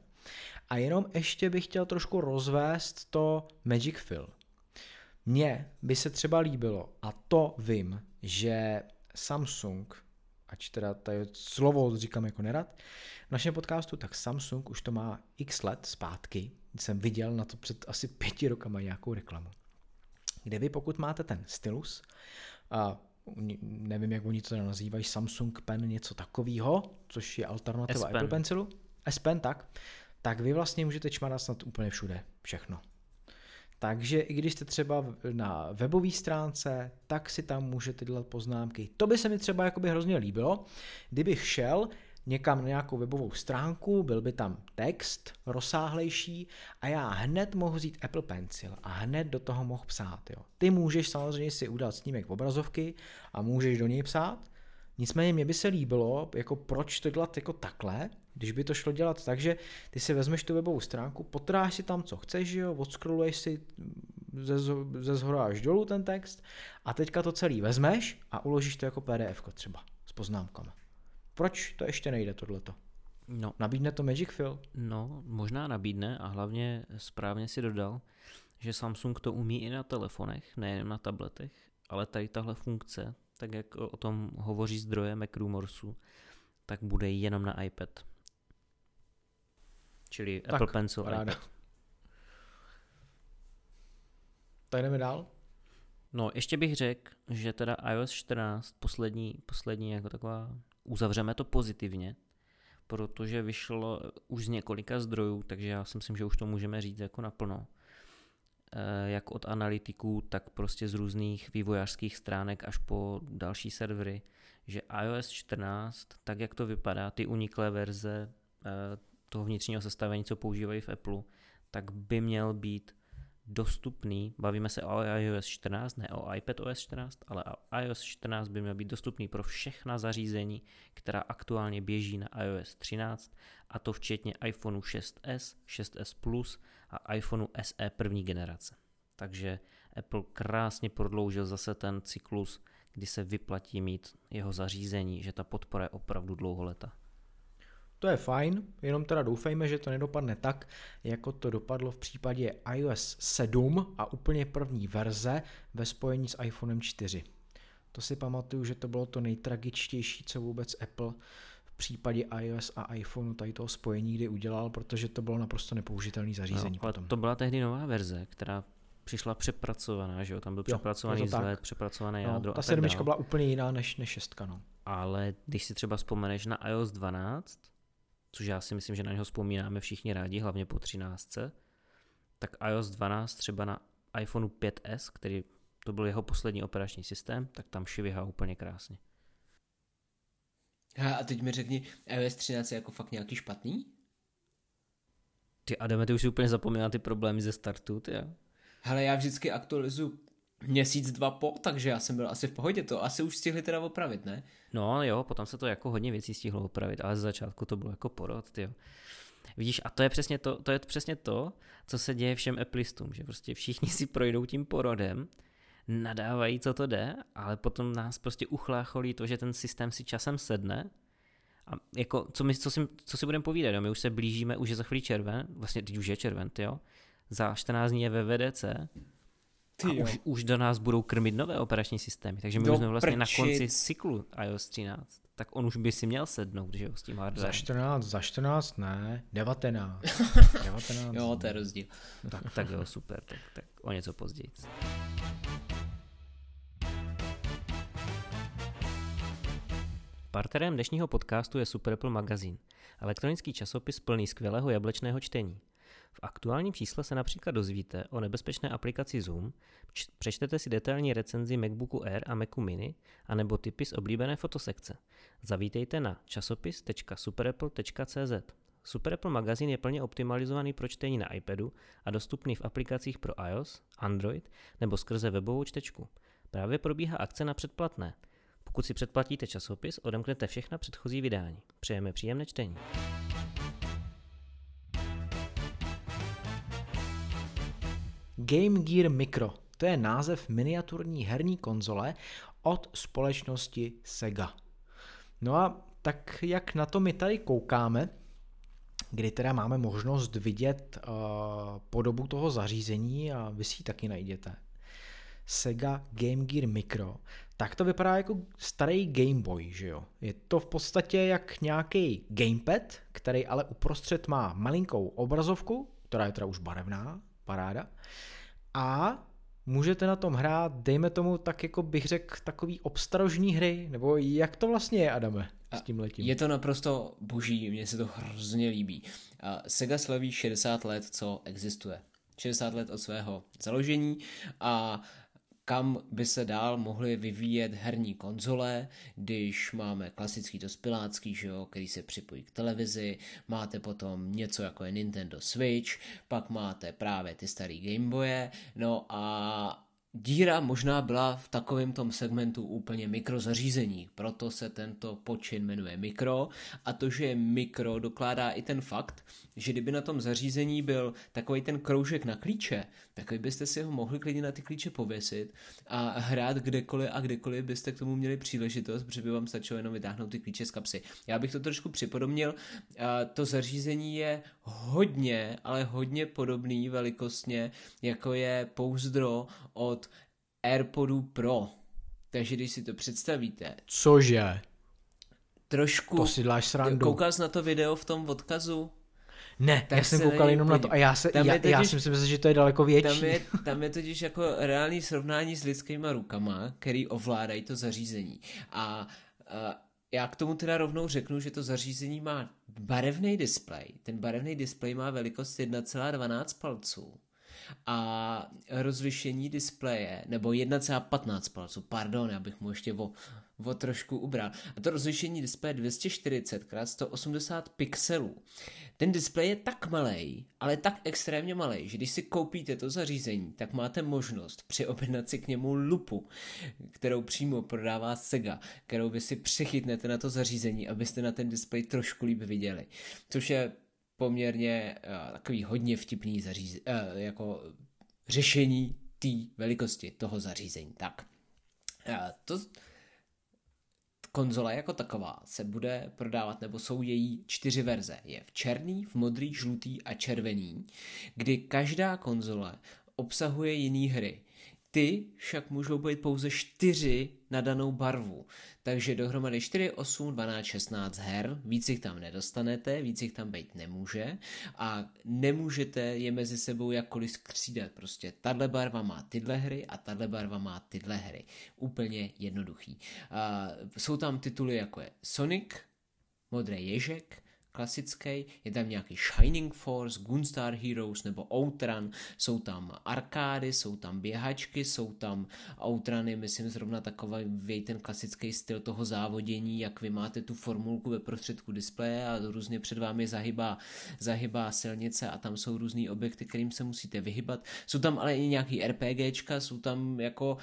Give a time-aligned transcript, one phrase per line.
[0.68, 4.28] A jenom ještě bych chtěl trošku rozvést to Magic Fill.
[5.26, 8.82] Mně by se třeba líbilo, a to vím, že
[9.16, 10.04] Samsung,
[10.48, 12.82] ač teda je slovo říkám jako nerad,
[13.28, 16.50] v našem podcastu, tak Samsung už to má x let zpátky,
[16.80, 19.50] jsem viděl na to před asi pěti rokama nějakou reklamu,
[20.44, 22.02] kde vy pokud máte ten stylus,
[22.70, 23.00] a
[23.62, 28.16] nevím, jak oni to nazývají, Samsung Pen, něco takového, což je alternativa S-Pen.
[28.16, 28.68] Apple Pencilu,
[29.06, 29.78] S Pen, tak,
[30.22, 32.80] tak vy vlastně můžete čmarat snad úplně všude, všechno.
[33.78, 38.88] Takže i když jste třeba na webové stránce, tak si tam můžete dělat poznámky.
[38.96, 40.64] To by se mi třeba jakoby hrozně líbilo,
[41.10, 41.88] kdybych šel
[42.26, 46.48] někam na nějakou webovou stránku, byl by tam text rozsáhlejší
[46.80, 50.30] a já hned mohu vzít Apple Pencil a hned do toho mohu psát.
[50.30, 50.42] Jo.
[50.58, 52.94] Ty můžeš samozřejmě si udělat snímek obrazovky
[53.32, 54.38] a můžeš do něj psát,
[54.98, 58.92] Nicméně mě by se líbilo, jako proč to dělat jako takhle, když by to šlo
[58.92, 59.56] dělat tak, že
[59.90, 63.60] ty si vezmeš tu webovou stránku, potráš si tam, co chceš, jo, odscrolluješ si
[64.32, 64.58] ze,
[65.00, 66.44] ze zhora až dolů ten text
[66.84, 70.74] a teďka to celý vezmeš a uložíš to jako PDF třeba s poznámkama.
[71.34, 72.74] Proč to ještě nejde tohleto?
[73.28, 73.54] No.
[73.58, 74.58] Nabídne to Magic Fill?
[74.74, 78.00] No, možná nabídne a hlavně správně si dodal,
[78.58, 81.52] že Samsung to umí i na telefonech, nejen na tabletech,
[81.88, 85.96] ale tady tahle funkce, tak jak o tom hovoří zdroje MacRumorsu,
[86.66, 88.00] tak bude jenom na iPad.
[90.08, 91.32] Čili tak, Apple Pencil ráda.
[91.32, 91.50] iPad.
[94.68, 95.26] Tak jdeme dál?
[96.12, 100.50] No, ještě bych řekl, že teda iOS 14, poslední, poslední jako taková,
[100.84, 102.16] uzavřeme to pozitivně,
[102.86, 106.98] protože vyšlo už z několika zdrojů, takže já si myslím, že už to můžeme říct
[106.98, 107.66] jako naplno.
[108.72, 114.22] Eh, jak od analytiků, tak prostě z různých vývojářských stránek až po další servery,
[114.66, 118.32] že iOS 14, tak jak to vypadá, ty uniklé verze
[118.66, 118.98] eh,
[119.28, 121.22] toho vnitřního sestavení, co používají v Apple,
[121.70, 122.96] tak by měl být
[123.46, 127.44] dostupný, bavíme se o iOS 14, ne o iPadOS 14, ale
[127.82, 130.62] iOS 14 by měl být dostupný pro všechna zařízení,
[130.94, 133.32] která aktuálně běží na iOS 13,
[133.68, 136.60] a to včetně iPhoneu 6s, 6s Plus
[136.90, 138.76] a iPhoneu SE první generace.
[139.16, 139.58] Takže
[139.96, 142.62] Apple krásně prodloužil zase ten cyklus,
[142.92, 146.92] kdy se vyplatí mít jeho zařízení, že ta podpora je opravdu dlouholetá.
[147.98, 150.68] To je fajn, jenom teda doufejme, že to nedopadne tak,
[151.04, 155.42] jako to dopadlo v případě iOS 7 a úplně první verze
[155.74, 157.24] ve spojení s iPhonem 4.
[157.92, 161.12] To si pamatuju, že to bylo to nejtragičtější, co vůbec Apple
[161.64, 166.34] v případě iOS a iPhoneu tady toho spojení kdy udělal, protože to bylo naprosto nepoužitelné
[166.34, 166.78] zařízení.
[166.82, 167.08] No, potom.
[167.08, 168.64] To byla tehdy nová verze, která
[169.04, 172.52] přišla přepracovaná, že jo, tam byl jo, přepracovaný vzhled, přepracované no, jádro.
[172.52, 174.62] Ta sedmička byla úplně jiná než, než šestka, no.
[174.86, 177.60] Ale když si třeba vzpomeneš na iOS 12,
[178.36, 181.38] což já si myslím, že na něho vzpomínáme všichni rádi, hlavně po 13,
[182.38, 183.80] tak iOS 12 třeba na
[184.20, 185.44] iPhoneu 5S, který
[185.84, 188.98] to byl jeho poslední operační systém, tak tam šivihá úplně krásně.
[191.18, 193.86] A teď mi řekni, iOS 13 je jako fakt nějaký špatný?
[195.64, 198.22] Ty Adame, ty už si úplně zapomněl ty problémy ze startu, ty jo?
[198.82, 200.25] Hele, já vždycky aktualizuju
[200.62, 203.80] měsíc, dva po, takže já jsem byl asi v pohodě, to asi už stihli teda
[203.80, 204.42] opravit, ne?
[204.72, 207.90] No jo, potom se to jako hodně věcí stihlo opravit, ale z začátku to bylo
[207.90, 208.68] jako porod, jo.
[209.56, 211.52] Vidíš, a to je přesně to, to je přesně to,
[211.86, 215.28] co se děje všem Applistům, že prostě všichni si projdou tím porodem,
[215.88, 220.38] nadávají, co to jde, ale potom nás prostě uchlácholí to, že ten systém si časem
[220.38, 220.90] sedne
[221.66, 223.80] a jako, co, my, co, si, co si budeme povídat, jo?
[223.80, 226.80] my už se blížíme, už je za chvíli červen, vlastně teď už je červen, jo?
[227.30, 228.64] za 14 dní je ve VDC
[229.76, 232.78] ty a už, už do nás budou krmit nové operační systémy, takže my do už
[232.78, 233.38] jsme vlastně prčic.
[233.38, 235.22] na konci cyklu iOS 13.
[235.34, 237.52] Tak on už by si měl sednout, že jo, s tím hardwarem.
[237.52, 240.00] Za 14, za 14 ne, 19.
[240.64, 241.12] 19.
[241.12, 241.86] jo, to je rozdíl.
[242.30, 244.50] tak, tak jo, super, tak, tak o něco později.
[250.30, 252.56] Partnerem dnešního podcastu je Super Apple Magazine,
[253.00, 255.60] elektronický časopis plný skvělého jablečného čtení.
[256.12, 259.52] V aktuálním čísle se například dozvíte o nebezpečné aplikaci Zoom,
[260.18, 262.94] přečtete si detailní recenzi MacBooku Air a Macu Mini,
[263.26, 264.98] anebo tipy z oblíbené fotosekce.
[265.42, 268.32] Zavítejte na časopis.superapple.cz.
[268.84, 271.72] Super Apple magazín je plně optimalizovaný pro čtení na iPadu
[272.04, 274.50] a dostupný v aplikacích pro iOS, Android
[274.80, 276.08] nebo skrze webovou čtečku.
[276.50, 278.14] Právě probíhá akce na předplatné.
[278.64, 281.58] Pokud si předplatíte časopis, odemknete všechna předchozí vydání.
[281.80, 282.76] Přejeme příjemné čtení.
[288.46, 289.54] Game Gear Micro.
[289.78, 292.14] To je název miniaturní herní konzole
[292.62, 294.54] od společnosti Sega.
[295.40, 298.08] No a tak jak na to my tady koukáme,
[299.10, 301.12] kdy teda máme možnost vidět uh,
[301.90, 304.56] podobu toho zařízení a vy si ji taky najděte.
[305.46, 307.16] Sega Game Gear Micro,
[307.56, 310.04] tak to vypadá jako starý Game Boy, že jo?
[310.20, 312.82] Je to v podstatě jak nějaký gamepad,
[313.12, 317.86] který ale uprostřed má malinkou obrazovku, která je teda už barevná, paráda.
[318.78, 319.18] A
[319.66, 324.56] můžete na tom hrát, dejme tomu tak jako bych řekl, takový obstarožní hry, nebo jak
[324.56, 325.48] to vlastně je, Adame,
[325.78, 326.26] s tím letím?
[326.26, 329.02] Je to naprosto boží, mně se to hrozně líbí.
[329.68, 332.00] Sega slaví 60 let, co existuje.
[332.38, 334.18] 60 let od svého založení
[334.60, 335.02] a
[335.68, 341.88] kam by se dál mohly vyvíjet herní konzole, když máme klasický dospělácký, že jo, který
[341.88, 345.90] se připojí k televizi, máte potom něco jako je Nintendo Switch,
[346.28, 352.62] pak máte právě ty starý Gameboye, no a díra možná byla v takovém tom segmentu
[352.62, 356.48] úplně mikrozařízení, proto se tento počin jmenuje mikro
[356.84, 359.24] a to, že je mikro, dokládá i ten fakt,
[359.56, 362.84] že kdyby na tom zařízení byl takový ten kroužek na klíče,
[363.14, 365.54] tak byste si ho mohli klidně na ty klíče pověsit
[365.86, 369.92] a hrát kdekoliv a kdekoliv byste k tomu měli příležitost, protože by vám stačilo jenom
[369.92, 371.02] vytáhnout ty klíče z kapsy.
[371.26, 372.54] Já bych to trošku připodobnil,
[373.34, 377.70] to zařízení je hodně, ale hodně podobný velikostně,
[378.02, 380.10] jako je pouzdro od
[380.62, 381.68] AirPodu Pro.
[382.30, 383.74] Takže když si to představíte.
[383.86, 384.60] Cože?
[385.68, 386.16] Trošku.
[386.16, 387.06] To si dáš srandu.
[387.06, 388.90] Koukal jsi na to video v tom odkazu?
[389.58, 391.96] Ne, tak já jsem koukal jenom na to a já, se, já, totiž, já si
[391.96, 393.20] myslím, že to je daleko větší.
[393.20, 398.40] Tam je, tam je totiž jako reálný srovnání s lidskýma rukama, který ovládají to zařízení.
[398.72, 399.08] A,
[399.48, 399.82] a
[400.12, 402.50] já k tomu teda rovnou řeknu, že to zařízení má
[402.80, 403.94] barevný displej.
[404.02, 407.14] Ten barevný displej má velikost 1,12 palců
[407.86, 413.10] a rozlišení displeje, nebo 1,15 palců, pardon, já bych mu ještě o,
[413.64, 414.50] o trošku ubral.
[414.76, 418.36] A to rozlišení displeje 240 x 180 pixelů.
[418.96, 423.52] Ten displej je tak malý, ale tak extrémně malý, že když si koupíte to zařízení,
[423.52, 426.28] tak máte možnost přiobjednat si k němu lupu,
[426.90, 431.82] kterou přímo prodává Sega, kterou vy si přechytnete na to zařízení, abyste na ten displej
[431.82, 432.86] trošku líp viděli.
[433.30, 433.72] Což je
[434.16, 437.62] poměrně uh, takový hodně vtipný zařízení, uh, jako
[438.28, 439.28] řešení té
[439.58, 440.92] velikosti toho zařízení.
[440.96, 441.26] Tak,
[442.08, 442.58] uh, to
[444.36, 448.18] konzole jako taková se bude prodávat, nebo jsou její čtyři verze.
[448.24, 450.86] Je v černý, v modrý, žlutý a červený,
[451.34, 452.78] kdy každá konzole
[453.16, 454.40] obsahuje jiný hry.
[454.96, 458.46] Ty však můžou být pouze čtyři na danou barvu.
[458.82, 463.74] Takže dohromady 4, 8, 12, 16 her, víc jich tam nedostanete, víc jich tam být
[463.74, 464.38] nemůže
[464.76, 467.92] a nemůžete je mezi sebou jakkoliv skřídat.
[467.92, 471.44] Prostě tahle barva má tyhle hry a tahle barva má tyhle hry.
[471.76, 472.98] Úplně jednoduchý.
[473.30, 473.68] A
[473.98, 475.68] jsou tam tituly jako je Sonic,
[476.50, 477.42] Modrý ježek,
[477.76, 484.20] klasický, je tam nějaký Shining Force, Gunstar Heroes nebo Outrun, jsou tam arkády, jsou tam
[484.20, 485.46] běhačky, jsou tam
[485.86, 491.18] Outruny, myslím zrovna takový ten klasický styl toho závodění, jak vy máte tu formulku ve
[491.18, 493.78] prostředku displeje a různě před vámi zahybá,
[494.18, 497.64] zahybá silnice a tam jsou různý objekty, kterým se musíte vyhybat.
[497.86, 500.58] Jsou tam ale i nějaký RPGčka, jsou tam jako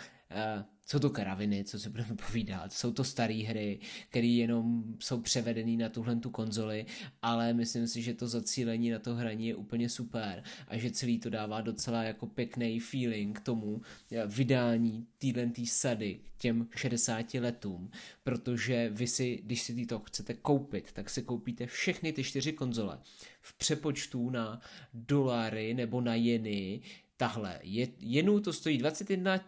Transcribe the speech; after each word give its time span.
jsou 0.86 1.00
to 1.00 1.10
karaviny, 1.10 1.64
co 1.64 1.80
se 1.80 1.90
budeme 1.90 2.16
povídat, 2.28 2.74
jsou 2.74 2.92
to 2.92 3.04
staré 3.04 3.44
hry, 3.48 3.80
které 4.10 4.28
jenom 4.28 4.84
jsou 5.00 5.22
převedené 5.22 5.78
na 5.78 5.90
tuhle 5.90 6.16
tu 6.16 6.30
konzoli, 6.30 6.86
ale 7.22 7.54
myslím 7.54 7.88
si, 7.88 8.02
že 8.02 8.14
to 8.14 8.28
zacílení 8.28 8.90
na 8.90 9.00
to 9.00 9.16
hraní 9.16 9.48
je 9.48 9.56
úplně 9.56 9.90
super 9.90 10.44
a 10.68 10.78
že 10.78 10.92
celý 10.92 11.20
to 11.20 11.30
dává 11.30 11.62
docela 11.62 12.04
jako 12.04 12.28
pěkný 12.28 12.80
feeling 12.80 13.40
k 13.40 13.42
tomu 13.42 13.82
eh, 14.12 14.28
vydání 14.28 15.08
téhle 15.18 15.46
tý 15.46 15.68
sady 15.68 16.20
těm 16.38 16.68
60 16.76 17.34
letům, 17.34 17.92
protože 18.24 18.90
vy 18.90 19.08
si, 19.08 19.42
když 19.44 19.62
si 19.62 19.86
to 19.86 20.00
chcete 20.00 20.34
koupit, 20.34 20.92
tak 20.94 21.10
si 21.10 21.22
koupíte 21.22 21.66
všechny 21.66 22.14
ty 22.14 22.24
čtyři 22.24 22.54
konzole 22.54 23.00
v 23.42 23.58
přepočtu 23.58 24.30
na 24.30 24.62
dolary 24.94 25.74
nebo 25.74 26.02
na 26.02 26.16
jeny, 26.16 26.82
tahle. 27.24 27.60
Je, 27.62 27.88
jenů 28.00 28.40
to 28.40 28.54
stojí 28.54 28.78
21 28.78 29.40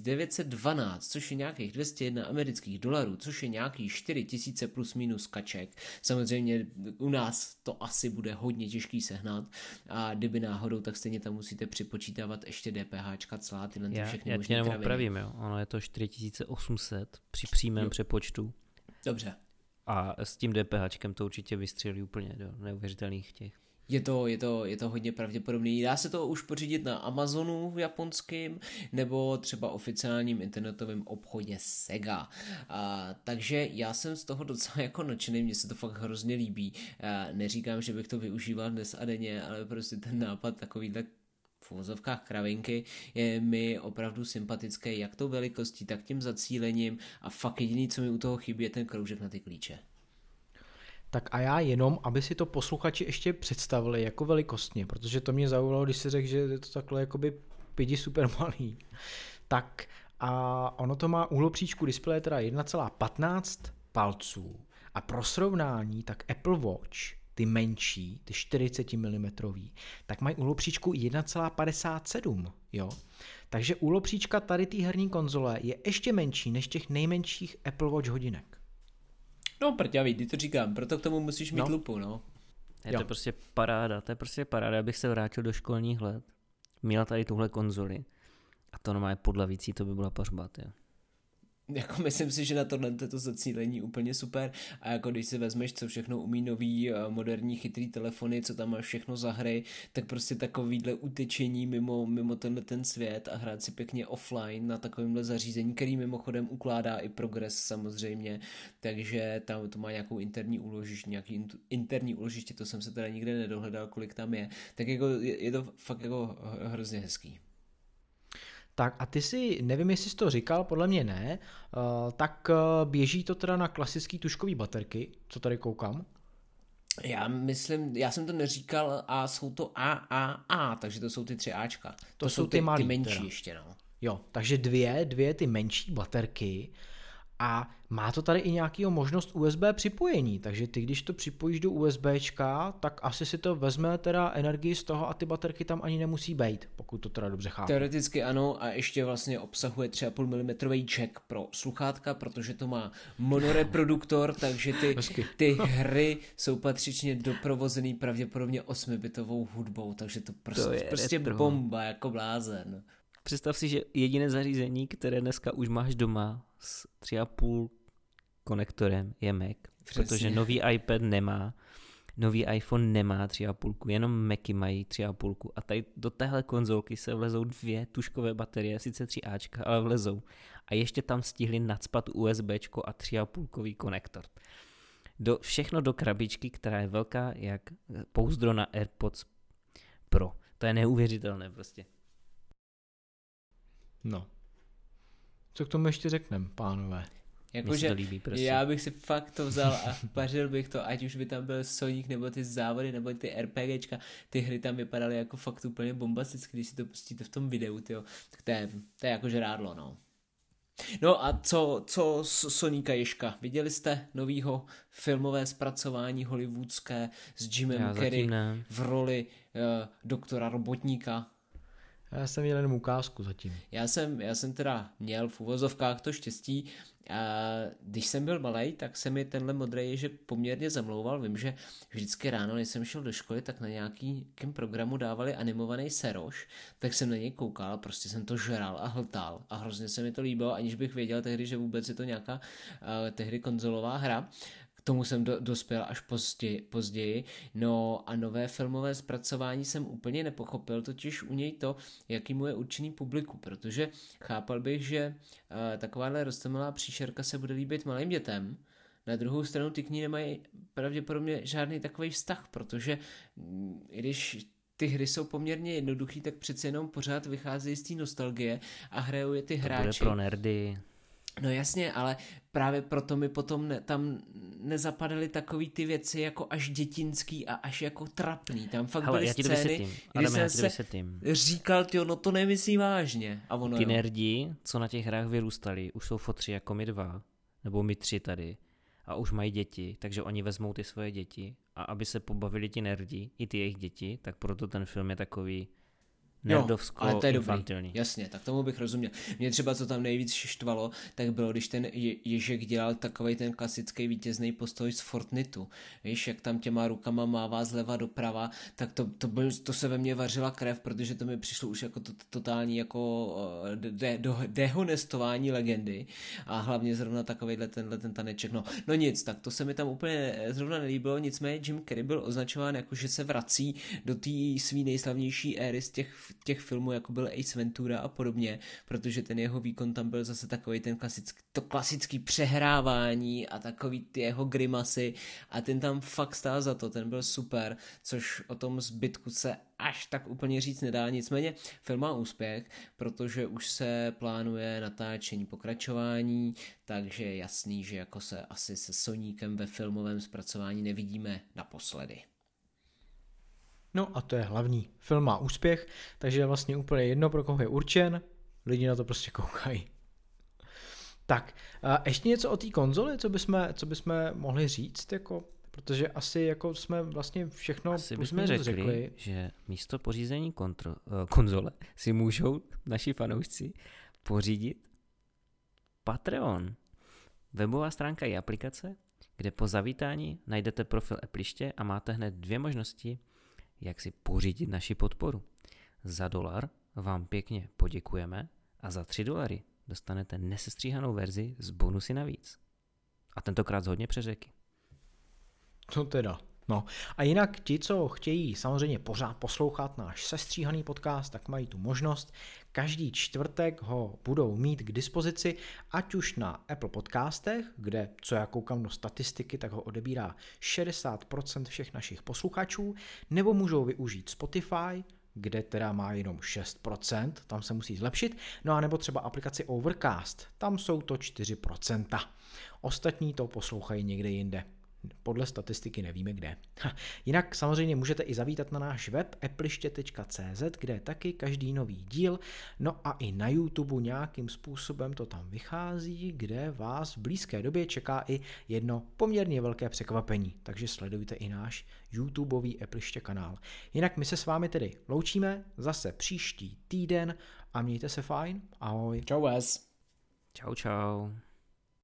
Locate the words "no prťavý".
79.62-80.14